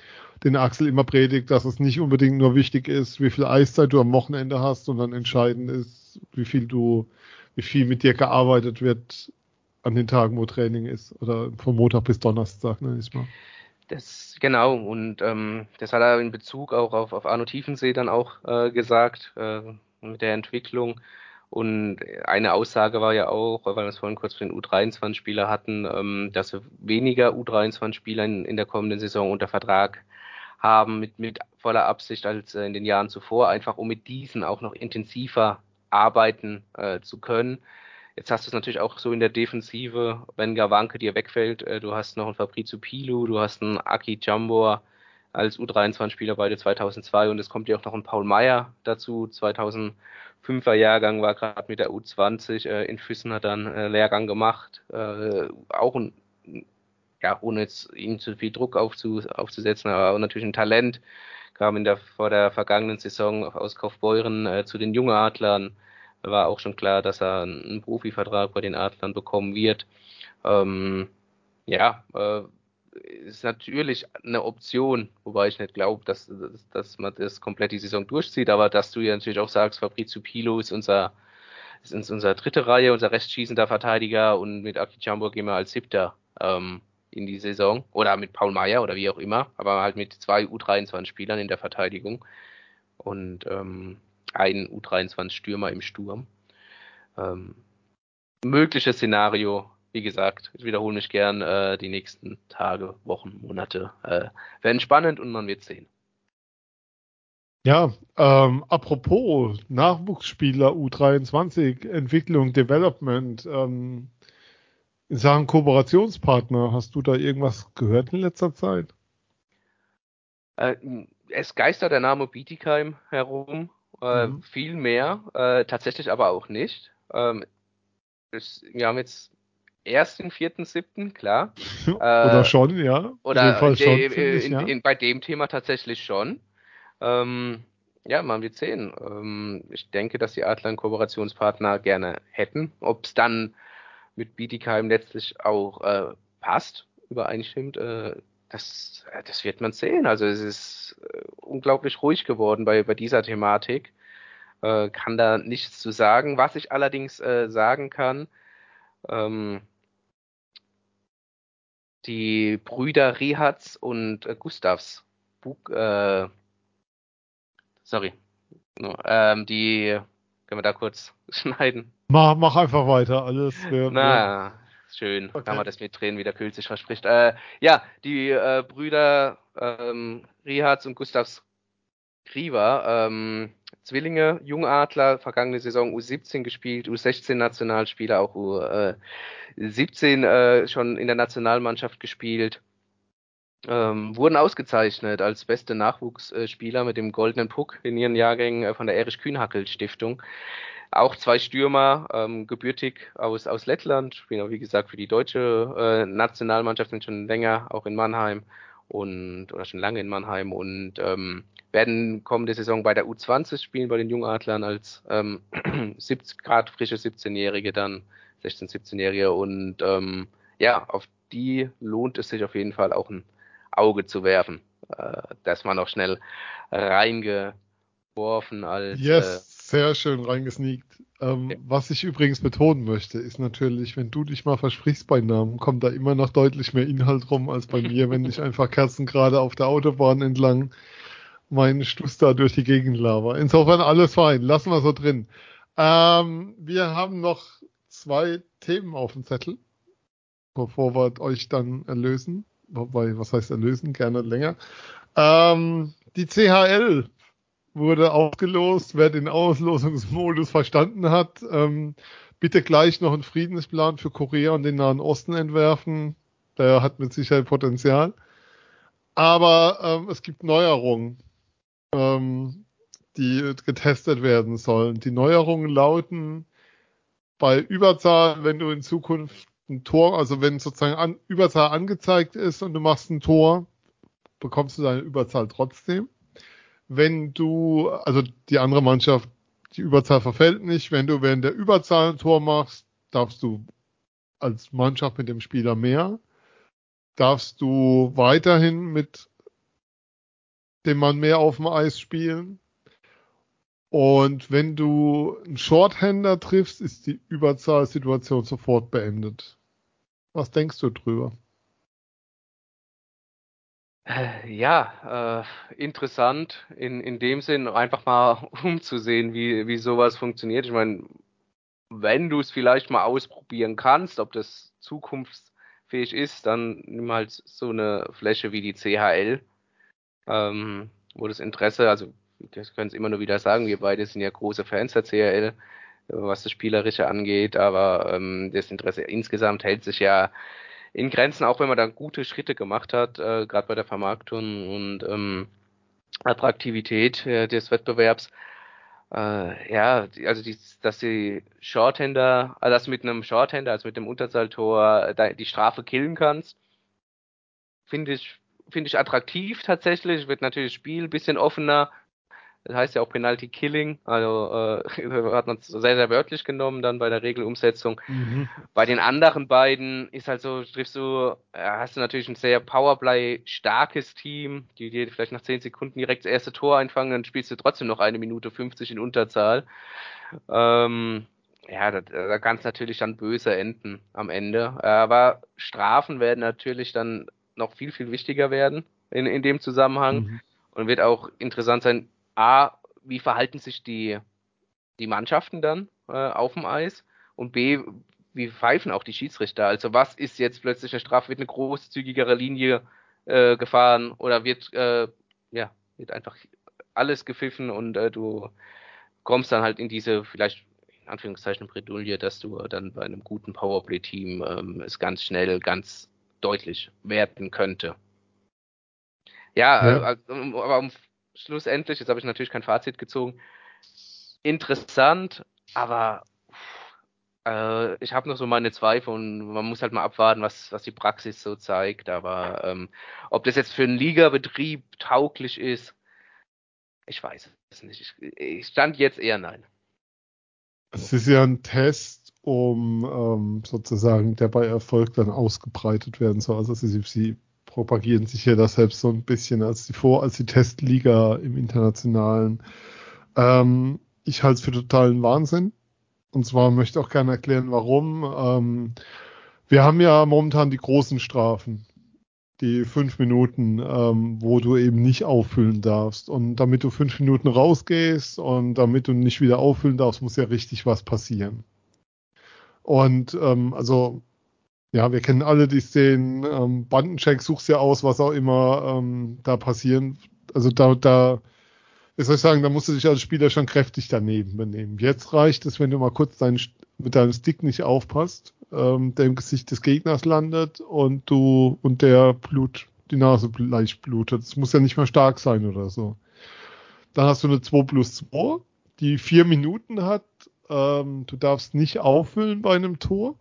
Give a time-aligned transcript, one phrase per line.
[0.45, 4.01] den Axel immer predigt, dass es nicht unbedingt nur wichtig ist, wie viel Eiszeit du
[4.01, 7.07] am Wochenende hast, sondern entscheidend ist, wie viel du,
[7.55, 9.31] wie viel mit dir gearbeitet wird
[9.83, 13.27] an den Tagen, wo Training ist oder von Montag bis Donnerstag, ne, ist mal.
[13.89, 18.09] Das genau und ähm, das hat er in Bezug auch auf, auf Arno Tiefensee dann
[18.09, 19.61] auch äh, gesagt äh,
[20.01, 21.01] mit der Entwicklung
[21.53, 25.85] und eine Aussage war ja auch, weil wir es vorhin kurz für den U23-Spieler hatten,
[25.85, 30.03] ähm, dass wir weniger U23-Spieler in, der kommenden Saison unter Vertrag
[30.59, 34.45] haben mit, mit voller Absicht als äh, in den Jahren zuvor, einfach um mit diesen
[34.45, 37.59] auch noch intensiver arbeiten äh, zu können.
[38.17, 41.81] Jetzt hast du es natürlich auch so in der Defensive, wenn Gawanke dir wegfällt, äh,
[41.81, 44.81] du hast noch einen Fabrizio Pilu, du hast einen Aki Jambor
[45.35, 49.93] als U23-Spieler beide 2002 und es kommt ja auch noch ein Paul Meyer dazu, 2000
[50.43, 54.83] Fünfer Jahrgang war gerade mit der U20 äh, in Füssen hat dann äh, Lehrgang gemacht,
[54.93, 56.13] äh, auch ein,
[57.23, 61.01] ja, ohne jetzt ihm zu viel Druck aufzu, aufzusetzen, aber natürlich ein Talent,
[61.55, 65.77] kam in der vor der vergangenen Saison aus Kaufbeuren äh, zu den jungen Adlern,
[66.23, 69.87] war auch schon klar, dass er einen Profivertrag bei den Adlern bekommen wird.
[70.45, 71.09] Ähm,
[71.67, 72.43] ja, äh,
[72.93, 77.79] ist natürlich eine Option, wobei ich nicht glaube, dass, dass, dass, man das komplett die
[77.79, 81.13] Saison durchzieht, aber dass du ja natürlich auch sagst, Fabrizio Pilo ist unser,
[81.83, 86.17] ist unser dritte Reihe, unser restschießender Verteidiger und mit Aki Chambo gehen wir als siebter.
[86.41, 86.83] Ähm,
[87.13, 90.45] in die Saison oder mit Paul Meyer oder wie auch immer, aber halt mit zwei
[90.45, 92.25] U23-Spielern in der Verteidigung
[92.97, 93.99] und ähm,
[94.33, 96.27] einen U23-Stürmer im Sturm.
[97.19, 97.55] Ähm,
[98.45, 104.29] mögliches Szenario, wie gesagt, ich wiederhole mich gern, äh, die nächsten Tage, Wochen, Monate äh,
[104.63, 105.87] werden spannend und man wird sehen.
[107.65, 114.09] Ja, ähm, apropos Nachwuchsspieler U23, Entwicklung, Development, ähm,
[115.09, 118.95] in Sachen Kooperationspartner, hast du da irgendwas gehört in letzter Zeit?
[120.57, 120.77] Äh,
[121.29, 123.71] es geistert der Name Bietigheim herum,
[124.01, 124.43] äh, mhm.
[124.43, 126.91] viel mehr, äh, tatsächlich aber auch nicht.
[127.13, 127.45] Ähm,
[128.33, 129.31] es, wir haben jetzt
[129.85, 131.53] erst den vierten, siebten, klar.
[131.87, 133.13] oder äh, schon, ja.
[133.23, 136.41] Oder in, schon, ich, in, in, bei dem Thema tatsächlich schon.
[137.01, 137.65] Ähm,
[138.05, 138.93] ja, man wird sehen.
[139.01, 142.73] Ähm, ich denke, dass die Adler einen Kooperationspartner gerne hätten.
[142.81, 143.55] Ob es dann
[144.17, 148.17] mit Bietigheim letztlich auch äh, passt, übereinstimmt, äh,
[148.49, 150.07] das, äh, das wird man sehen.
[150.07, 153.93] Also es ist äh, unglaublich ruhig geworden bei, bei dieser Thematik.
[154.63, 156.37] Äh, kann da nichts zu sagen.
[156.39, 158.29] Was ich allerdings äh, sagen kann,
[159.09, 159.63] ähm,
[162.07, 165.05] die Brüder Rihatz und äh, Gustavs
[165.41, 166.29] Bug, äh,
[167.83, 168.13] sorry,
[168.79, 169.99] no, ähm, die
[170.47, 171.93] können wir da kurz schneiden.
[172.09, 173.57] Mach, mach einfach weiter, alles.
[173.71, 174.53] Wir, Na,
[174.89, 175.45] schön, okay.
[175.45, 177.05] kann man das mit Tränen wieder kühlt sich verspricht.
[177.05, 181.43] Äh, ja, die äh, Brüder ähm, Rihatz und Gustavs
[182.25, 183.53] Griever, ähm,
[183.85, 191.99] Zwillinge, Jungadler, vergangene Saison U17 gespielt, U16 Nationalspieler, auch U17 äh, schon in der Nationalmannschaft
[192.01, 192.61] gespielt.
[193.69, 198.89] Ähm, wurden ausgezeichnet als beste Nachwuchsspieler mit dem Goldenen Puck in ihren Jahrgängen äh, von
[198.89, 200.21] der Erich Kühnhackel Stiftung.
[200.91, 205.75] Auch zwei Stürmer, ähm, gebürtig aus, aus Lettland, spielen auch wie gesagt für die deutsche
[205.79, 208.43] äh, Nationalmannschaft, sind schon länger auch in Mannheim
[208.93, 213.89] und oder schon lange in Mannheim und ähm, werden kommende Saison bei der U20 spielen
[213.89, 215.41] bei den Jungadlern als ähm,
[215.97, 218.03] 70 Grad frische 17-Jährige dann
[218.43, 220.29] 16, 17-Jährige und ähm,
[220.59, 223.25] ja, auf die lohnt es sich auf jeden Fall auch ein
[223.71, 224.61] Auge zu werfen.
[224.99, 226.19] Äh, dass man auch schnell
[226.71, 229.01] reingeworfen als.
[229.01, 229.41] Yes, äh,
[229.79, 231.03] sehr schön reingesneakt.
[231.23, 231.57] Ähm, ja.
[231.67, 235.85] Was ich übrigens betonen möchte, ist natürlich, wenn du dich mal versprichst bei Namen, kommt
[235.85, 239.41] da immer noch deutlich mehr Inhalt rum als bei mir, wenn ich einfach Kerzen gerade
[239.41, 240.75] auf der Autobahn entlang
[241.49, 243.39] meinen Stuss da durch die Gegend laber.
[243.39, 245.29] Insofern alles fein, lassen wir so drin.
[245.77, 247.45] Ähm, wir haben noch
[247.89, 249.59] zwei Themen auf dem Zettel,
[250.55, 252.47] bevor wir euch dann erlösen.
[252.69, 253.93] Wobei, was heißt erlösen?
[253.93, 254.57] Gerne länger.
[255.15, 257.07] Ähm, die CHL
[257.75, 258.97] wurde aufgelost.
[258.97, 261.95] Wer den Auslosungsmodus verstanden hat, ähm,
[262.41, 266.17] bitte gleich noch einen Friedensplan für Korea und den Nahen Osten entwerfen.
[266.59, 268.15] Der hat mit Sicherheit Potenzial.
[269.15, 271.19] Aber ähm, es gibt Neuerungen,
[271.95, 272.65] ähm,
[273.17, 275.01] die getestet werden sollen.
[275.01, 276.47] Die Neuerungen lauten,
[277.43, 282.63] bei Überzahl, wenn du in Zukunft ein Tor, also wenn sozusagen an, Überzahl angezeigt ist
[282.63, 283.67] und du machst ein Tor,
[284.39, 286.09] bekommst du deine Überzahl trotzdem.
[286.95, 289.29] Wenn du, also die andere Mannschaft,
[289.77, 290.93] die Überzahl verfällt nicht.
[290.93, 293.65] Wenn du während der Überzahl ein Tor machst, darfst du
[294.39, 296.19] als Mannschaft mit dem Spieler mehr.
[297.17, 299.31] Darfst du weiterhin mit
[300.85, 302.59] dem Mann mehr auf dem Eis spielen.
[303.89, 309.59] Und wenn du einen Shorthander triffst, ist die Überzahlsituation sofort beendet.
[310.33, 311.33] Was denkst du drüber?
[314.05, 320.67] Äh, ja, äh, interessant in, in dem Sinn einfach mal umzusehen, wie, wie sowas funktioniert.
[320.67, 321.05] Ich meine,
[321.91, 327.71] wenn du es vielleicht mal ausprobieren kannst, ob das zukunftsfähig ist, dann nimm halt so
[327.71, 329.41] eine Fläche wie die CHL,
[330.27, 334.23] ähm, wo das Interesse, also das können es immer nur wieder sagen, wir beide sind
[334.23, 335.55] ja große Fans der CRL,
[336.09, 340.33] was das Spielerische angeht, aber ähm, das Interesse insgesamt hält sich ja
[340.93, 344.69] in Grenzen, auch wenn man da gute Schritte gemacht hat, äh, gerade bei der Vermarktung
[344.75, 345.49] und ähm,
[346.25, 348.31] Attraktivität äh, des Wettbewerbs.
[349.15, 354.09] Äh, ja, also die, dass die Shorthänder, also dass mit einem Shorthänder, also mit dem
[354.09, 356.57] Unterzahltor, die Strafe killen kannst,
[357.87, 358.39] finde ich
[358.71, 360.29] finde ich attraktiv tatsächlich.
[360.29, 361.91] Wird natürlich das Spiel ein bisschen offener,
[362.65, 366.81] das heißt ja auch Penalty Killing, also äh, hat man es sehr, sehr wörtlich genommen
[366.81, 368.01] dann bei der Regelumsetzung.
[368.07, 368.49] Mhm.
[368.73, 372.61] Bei den anderen beiden ist halt so, triffst du, äh, hast du natürlich ein sehr
[372.61, 377.25] Powerplay starkes Team, die dir vielleicht nach 10 Sekunden direkt das erste Tor einfangen, dann
[377.25, 379.65] spielst du trotzdem noch eine Minute 50 in Unterzahl.
[380.49, 381.27] Ähm,
[381.69, 384.83] ja, da, da kann es natürlich dann böse enden am Ende.
[384.85, 390.21] Aber Strafen werden natürlich dann noch viel, viel wichtiger werden in, in dem Zusammenhang.
[390.21, 390.41] Mhm.
[390.75, 394.19] Und wird auch interessant sein, A, wie verhalten sich die,
[394.99, 397.05] die Mannschaften dann äh, auf dem Eis?
[397.37, 397.81] Und B,
[398.35, 399.67] wie pfeifen auch die Schiedsrichter?
[399.67, 401.29] Also was ist jetzt plötzlich eine Strafe?
[401.29, 402.83] Wird eine großzügigere Linie
[403.25, 405.09] äh, gefahren oder wird, äh,
[405.51, 406.37] ja, wird einfach
[406.95, 408.49] alles gepfiffen und äh, du
[409.23, 410.65] kommst dann halt in diese vielleicht
[411.03, 416.09] in Anführungszeichen Bredouille, dass du dann bei einem guten Powerplay-Team ähm, es ganz schnell, ganz
[416.41, 417.97] deutlich werden könnte.
[419.55, 419.99] Ja, ja.
[419.99, 420.91] Äh, also, aber um,
[421.43, 423.41] schlussendlich, jetzt habe ich natürlich kein Fazit gezogen,
[424.43, 426.23] interessant, aber
[427.47, 430.83] äh, ich habe noch so meine Zweifel und man muss halt mal abwarten, was, was
[430.83, 432.09] die Praxis so zeigt.
[432.09, 432.89] Aber ähm,
[433.31, 435.95] ob das jetzt für einen Ligabetrieb tauglich ist,
[437.07, 438.01] ich weiß es nicht.
[438.01, 439.65] Ich, ich stand jetzt eher nein.
[440.93, 446.59] Es ist ja ein Test, um ähm, sozusagen, der bei Erfolg dann ausgebreitet werden soll.
[446.59, 447.37] Also sie, sie
[447.73, 451.57] propagieren sich ja das selbst so ein bisschen als die Vor-, als die Testliga im
[451.57, 452.63] Internationalen.
[453.35, 455.73] Ähm, ich halte es für totalen Wahnsinn.
[456.33, 458.25] Und zwar möchte auch gerne erklären, warum.
[458.25, 458.95] Ähm,
[459.69, 461.87] wir haben ja momentan die großen Strafen,
[462.61, 466.29] die fünf Minuten, ähm, wo du eben nicht auffüllen darfst.
[466.29, 470.45] Und damit du fünf Minuten rausgehst und damit du nicht wieder auffüllen darfst, muss ja
[470.45, 471.65] richtig was passieren.
[472.83, 474.21] Und ähm, also
[474.93, 479.39] ja, wir kennen alle die Szenen, ähm, Bandencheck, suchst ja aus, was auch immer ähm,
[479.43, 480.19] da passieren.
[480.53, 481.41] Also da, da
[482.17, 484.99] wie soll ich sagen, da musst du dich als Spieler schon kräftig daneben benehmen.
[484.99, 486.61] Jetzt reicht es, wenn du mal kurz deinen,
[486.99, 492.03] mit deinem Stick nicht aufpasst, ähm, der im Gesicht des Gegners landet und du und
[492.03, 494.43] der Blut, die Nase leicht blutet.
[494.43, 496.17] Das muss ja nicht mal stark sein oder so.
[497.15, 498.63] Dann hast du eine 2 plus 2,
[499.01, 500.25] die vier Minuten hat.
[500.69, 503.39] Ähm, du darfst nicht auffüllen bei einem Tor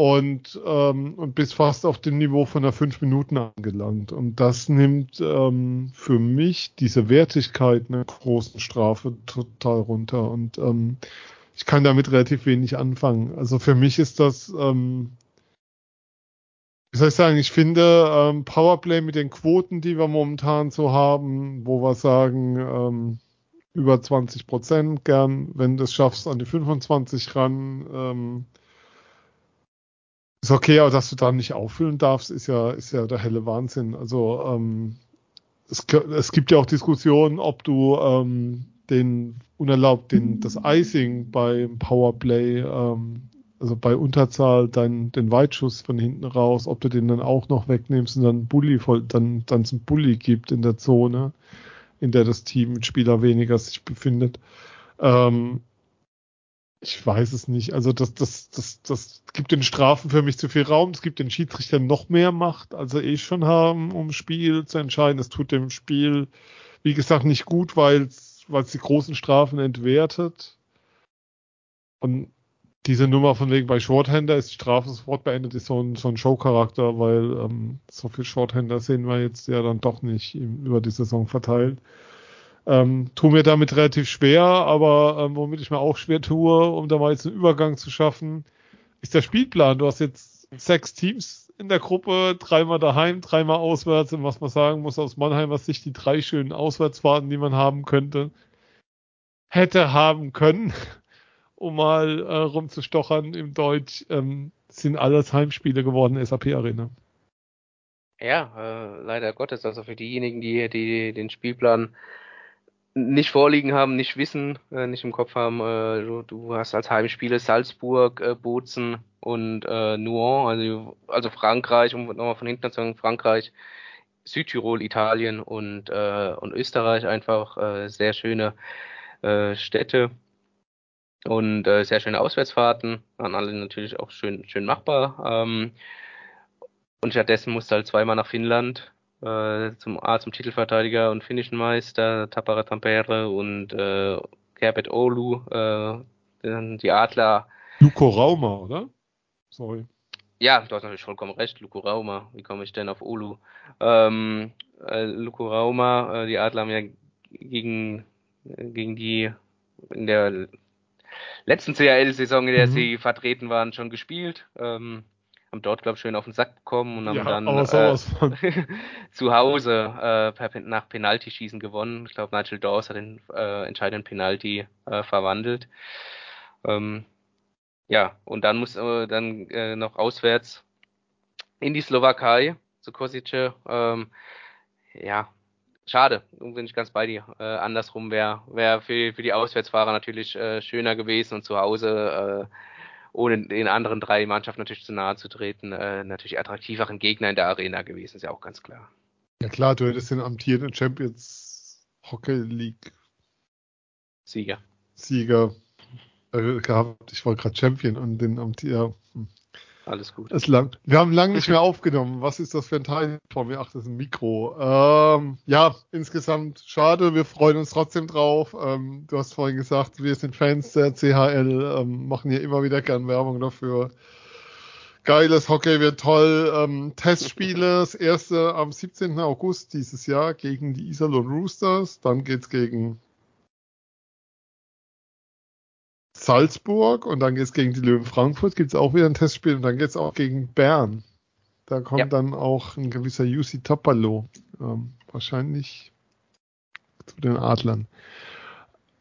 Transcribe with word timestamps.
und, 0.00 0.60
ähm, 0.64 1.14
und 1.14 1.34
bis 1.34 1.52
fast 1.52 1.84
auf 1.84 1.98
dem 1.98 2.18
Niveau 2.18 2.46
von 2.46 2.62
der 2.62 2.70
5 2.70 3.00
Minuten 3.00 3.36
angelangt. 3.36 4.12
Und 4.12 4.36
das 4.36 4.68
nimmt 4.68 5.20
ähm, 5.20 5.90
für 5.92 6.20
mich 6.20 6.76
diese 6.76 7.08
Wertigkeit 7.08 7.86
einer 7.88 8.04
großen 8.04 8.60
Strafe 8.60 9.16
total 9.26 9.80
runter. 9.80 10.30
Und 10.30 10.56
ähm, 10.58 10.98
ich 11.56 11.66
kann 11.66 11.82
damit 11.82 12.12
relativ 12.12 12.46
wenig 12.46 12.78
anfangen. 12.78 13.36
Also 13.36 13.58
für 13.58 13.74
mich 13.74 13.98
ist 13.98 14.20
das, 14.20 14.54
ähm, 14.56 15.16
wie 16.92 16.98
soll 16.98 17.08
ich 17.08 17.14
sagen, 17.14 17.36
ich 17.36 17.50
finde 17.50 18.08
ähm, 18.08 18.44
Powerplay 18.44 19.00
mit 19.00 19.16
den 19.16 19.30
Quoten, 19.30 19.80
die 19.80 19.98
wir 19.98 20.06
momentan 20.06 20.70
so 20.70 20.92
haben, 20.92 21.66
wo 21.66 21.82
wir 21.82 21.96
sagen, 21.96 22.56
ähm, 22.56 23.18
über 23.74 24.00
20 24.00 24.46
Prozent 24.46 25.04
gern, 25.04 25.50
wenn 25.54 25.76
du 25.76 25.82
es 25.82 25.92
schaffst, 25.92 26.28
an 26.28 26.38
die 26.38 26.46
25 26.46 27.34
ran, 27.34 27.86
ähm, 27.92 28.46
ist 30.50 30.56
okay, 30.56 30.78
aber 30.78 30.90
dass 30.90 31.10
du 31.10 31.16
da 31.16 31.32
nicht 31.32 31.52
auffüllen 31.52 31.98
darfst, 31.98 32.30
ist 32.30 32.46
ja, 32.46 32.70
ist 32.70 32.92
ja 32.92 33.06
der 33.06 33.18
helle 33.18 33.44
Wahnsinn. 33.46 33.94
Also 33.94 34.42
ähm, 34.46 34.96
es, 35.70 35.86
es 36.16 36.32
gibt 36.32 36.50
ja 36.50 36.58
auch 36.58 36.66
Diskussionen, 36.66 37.38
ob 37.38 37.64
du 37.64 37.96
ähm, 37.96 38.64
den 38.90 39.36
unerlaubt 39.58 40.12
den 40.12 40.40
das 40.40 40.58
Icing 40.62 41.30
beim 41.30 41.78
Powerplay, 41.78 42.60
ähm, 42.60 43.22
also 43.60 43.76
bei 43.76 43.96
Unterzahl, 43.96 44.68
dein, 44.68 45.10
den 45.12 45.30
Weitschuss 45.30 45.82
von 45.82 45.98
hinten 45.98 46.24
raus, 46.24 46.66
ob 46.66 46.80
du 46.80 46.88
den 46.88 47.08
dann 47.08 47.20
auch 47.20 47.48
noch 47.48 47.68
wegnimmst 47.68 48.16
und 48.16 48.22
dann 48.22 48.46
Bully 48.46 48.78
voll, 48.78 49.02
dann 49.02 49.42
dann 49.46 49.62
es 49.62 49.72
einen 49.72 49.82
Bully 49.82 50.16
gibt 50.16 50.52
in 50.52 50.62
der 50.62 50.78
Zone, 50.78 51.32
in 52.00 52.12
der 52.12 52.24
das 52.24 52.44
Team 52.44 52.74
mit 52.74 52.86
Spieler 52.86 53.20
weniger 53.20 53.58
sich 53.58 53.84
befindet. 53.84 54.38
Ähm, 55.00 55.60
ich 56.80 57.04
weiß 57.04 57.32
es 57.32 57.48
nicht. 57.48 57.72
Also 57.72 57.92
das, 57.92 58.14
das, 58.14 58.50
das, 58.50 58.82
das 58.82 59.22
gibt 59.32 59.50
den 59.50 59.62
Strafen 59.62 60.10
für 60.10 60.22
mich 60.22 60.38
zu 60.38 60.48
viel 60.48 60.62
Raum. 60.62 60.90
Es 60.90 61.02
gibt 61.02 61.18
den 61.18 61.30
Schiedsrichtern 61.30 61.86
noch 61.86 62.08
mehr 62.08 62.32
Macht, 62.32 62.74
als 62.74 62.92
sie 62.92 63.00
eh 63.00 63.16
schon 63.16 63.44
haben, 63.44 63.90
um 63.92 64.12
Spiel 64.12 64.64
zu 64.64 64.78
entscheiden. 64.78 65.18
Es 65.18 65.28
tut 65.28 65.50
dem 65.50 65.70
Spiel, 65.70 66.28
wie 66.82 66.94
gesagt, 66.94 67.24
nicht 67.24 67.46
gut, 67.46 67.76
weil 67.76 68.02
es 68.02 68.46
die 68.72 68.78
großen 68.78 69.14
Strafen 69.14 69.58
entwertet. 69.58 70.56
Und 72.00 72.30
diese 72.86 73.08
Nummer 73.08 73.34
von 73.34 73.50
wegen 73.50 73.66
bei 73.66 73.80
Shorthander 73.80 74.36
ist 74.36 74.50
die 74.50 74.54
Strafe 74.54 74.88
sofort 74.88 75.24
beendet, 75.24 75.54
ist 75.54 75.66
so 75.66 75.82
ein, 75.82 75.96
so 75.96 76.08
ein 76.08 76.16
Showcharakter, 76.16 76.98
weil 76.98 77.36
ähm, 77.44 77.80
so 77.90 78.08
viel 78.08 78.24
Shorthander 78.24 78.78
sehen 78.78 79.06
wir 79.06 79.20
jetzt 79.20 79.48
ja 79.48 79.62
dann 79.62 79.80
doch 79.80 80.02
nicht 80.02 80.36
über 80.36 80.80
die 80.80 80.90
Saison 80.90 81.26
verteilt. 81.26 81.80
Ähm, 82.66 83.10
tue 83.14 83.32
mir 83.32 83.42
damit 83.42 83.74
relativ 83.74 84.08
schwer, 84.08 84.42
aber 84.42 85.24
ähm, 85.24 85.36
womit 85.36 85.60
ich 85.60 85.70
mir 85.70 85.78
auch 85.78 85.96
schwer 85.96 86.20
tue, 86.20 86.68
um 86.68 86.88
da 86.88 86.98
mal 86.98 87.12
jetzt 87.12 87.26
einen 87.26 87.36
Übergang 87.36 87.76
zu 87.76 87.90
schaffen, 87.90 88.44
ist 89.00 89.14
der 89.14 89.22
Spielplan. 89.22 89.78
Du 89.78 89.86
hast 89.86 90.00
jetzt 90.00 90.48
sechs 90.56 90.94
Teams 90.94 91.52
in 91.58 91.68
der 91.68 91.78
Gruppe, 91.80 92.36
dreimal 92.38 92.78
daheim, 92.78 93.20
dreimal 93.20 93.56
auswärts. 93.56 94.12
Und 94.12 94.22
was 94.22 94.40
man 94.40 94.50
sagen 94.50 94.82
muss 94.82 94.98
aus 94.98 95.16
Mannheimer 95.16 95.58
Sicht, 95.58 95.84
die 95.84 95.92
drei 95.92 96.22
schönen 96.22 96.52
Auswärtsfahrten, 96.52 97.30
die 97.30 97.36
man 97.36 97.54
haben 97.54 97.84
könnte, 97.84 98.30
hätte 99.48 99.92
haben 99.92 100.32
können, 100.32 100.72
um 101.56 101.76
mal 101.76 102.20
äh, 102.20 102.36
rumzustochern 102.36 103.34
im 103.34 103.54
Deutsch, 103.54 104.06
ähm, 104.08 104.52
sind 104.68 104.96
alles 104.96 105.32
Heimspiele 105.32 105.82
geworden, 105.82 106.24
SAP 106.24 106.48
Arena. 106.48 106.90
Ja, 108.20 108.52
äh, 108.56 109.02
leider 109.02 109.32
Gottes. 109.32 109.64
Also 109.64 109.82
für 109.84 109.96
diejenigen, 109.96 110.40
die, 110.40 110.68
die 110.68 111.12
den 111.12 111.30
Spielplan 111.30 111.94
nicht 113.06 113.30
vorliegen 113.30 113.72
haben, 113.72 113.96
nicht 113.96 114.16
wissen, 114.16 114.58
äh, 114.70 114.86
nicht 114.86 115.04
im 115.04 115.12
Kopf 115.12 115.34
haben. 115.34 115.60
Äh, 115.60 116.04
du, 116.04 116.22
du, 116.22 116.54
hast 116.54 116.74
als 116.74 116.90
Heimspiele 116.90 117.38
Salzburg, 117.38 118.20
äh, 118.20 118.34
Bozen 118.34 118.98
und 119.20 119.64
äh, 119.66 119.96
Nuon, 119.96 120.48
also, 120.48 120.96
also 121.06 121.30
Frankreich, 121.30 121.94
um 121.94 122.06
nochmal 122.06 122.36
von 122.36 122.46
hinten 122.46 122.70
zu 122.70 122.76
sagen, 122.76 122.96
Frankreich, 122.96 123.52
Südtirol, 124.24 124.82
Italien 124.82 125.40
und, 125.40 125.90
äh, 125.90 126.34
und 126.38 126.52
Österreich 126.52 127.06
einfach 127.06 127.56
äh, 127.56 127.88
sehr 127.88 128.12
schöne 128.12 128.54
äh, 129.22 129.54
Städte 129.56 130.10
und 131.26 131.64
sehr 131.64 132.00
schöne 132.00 132.20
Auswärtsfahrten, 132.20 133.02
an 133.18 133.34
alle 133.34 133.52
natürlich 133.52 133.98
auch 133.98 134.10
schön, 134.10 134.48
schön 134.48 134.64
machbar. 134.64 135.42
Ähm, 135.44 135.72
und 137.02 137.10
stattdessen 137.10 137.52
musst 137.52 137.70
du 137.70 137.74
halt 137.74 137.86
zweimal 137.86 138.16
nach 138.16 138.28
Finnland 138.28 138.92
äh, 139.22 139.76
zum 139.78 140.02
A 140.02 140.18
zum 140.20 140.32
Titelverteidiger 140.32 141.10
und 141.10 141.24
finnischen 141.24 141.58
Meister, 141.58 142.30
Tapara 142.30 142.62
Tampere 142.62 143.28
und 143.28 143.72
äh, 143.72 144.18
Gerbert 144.54 144.90
Olu, 144.90 145.42
äh, 145.50 145.98
die 146.78 146.90
Adler. 146.90 147.48
Luko 147.80 148.08
Rauma, 148.08 148.56
oder? 148.56 148.88
Sorry. 149.50 149.86
Ja, 150.40 150.60
du 150.60 150.74
hast 150.74 150.82
natürlich 150.82 151.02
vollkommen 151.02 151.32
recht, 151.32 151.60
Luko 151.60 151.80
Rauma. 151.80 152.28
Wie 152.32 152.42
komme 152.42 152.62
ich 152.62 152.72
denn 152.72 152.88
auf 152.88 153.02
Olu? 153.02 153.38
Ähm, 153.80 154.52
äh, 154.86 155.04
Luko 155.04 155.48
Rauma, 155.48 156.22
äh, 156.22 156.26
die 156.26 156.38
Adler 156.38 156.62
haben 156.62 156.70
ja 156.70 156.82
gegen, 157.30 158.04
gegen 158.44 158.94
die 158.94 159.32
in 159.90 160.06
der 160.06 160.48
letzten 161.44 161.74
CHL-Saison, 161.74 162.46
in 162.46 162.54
der 162.54 162.66
mhm. 162.68 162.72
sie 162.72 162.98
vertreten 162.98 163.48
waren, 163.48 163.72
schon 163.72 163.90
gespielt. 163.90 164.46
Ähm, 164.56 165.04
haben 165.50 165.62
dort, 165.62 165.82
glaube 165.82 165.96
ich, 165.96 166.00
schön 166.02 166.14
auf 166.14 166.24
den 166.24 166.34
Sack 166.34 166.54
bekommen 166.56 166.98
und 166.98 167.08
haben 167.08 167.16
ja, 167.16 167.24
dann 167.24 167.46
äh, 167.48 167.96
zu 169.12 169.34
Hause 169.34 169.94
äh, 170.00 170.32
per, 170.32 170.60
nach 170.60 170.88
Penalty-Schießen 170.88 171.58
gewonnen. 171.58 172.06
Ich 172.06 172.14
glaube, 172.14 172.36
Nigel 172.36 172.58
Dawes 172.58 172.88
hat 172.88 172.96
den 172.96 173.20
äh, 173.32 173.64
entscheidenden 173.66 174.04
Penalty 174.04 174.66
äh, 174.86 175.02
verwandelt. 175.02 175.68
Ähm, 176.64 177.04
ja, 177.88 178.16
und 178.24 178.44
dann 178.44 178.58
muss 178.58 178.76
äh, 178.76 179.06
dann 179.06 179.48
äh, 179.48 179.74
noch 179.74 179.96
auswärts 179.96 180.64
in 181.60 181.72
die 181.72 181.80
Slowakei 181.80 182.56
zu 182.80 182.92
Kosice. 182.92 183.54
Ähm, 183.66 184.10
ja, 184.92 185.28
schade, 185.86 186.22
bin 186.32 186.66
ich 186.66 186.74
ganz 186.74 186.90
bei 186.90 187.06
dir. 187.06 187.24
Äh, 187.38 187.44
andersrum 187.44 188.10
wäre 188.10 188.42
wär 188.48 188.82
für, 188.82 189.14
für 189.14 189.22
die 189.22 189.32
Auswärtsfahrer 189.32 189.92
natürlich 189.92 190.36
äh, 190.36 190.60
schöner 190.60 190.94
gewesen 190.96 191.36
und 191.36 191.44
zu 191.44 191.56
Hause, 191.56 192.48
äh, 192.50 192.54
ohne 193.12 193.46
den 193.46 193.68
anderen 193.68 194.00
drei 194.00 194.26
Mannschaften 194.26 194.60
natürlich 194.60 194.84
zu 194.84 194.92
nahe 194.92 195.16
zu 195.16 195.28
treten, 195.28 195.72
äh, 195.72 196.04
natürlich 196.04 196.38
attraktiveren 196.38 196.98
Gegner 196.98 197.30
in 197.30 197.36
der 197.36 197.48
Arena 197.48 197.82
gewesen, 197.82 198.16
ist 198.16 198.22
ja 198.22 198.30
auch 198.30 198.40
ganz 198.40 198.62
klar. 198.62 198.90
Ja 199.42 199.48
klar, 199.48 199.74
du 199.74 199.86
hättest 199.86 200.10
den 200.10 200.20
amtierenden 200.20 200.74
Champions 200.74 201.86
Hockey 202.10 202.34
League 202.34 202.92
Sieger. 204.24 204.58
Sieger 204.94 205.54
äh, 206.32 206.60
gehabt. 206.60 207.12
Ich 207.12 207.24
war 207.24 207.34
gerade 207.34 207.56
Champion 207.56 207.96
und 207.96 208.18
den 208.18 208.38
amtierenden. 208.38 209.28
Alles 209.88 210.14
gut. 210.14 210.30
Ist 210.32 210.48
lang. 210.48 210.76
Wir 210.84 210.98
haben 210.98 211.12
lange 211.12 211.34
nicht 211.34 211.48
mehr 211.48 211.62
aufgenommen. 211.62 212.20
Was 212.20 212.40
ist 212.40 212.54
das 212.54 212.68
für 212.68 212.76
ein 212.76 212.84
Teil 212.84 213.18
vor 213.32 213.46
mir? 213.46 213.58
Ach, 213.58 213.70
das 213.72 213.84
ist 213.84 213.88
ein 213.88 213.96
Mikro. 213.96 214.54
Ähm, 214.60 215.38
ja, 215.46 215.74
insgesamt 215.92 216.62
schade. 216.66 217.14
Wir 217.14 217.24
freuen 217.24 217.56
uns 217.56 217.70
trotzdem 217.70 218.06
drauf. 218.06 218.54
Ähm, 218.60 219.06
du 219.08 219.16
hast 219.16 219.32
vorhin 219.32 219.56
gesagt, 219.56 220.02
wir 220.02 220.14
sind 220.14 220.36
Fans 220.36 220.72
der 220.72 220.92
CHL, 220.92 221.78
ähm, 221.78 222.06
machen 222.06 222.30
hier 222.30 222.42
immer 222.42 222.62
wieder 222.62 222.82
gern 222.82 223.08
Werbung 223.08 223.40
dafür. 223.40 223.90
Geiles 225.04 225.48
Hockey 225.48 225.80
wird 225.80 226.00
toll. 226.00 226.52
Ähm, 226.54 226.92
Testspiele, 226.94 227.78
das 227.78 227.94
erste 227.94 228.54
am 228.54 228.72
17. 228.72 229.18
August 229.18 229.72
dieses 229.72 230.06
Jahr 230.06 230.34
gegen 230.34 230.74
die 230.74 230.88
Iserlohn 230.88 231.28
Roosters. 231.28 232.00
Dann 232.00 232.24
geht's 232.24 232.50
gegen 232.50 233.00
Salzburg 236.28 237.06
und 237.06 237.20
dann 237.20 237.34
geht 237.36 237.44
es 237.44 237.54
gegen 237.54 237.72
die 237.72 237.80
Löwen 237.80 238.04
Frankfurt, 238.04 238.54
gibt 238.54 238.68
es 238.68 238.74
auch 238.74 238.92
wieder 238.92 239.06
ein 239.06 239.14
Testspiel 239.14 239.56
und 239.56 239.62
dann 239.62 239.78
geht 239.78 239.88
es 239.88 239.96
auch 239.96 240.12
gegen 240.12 240.48
Bern. 240.48 241.02
Da 241.64 241.80
kommt 241.80 242.00
ja. 242.00 242.06
dann 242.06 242.34
auch 242.34 242.76
ein 242.76 242.90
gewisser 242.90 243.24
UC 243.24 243.64
Topalo, 243.64 244.28
ähm, 244.60 244.92
wahrscheinlich 245.10 245.90
zu 247.06 247.18
den 247.22 247.38
Adlern. 247.38 247.86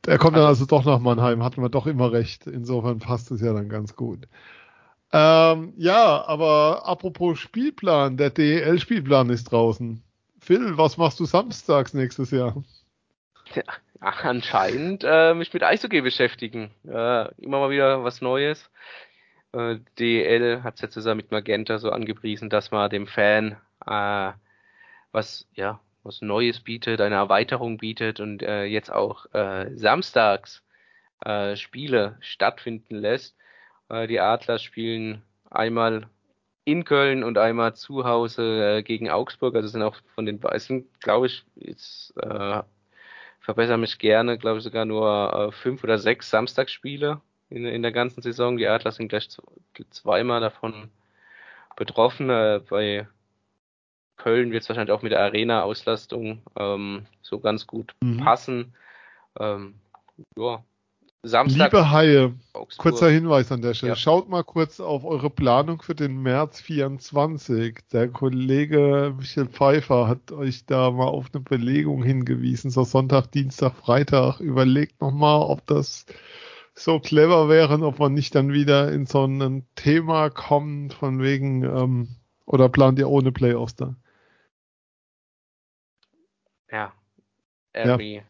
Er 0.05 0.17
kommt 0.17 0.38
dann 0.38 0.45
also 0.45 0.65
doch 0.65 0.86
nach 0.86 0.99
Mannheim, 0.99 1.43
hatten 1.43 1.61
wir 1.61 1.67
doch 1.67 1.86
immer 1.86 2.13
recht. 2.13 2.47
Insofern 2.47 2.99
passt 2.99 3.30
es 3.32 3.41
ja 3.41 3.51
dann 3.51 3.67
ganz 3.67 3.97
gut. 3.97 4.30
Ähm, 5.11 5.73
ja, 5.75 6.25
aber 6.25 6.88
apropos 6.88 7.39
Spielplan, 7.39 8.15
der 8.15 8.30
DEL-Spielplan 8.30 9.30
ist 9.32 9.51
draußen. 9.51 10.01
Phil, 10.39 10.78
was 10.78 10.95
machst 10.95 11.19
du 11.19 11.25
samstags 11.25 11.93
nächstes 11.93 12.32
Jahr? 12.32 12.63
Ja, 13.53 13.63
Ach, 14.00 14.24
anscheinend 14.24 15.04
äh, 15.06 15.34
mich 15.34 15.54
mit 15.54 15.64
Eishockey 15.64 16.02
beschäftigen. 16.02 16.72
Äh, 16.86 17.34
immer 17.41 17.60
mal 17.60 17.70
wieder 17.70 18.04
was 18.04 18.22
Neues. 18.22 18.70
Äh, 19.54 19.78
DL 19.98 20.64
hat 20.64 20.76
es 20.76 20.82
ja 20.82 20.89
zusammen 20.89 21.18
mit 21.18 21.32
Magenta 21.32 21.80
so 21.80 21.91
angepriesen, 21.91 22.50
dass 22.50 22.72
man 22.72 22.89
dem 22.89 23.08
Fan 23.08 23.58
äh, 23.86 24.32
was, 25.12 25.48
ja, 25.54 25.80
was 26.04 26.22
Neues 26.22 26.60
bietet, 26.60 27.02
eine 27.02 27.16
Erweiterung 27.16 27.78
bietet 27.78 28.20
und 28.20 28.43
äh, 28.43 28.66
jetzt 28.66 28.91
auch 28.91 29.26
äh, 29.34 29.72
samstags 29.76 30.64
äh, 31.26 31.56
Spiele 31.56 32.18
stattfinden 32.20 32.95
lässt. 32.95 33.36
Äh, 33.89 34.08
die 34.08 34.20
Adler 34.20 34.60
spielen 34.60 35.24
einmal 35.50 36.08
in 36.66 36.84
Köln 36.84 37.24
und 37.24 37.38
einmal 37.38 37.76
zu 37.76 38.04
Hause 38.06 38.78
äh, 38.78 38.84
gegen 38.84 39.10
Augsburg. 39.10 39.56
Also 39.56 39.70
sind 39.70 39.82
auch 39.82 39.95
von 40.14 40.26
den 40.26 40.41
Weißen, 40.43 40.88
glaube 41.00 41.28
ich, 41.28 41.45
jetzt 41.56 42.14
äh, 42.18 42.62
verbessere 43.48 43.78
mich 43.78 43.98
gerne, 43.98 44.38
glaube 44.38 44.58
ich 44.58 44.64
sogar 44.66 44.84
nur 44.84 45.34
äh, 45.34 45.52
fünf 45.54 45.82
oder 45.82 45.98
sechs 45.98 46.30
Samstagsspiele 46.30 47.22
in, 47.50 47.64
in 47.64 47.82
der 47.82 47.93
ganzen 47.93 48.22
Saison. 48.22 48.58
Die 48.58 48.68
Adler 48.68 48.91
sind 48.91 49.08
gleich 49.08 49.30
zweimal 49.89 50.41
davon 50.41 50.89
betroffen. 51.78 52.30
Äh, 52.30 52.60
bei 52.70 53.08
Köln 54.18 54.52
wird 54.52 54.64
es 54.64 54.70
wahrscheinlich 54.70 54.91
auch 54.91 55.02
mit 55.02 55.14
der 55.14 55.22
Arena-Auslastung 55.22 56.41
ähm, 56.60 57.06
so 57.22 57.39
ganz 57.39 57.68
gut 57.68 57.95
mhm. 58.02 58.18
passen. 58.18 58.74
Ähm, 59.39 59.76
ja, 60.36 60.62
Samstag. 61.24 61.72
Liebe 61.72 61.91
Haie, 61.91 62.34
Augsburg. 62.53 62.78
kurzer 62.78 63.09
Hinweis 63.09 63.51
an 63.51 63.61
der 63.61 63.74
Stelle. 63.74 63.93
Ja. 63.93 63.95
Schaut 63.95 64.30
mal 64.30 64.43
kurz 64.43 64.80
auf 64.80 65.03
eure 65.03 65.30
Planung 65.30 65.82
für 65.82 65.95
den 65.95 66.22
März 66.22 66.61
24. 66.61 67.80
Der 67.91 68.07
Kollege 68.09 69.13
Michael 69.18 69.47
Pfeiffer 69.47 70.07
hat 70.07 70.32
euch 70.32 70.65
da 70.65 70.91
mal 70.91 71.07
auf 71.07 71.28
eine 71.34 71.41
Belegung 71.41 72.03
hingewiesen, 72.03 72.72
so 72.72 72.84
Sonntag, 72.84 73.32
Dienstag, 73.32 73.74
Freitag. 73.74 74.39
Überlegt 74.39 75.01
nochmal, 75.01 75.41
ob 75.41 75.65
das 75.65 76.05
so 76.76 76.99
clever 76.99 77.49
wäre, 77.49 77.84
ob 77.84 77.99
man 77.99 78.13
nicht 78.13 78.36
dann 78.36 78.53
wieder 78.53 78.91
in 78.91 79.07
so 79.07 79.26
ein 79.26 79.68
Thema 79.76 80.30
kommt, 80.30 80.93
von 80.93 81.22
wegen, 81.22 81.63
ähm, 81.63 82.15
oder 82.45 82.70
plant 82.70 82.99
ihr 82.99 83.09
ohne 83.09 83.32
Playoffs 83.32 83.76
da? 83.76 83.95
Ja. 86.72 86.93
Every, 87.74 88.18
ja 88.18 88.24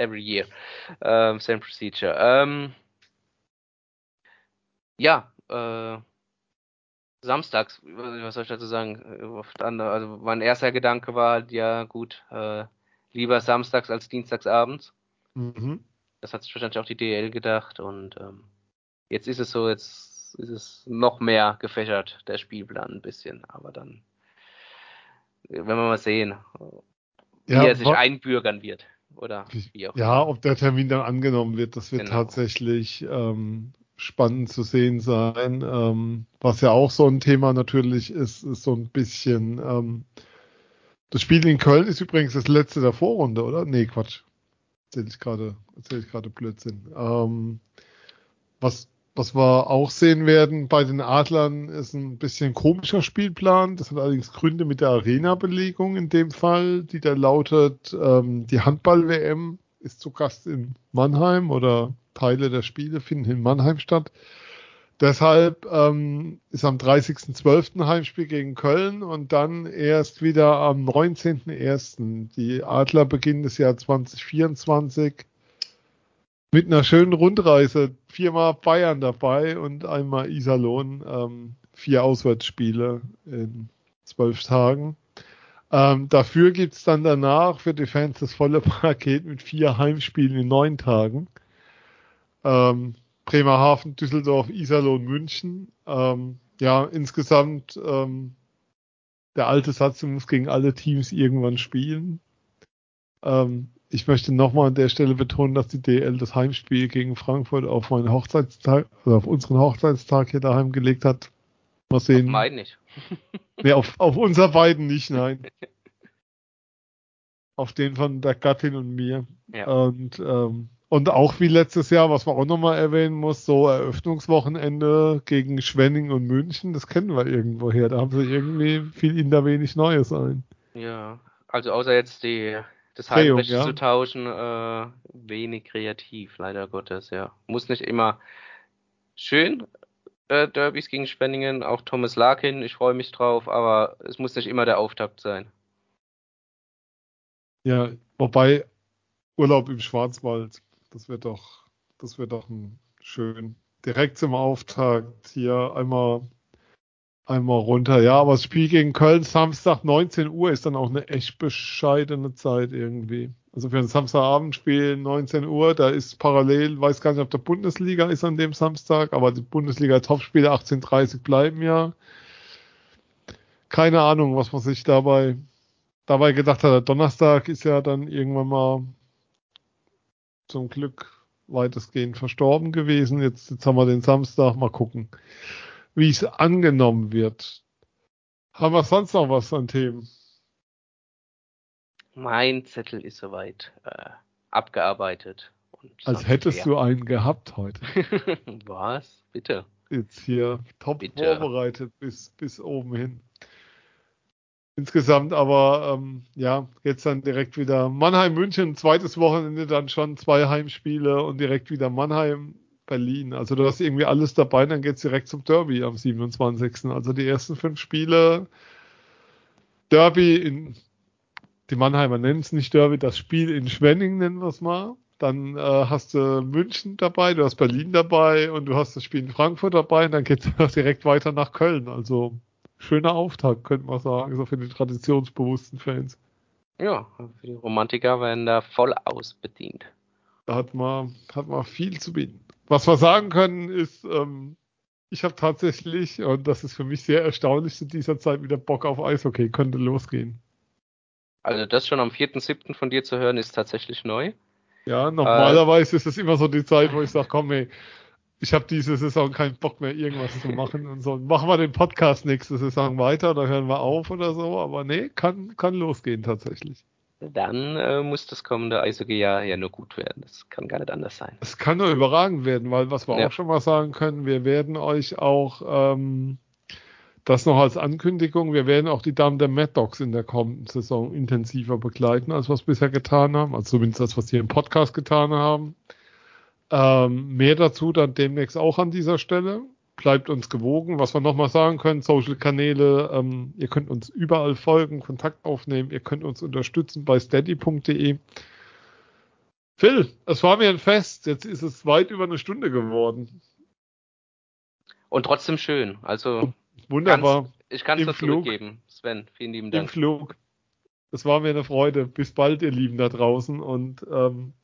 every 0.00 0.22
year. 0.22 0.46
Um, 1.00 1.40
same 1.40 1.60
procedure. 1.60 2.14
Um, 2.14 2.74
ja, 4.98 5.32
äh, 5.48 5.98
samstags, 7.22 7.80
was 7.84 8.34
soll 8.34 8.42
ich 8.42 8.48
dazu 8.48 8.66
sagen? 8.66 9.02
Also 9.60 10.18
mein 10.22 10.40
erster 10.40 10.72
Gedanke 10.72 11.14
war 11.14 11.32
halt, 11.32 11.52
ja 11.52 11.84
gut, 11.84 12.24
äh, 12.30 12.64
lieber 13.12 13.40
samstags 13.40 13.90
als 13.90 14.08
dienstagsabends. 14.08 14.94
Mhm. 15.34 15.84
Das 16.20 16.34
hat 16.34 16.42
sich 16.42 16.54
wahrscheinlich 16.54 16.78
auch 16.78 16.86
die 16.86 16.96
DL 16.96 17.30
gedacht 17.30 17.80
und 17.80 18.16
ähm, 18.20 18.44
jetzt 19.08 19.26
ist 19.26 19.38
es 19.38 19.50
so, 19.50 19.68
jetzt 19.68 20.34
ist 20.34 20.50
es 20.50 20.84
noch 20.86 21.20
mehr 21.20 21.56
gefächert, 21.60 22.18
der 22.26 22.38
Spielplan 22.38 22.90
ein 22.90 23.02
bisschen, 23.02 23.44
aber 23.46 23.72
dann 23.72 24.02
wenn 25.50 25.66
wir 25.66 25.74
mal 25.74 25.98
sehen, 25.98 26.34
wie 27.46 27.54
ja, 27.54 27.64
er 27.64 27.74
sich 27.74 27.88
einbürgern 27.88 28.62
wird. 28.62 28.86
Oder 29.16 29.44
wie 29.72 29.88
auch 29.88 29.96
Ja, 29.96 30.26
ob 30.26 30.40
der 30.42 30.56
Termin 30.56 30.88
dann 30.88 31.02
angenommen 31.02 31.56
wird, 31.56 31.76
das 31.76 31.92
wird 31.92 32.02
genau. 32.02 32.14
tatsächlich 32.14 33.06
ähm, 33.10 33.72
spannend 33.96 34.48
zu 34.50 34.62
sehen 34.62 35.00
sein. 35.00 35.62
Ähm, 35.62 36.26
was 36.40 36.60
ja 36.60 36.70
auch 36.70 36.90
so 36.90 37.06
ein 37.06 37.20
Thema 37.20 37.52
natürlich 37.52 38.10
ist, 38.10 38.44
ist 38.44 38.62
so 38.62 38.74
ein 38.74 38.88
bisschen. 38.88 39.58
Ähm, 39.58 40.04
das 41.10 41.22
Spiel 41.22 41.44
in 41.46 41.58
Köln 41.58 41.86
ist 41.86 42.00
übrigens 42.00 42.34
das 42.34 42.46
letzte 42.48 42.80
der 42.80 42.92
Vorrunde, 42.92 43.44
oder? 43.44 43.64
Nee, 43.64 43.86
Quatsch. 43.86 44.22
Erzähle 44.86 45.08
ich 45.08 45.18
gerade, 45.18 45.56
erzähle 45.76 46.00
ich 46.00 46.08
gerade 46.08 46.30
Blödsinn. 46.30 46.92
Ähm, 46.96 47.60
was 48.60 48.88
was 49.14 49.34
wir 49.34 49.68
auch 49.68 49.90
sehen 49.90 50.26
werden 50.26 50.68
bei 50.68 50.84
den 50.84 51.00
Adlern 51.00 51.68
ist 51.68 51.94
ein 51.94 52.18
bisschen 52.18 52.54
komischer 52.54 53.02
Spielplan. 53.02 53.76
Das 53.76 53.90
hat 53.90 53.98
allerdings 53.98 54.32
Gründe 54.32 54.64
mit 54.64 54.80
der 54.80 54.90
Arena-Belegung 54.90 55.96
in 55.96 56.08
dem 56.08 56.30
Fall, 56.30 56.84
die 56.84 57.00
da 57.00 57.14
lautet, 57.14 57.96
ähm, 58.00 58.46
die 58.46 58.60
Handball-WM 58.60 59.58
ist 59.80 60.00
zu 60.00 60.10
Gast 60.10 60.46
in 60.46 60.74
Mannheim 60.92 61.50
oder 61.50 61.94
Teile 62.14 62.50
der 62.50 62.62
Spiele 62.62 63.00
finden 63.00 63.30
in 63.30 63.42
Mannheim 63.42 63.78
statt. 63.78 64.12
Deshalb 65.00 65.66
ähm, 65.70 66.40
ist 66.50 66.64
am 66.64 66.76
30.12. 66.76 67.86
Heimspiel 67.86 68.26
gegen 68.26 68.54
Köln 68.54 69.02
und 69.02 69.32
dann 69.32 69.64
erst 69.64 70.20
wieder 70.20 70.56
am 70.56 70.86
19.01. 70.86 72.34
Die 72.36 72.62
Adler 72.62 73.06
beginnen 73.06 73.42
das 73.42 73.56
Jahr 73.56 73.76
2024 73.76 75.24
mit 76.52 76.66
einer 76.66 76.84
schönen 76.84 77.12
Rundreise. 77.12 77.94
Viermal 78.08 78.54
Bayern 78.54 79.00
dabei 79.00 79.58
und 79.58 79.84
einmal 79.84 80.30
Iserlohn. 80.30 81.04
Ähm, 81.06 81.54
vier 81.74 82.04
Auswärtsspiele 82.04 83.00
in 83.26 83.68
zwölf 84.04 84.42
Tagen. 84.42 84.96
Ähm, 85.72 86.08
dafür 86.08 86.50
gibt's 86.50 86.82
dann 86.82 87.04
danach 87.04 87.60
für 87.60 87.74
die 87.74 87.86
Fans 87.86 88.18
das 88.18 88.34
volle 88.34 88.60
Paket 88.60 89.24
mit 89.24 89.42
vier 89.42 89.78
Heimspielen 89.78 90.36
in 90.36 90.48
neun 90.48 90.78
Tagen. 90.78 91.28
Ähm, 92.42 92.94
Bremerhaven, 93.24 93.94
Düsseldorf, 93.94 94.48
Iserlohn, 94.50 95.04
München. 95.04 95.70
Ähm, 95.86 96.38
ja, 96.60 96.84
insgesamt 96.84 97.78
ähm, 97.82 98.34
der 99.36 99.46
alte 99.46 99.72
Satz, 99.72 100.00
du 100.00 100.08
musst 100.08 100.28
gegen 100.28 100.48
alle 100.48 100.74
Teams 100.74 101.12
irgendwann 101.12 101.56
spielen. 101.56 102.20
Ähm, 103.22 103.70
ich 103.92 104.06
möchte 104.06 104.32
nochmal 104.32 104.68
an 104.68 104.74
der 104.74 104.88
Stelle 104.88 105.14
betonen, 105.14 105.54
dass 105.54 105.66
die 105.66 105.82
DL 105.82 106.16
das 106.16 106.34
Heimspiel 106.34 106.86
gegen 106.86 107.16
Frankfurt 107.16 107.64
auf 107.64 107.90
meinen 107.90 108.12
Hochzeitstag, 108.12 108.86
also 109.04 109.16
auf 109.16 109.26
unseren 109.26 109.58
Hochzeitstag 109.58 110.30
hier 110.30 110.40
daheim 110.40 110.70
gelegt 110.70 111.04
hat. 111.04 111.30
Mal 111.90 111.98
sehen. 111.98 112.26
Auf 112.26 112.32
meinen 112.32 112.54
nicht. 112.54 112.78
nee, 113.62 113.72
auf, 113.72 113.94
auf 113.98 114.16
unser 114.16 114.48
beiden 114.48 114.86
nicht, 114.86 115.10
nein. 115.10 115.40
auf 117.56 117.72
den 117.72 117.96
von 117.96 118.20
der 118.20 118.36
Gattin 118.36 118.76
und 118.76 118.94
mir. 118.94 119.26
Ja. 119.52 119.66
Und, 119.66 120.20
ähm, 120.20 120.68
und 120.88 121.08
auch 121.08 121.40
wie 121.40 121.48
letztes 121.48 121.90
Jahr, 121.90 122.10
was 122.10 122.26
man 122.26 122.36
auch 122.36 122.44
nochmal 122.44 122.78
erwähnen 122.78 123.16
muss, 123.16 123.44
so 123.44 123.66
Eröffnungswochenende 123.66 125.20
gegen 125.24 125.60
Schwenning 125.62 126.12
und 126.12 126.26
München, 126.26 126.72
das 126.72 126.86
kennen 126.86 127.16
wir 127.16 127.26
irgendwo 127.26 127.72
her. 127.72 127.88
Da 127.88 127.98
haben 127.98 128.12
sie 128.12 128.22
irgendwie 128.22 128.82
viel 128.92 129.18
ihnen 129.18 129.32
da 129.32 129.44
wenig 129.44 129.74
Neues 129.74 130.12
ein. 130.12 130.44
Ja, 130.74 131.18
also 131.48 131.72
außer 131.72 131.92
jetzt 131.92 132.22
die 132.22 132.56
das 132.94 133.10
Heimrecht 133.10 133.50
ja. 133.50 133.64
zu 133.64 133.72
tauschen, 133.72 134.26
äh, 134.26 134.86
wenig 135.12 135.64
kreativ, 135.64 136.38
leider 136.38 136.66
Gottes, 136.66 137.10
ja. 137.10 137.32
Muss 137.46 137.68
nicht 137.68 137.82
immer 137.82 138.20
schön, 139.14 139.66
äh, 140.28 140.48
Derbys 140.48 140.88
gegen 140.88 141.06
Spenningen, 141.06 141.62
auch 141.62 141.82
Thomas 141.82 142.16
Larkin, 142.16 142.62
ich 142.62 142.74
freue 142.74 142.94
mich 142.94 143.10
drauf, 143.12 143.48
aber 143.48 143.96
es 144.00 144.18
muss 144.18 144.34
nicht 144.36 144.46
immer 144.46 144.64
der 144.64 144.78
Auftakt 144.78 145.20
sein. 145.20 145.50
Ja, 147.64 147.90
wobei 148.18 148.64
Urlaub 149.36 149.68
im 149.68 149.80
Schwarzwald, 149.80 150.62
das 150.90 151.08
wird 151.08 151.24
doch, 151.24 151.66
das 151.98 152.18
wird 152.18 152.32
doch 152.32 152.48
ein 152.48 152.78
schön. 153.00 153.56
Direkt 153.84 154.18
zum 154.18 154.34
Auftakt 154.34 155.28
hier 155.28 155.72
einmal, 155.74 156.22
einmal 157.30 157.60
runter. 157.60 158.02
Ja, 158.02 158.20
aber 158.20 158.32
das 158.32 158.42
Spiel 158.42 158.68
gegen 158.68 158.92
Köln 158.92 159.22
Samstag 159.22 159.84
19 159.84 160.28
Uhr 160.28 160.50
ist 160.50 160.66
dann 160.66 160.76
auch 160.76 160.90
eine 160.90 161.08
echt 161.08 161.38
bescheidene 161.38 162.34
Zeit 162.34 162.72
irgendwie. 162.72 163.30
Also 163.52 163.70
für 163.70 163.78
ein 163.78 163.88
Samstagabendspiel 163.88 164.96
19 164.96 165.44
Uhr, 165.44 165.74
da 165.74 165.88
ist 165.88 166.18
parallel, 166.18 166.80
weiß 166.80 167.00
gar 167.00 167.12
nicht, 167.12 167.20
ob 167.20 167.30
der 167.30 167.38
Bundesliga 167.38 168.06
ist 168.06 168.24
an 168.24 168.36
dem 168.36 168.52
Samstag, 168.52 169.12
aber 169.12 169.32
die 169.32 169.40
Bundesliga-Topspiele 169.40 170.50
18.30 170.52 171.22
bleiben 171.22 171.62
ja. 171.62 171.92
Keine 173.68 174.00
Ahnung, 174.00 174.36
was 174.36 174.52
man 174.52 174.60
sich 174.60 174.82
dabei, 174.82 175.36
dabei 176.06 176.32
gedacht 176.32 176.64
hat. 176.64 176.88
Donnerstag 176.88 177.48
ist 177.48 177.64
ja 177.64 177.80
dann 177.80 178.08
irgendwann 178.08 178.48
mal 178.48 178.84
zum 180.48 180.68
Glück 180.68 181.06
weitestgehend 181.46 182.18
verstorben 182.18 182.72
gewesen. 182.72 183.20
Jetzt, 183.20 183.50
jetzt 183.50 183.66
haben 183.66 183.76
wir 183.76 183.86
den 183.86 184.00
Samstag, 184.00 184.56
mal 184.56 184.70
gucken, 184.70 185.08
wie 185.94 186.10
es 186.10 186.24
angenommen 186.24 187.12
wird. 187.12 187.62
Haben 188.52 188.74
wir 188.74 188.84
sonst 188.84 189.14
noch 189.14 189.28
was 189.28 189.52
an 189.52 189.68
Themen? 189.68 190.08
Mein 192.14 192.64
Zettel 192.64 193.00
ist 193.00 193.18
soweit 193.18 193.72
äh, 193.84 194.10
abgearbeitet. 194.50 195.52
Als 196.04 196.28
hättest 196.28 196.58
leer. 196.58 196.64
du 196.66 196.78
einen 196.78 197.04
gehabt 197.04 197.56
heute. 197.56 197.80
Was? 198.66 199.24
Bitte. 199.32 199.64
Jetzt 199.88 200.20
hier 200.20 200.60
top 200.78 200.98
Bitte. 200.98 201.36
vorbereitet 201.36 201.92
bis, 201.98 202.30
bis 202.30 202.60
oben 202.60 202.94
hin. 202.94 203.20
Insgesamt 204.76 205.32
aber, 205.32 205.94
ähm, 205.94 206.24
ja, 206.34 206.68
jetzt 206.84 207.04
dann 207.06 207.22
direkt 207.22 207.56
wieder 207.56 207.88
Mannheim, 207.88 208.34
München, 208.34 208.76
zweites 208.76 209.18
Wochenende 209.18 209.66
dann 209.66 209.88
schon 209.88 210.16
zwei 210.16 210.48
Heimspiele 210.48 211.22
und 211.22 211.38
direkt 211.38 211.70
wieder 211.70 211.90
Mannheim, 211.90 212.54
Berlin. 212.90 213.32
Also 213.32 213.54
du 213.54 213.64
hast 213.64 213.80
irgendwie 213.80 214.04
alles 214.04 214.34
dabei, 214.34 214.66
dann 214.66 214.82
geht's 214.82 215.00
direkt 215.00 215.28
zum 215.28 215.44
Derby 215.44 215.82
am 215.82 215.96
27. 215.96 216.90
Also 216.90 217.14
die 217.14 217.26
ersten 217.26 217.56
fünf 217.56 217.78
Spiele 217.80 218.48
Derby 219.90 220.36
in 220.36 220.74
die 221.70 221.76
Mannheimer 221.76 222.18
nennen 222.18 222.40
es 222.40 222.52
nicht 222.52 222.74
Derby, 222.74 222.98
das 222.98 223.16
Spiel 223.16 223.50
in 223.50 223.68
Schwenning 223.68 224.18
nennen 224.18 224.40
wir 224.40 224.48
es 224.48 224.60
mal. 224.60 224.96
Dann 225.18 225.56
äh, 225.56 225.60
hast 225.60 226.14
du 226.14 226.42
München 226.42 226.96
dabei, 226.96 227.34
du 227.34 227.44
hast 227.44 227.56
Berlin 227.56 227.92
dabei 227.92 228.50
und 228.50 228.64
du 228.66 228.74
hast 228.74 228.96
das 228.96 229.04
Spiel 229.04 229.20
in 229.20 229.30
Frankfurt 229.30 229.74
dabei 229.74 230.06
und 230.06 230.12
dann 230.12 230.24
geht 230.24 230.44
es 230.58 230.72
direkt 230.74 231.04
weiter 231.04 231.32
nach 231.32 231.52
Köln. 231.52 231.88
Also 231.88 232.34
schöner 232.78 233.14
Auftakt, 233.14 233.64
könnte 233.64 233.86
man 233.86 234.00
sagen, 234.00 234.34
so 234.36 234.46
für 234.46 234.56
die 234.56 234.68
traditionsbewussten 234.68 235.78
Fans. 235.78 236.18
Ja, 236.80 237.06
für 237.40 237.46
die 237.46 237.54
Romantiker 237.54 238.20
werden 238.20 238.46
da 238.46 238.62
voll 238.62 238.94
ausbedient. 239.04 239.84
Da 240.46 240.54
hat 240.54 240.74
man, 240.74 241.14
hat 241.34 241.46
man 241.46 241.62
viel 241.64 242.00
zu 242.00 242.12
bieten. 242.12 242.40
Was 242.70 242.86
wir 242.86 242.96
sagen 242.96 243.30
können, 243.30 243.68
ist, 243.68 244.04
ähm, 244.04 244.56
ich 245.10 245.24
habe 245.24 245.34
tatsächlich, 245.34 246.22
und 246.22 246.46
das 246.46 246.62
ist 246.62 246.74
für 246.74 246.84
mich 246.84 247.02
sehr 247.02 247.20
erstaunlich 247.20 247.74
zu 247.74 247.84
dieser 247.84 248.20
Zeit, 248.20 248.44
wieder 248.44 248.58
Bock 248.58 248.84
auf 248.86 249.00
Eishockey, 249.00 249.50
könnte 249.50 249.76
losgehen. 249.76 250.38
Also 251.42 251.66
das 251.66 251.88
schon 251.88 251.98
am 251.98 252.10
4.7. 252.10 252.74
von 252.74 252.88
dir 252.88 253.02
zu 253.02 253.18
hören, 253.18 253.38
ist 253.38 253.56
tatsächlich 253.56 254.04
neu. 254.04 254.34
Ja, 254.86 255.10
normalerweise 255.10 255.96
äh, 255.96 255.98
ist 255.98 256.06
es 256.06 256.16
immer 256.16 256.36
so 256.36 256.46
die 256.46 256.64
Zeit, 256.64 256.92
wo 256.92 257.02
ich 257.02 257.10
sage, 257.10 257.26
komm 257.28 257.50
ey, 257.50 257.68
ich 258.38 258.54
habe 258.54 258.66
diese 258.70 258.96
Saison 258.96 259.32
keinen 259.32 259.56
Bock 259.56 259.80
mehr, 259.80 259.92
irgendwas 259.92 260.40
zu 260.40 260.48
machen 260.50 260.86
und 260.86 261.02
so. 261.02 261.16
Machen 261.16 261.48
wir 261.48 261.56
den 261.56 261.72
Podcast 261.72 262.24
nächste 262.24 262.56
Saison 262.56 262.98
weiter 262.98 263.32
oder 263.32 263.48
hören 263.48 263.66
wir 263.66 263.80
auf 263.80 264.12
oder 264.12 264.32
so. 264.32 264.60
Aber 264.60 264.84
nee, 264.84 265.08
kann, 265.08 265.56
kann 265.56 265.74
losgehen 265.74 266.22
tatsächlich. 266.22 266.84
Dann 267.20 267.76
äh, 267.76 268.02
muss 268.02 268.26
das 268.26 268.42
kommende 268.42 268.80
Eishockey-Jahr 268.80 269.42
ja 269.42 269.58
nur 269.58 269.68
gut 269.68 269.98
werden. 269.98 270.22
Das 270.22 270.48
kann 270.48 270.68
gar 270.68 270.78
nicht 270.78 270.90
anders 270.90 271.18
sein. 271.18 271.36
Es 271.40 271.58
kann 271.58 271.76
nur 271.76 271.90
überragend 271.90 272.46
werden, 272.46 272.70
weil 272.70 272.90
was 272.90 273.08
wir 273.08 273.18
ja. 273.20 273.26
auch 273.26 273.32
schon 273.32 273.46
mal 273.46 273.60
sagen 273.60 273.92
können, 273.92 274.24
wir 274.24 274.44
werden 274.46 274.78
euch 274.78 275.18
auch 275.18 275.90
ähm, 275.92 276.38
das 277.26 277.44
noch 277.44 277.58
als 277.58 277.76
Ankündigung. 277.76 278.54
Wir 278.54 278.66
werden 278.66 278.88
auch 278.88 279.02
die 279.02 279.14
Damen 279.14 279.38
der 279.38 279.48
Mad 279.48 279.72
Dogs 279.74 280.00
in 280.00 280.12
der 280.12 280.24
kommenden 280.24 280.66
Saison 280.66 281.12
intensiver 281.12 281.76
begleiten, 281.76 282.32
als 282.32 282.48
wir 282.48 282.54
es 282.54 282.62
bisher 282.62 282.88
getan 282.88 283.36
haben. 283.36 283.54
Also 283.54 283.76
zumindest 283.76 284.00
das, 284.00 284.16
was 284.16 284.32
wir 284.32 284.40
im 284.40 284.48
Podcast 284.48 284.94
getan 284.94 285.32
haben. 285.32 285.74
Ähm, 286.70 287.36
mehr 287.36 287.54
dazu 287.54 287.92
dann 287.92 288.14
demnächst 288.14 288.56
auch 288.56 288.78
an 288.78 288.90
dieser 288.90 289.18
Stelle. 289.18 289.60
Bleibt 290.00 290.30
uns 290.30 290.48
gewogen. 290.48 290.98
Was 290.98 291.14
wir 291.14 291.20
nochmal 291.20 291.50
sagen 291.50 291.76
können, 291.76 292.00
Social 292.00 292.34
Kanäle, 292.34 293.10
ähm, 293.12 293.52
ihr 293.58 293.68
könnt 293.68 293.90
uns 293.90 294.08
überall 294.08 294.54
folgen, 294.54 295.00
Kontakt 295.00 295.44
aufnehmen, 295.44 295.90
ihr 295.90 296.00
könnt 296.00 296.24
uns 296.24 296.42
unterstützen 296.42 297.04
bei 297.04 297.20
steady.de. 297.20 298.18
Phil, 299.76 300.12
es 300.24 300.42
war 300.42 300.56
mir 300.56 300.70
ein 300.70 300.78
Fest. 300.78 301.26
Jetzt 301.26 301.44
ist 301.44 301.62
es 301.62 301.84
weit 301.84 302.10
über 302.10 302.24
eine 302.24 302.38
Stunde 302.38 302.70
geworden. 302.70 303.42
Und 305.10 305.26
trotzdem 305.26 305.58
schön. 305.58 305.98
Also 306.02 306.54
Wunderbar. 306.90 307.42
Ganz, 307.42 307.54
ich 307.68 307.84
kann 307.84 307.98
es 307.98 308.06
nur 308.06 308.16
zurückgeben. 308.16 308.82
Sven, 308.88 309.26
vielen 309.34 309.52
lieben 309.52 309.70
Dank. 309.70 309.82
Im 309.82 309.88
Flug. 309.88 310.36
Das 311.12 311.24
war 311.24 311.40
mir 311.40 311.50
eine 311.50 311.64
Freude. 311.64 312.06
Bis 312.06 312.32
bald, 312.32 312.62
ihr 312.62 312.70
Lieben 312.70 312.96
da 312.96 313.08
draußen. 313.08 313.60
Und 313.60 314.04
ähm, 314.10 314.54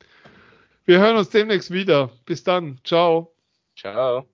wir 0.84 0.99
hören 0.99 1.16
uns 1.16 1.30
demnächst 1.30 1.70
wieder. 1.70 2.11
Bis 2.24 2.43
dann. 2.43 2.80
Ciao. 2.84 3.32
Ciao. 3.76 4.26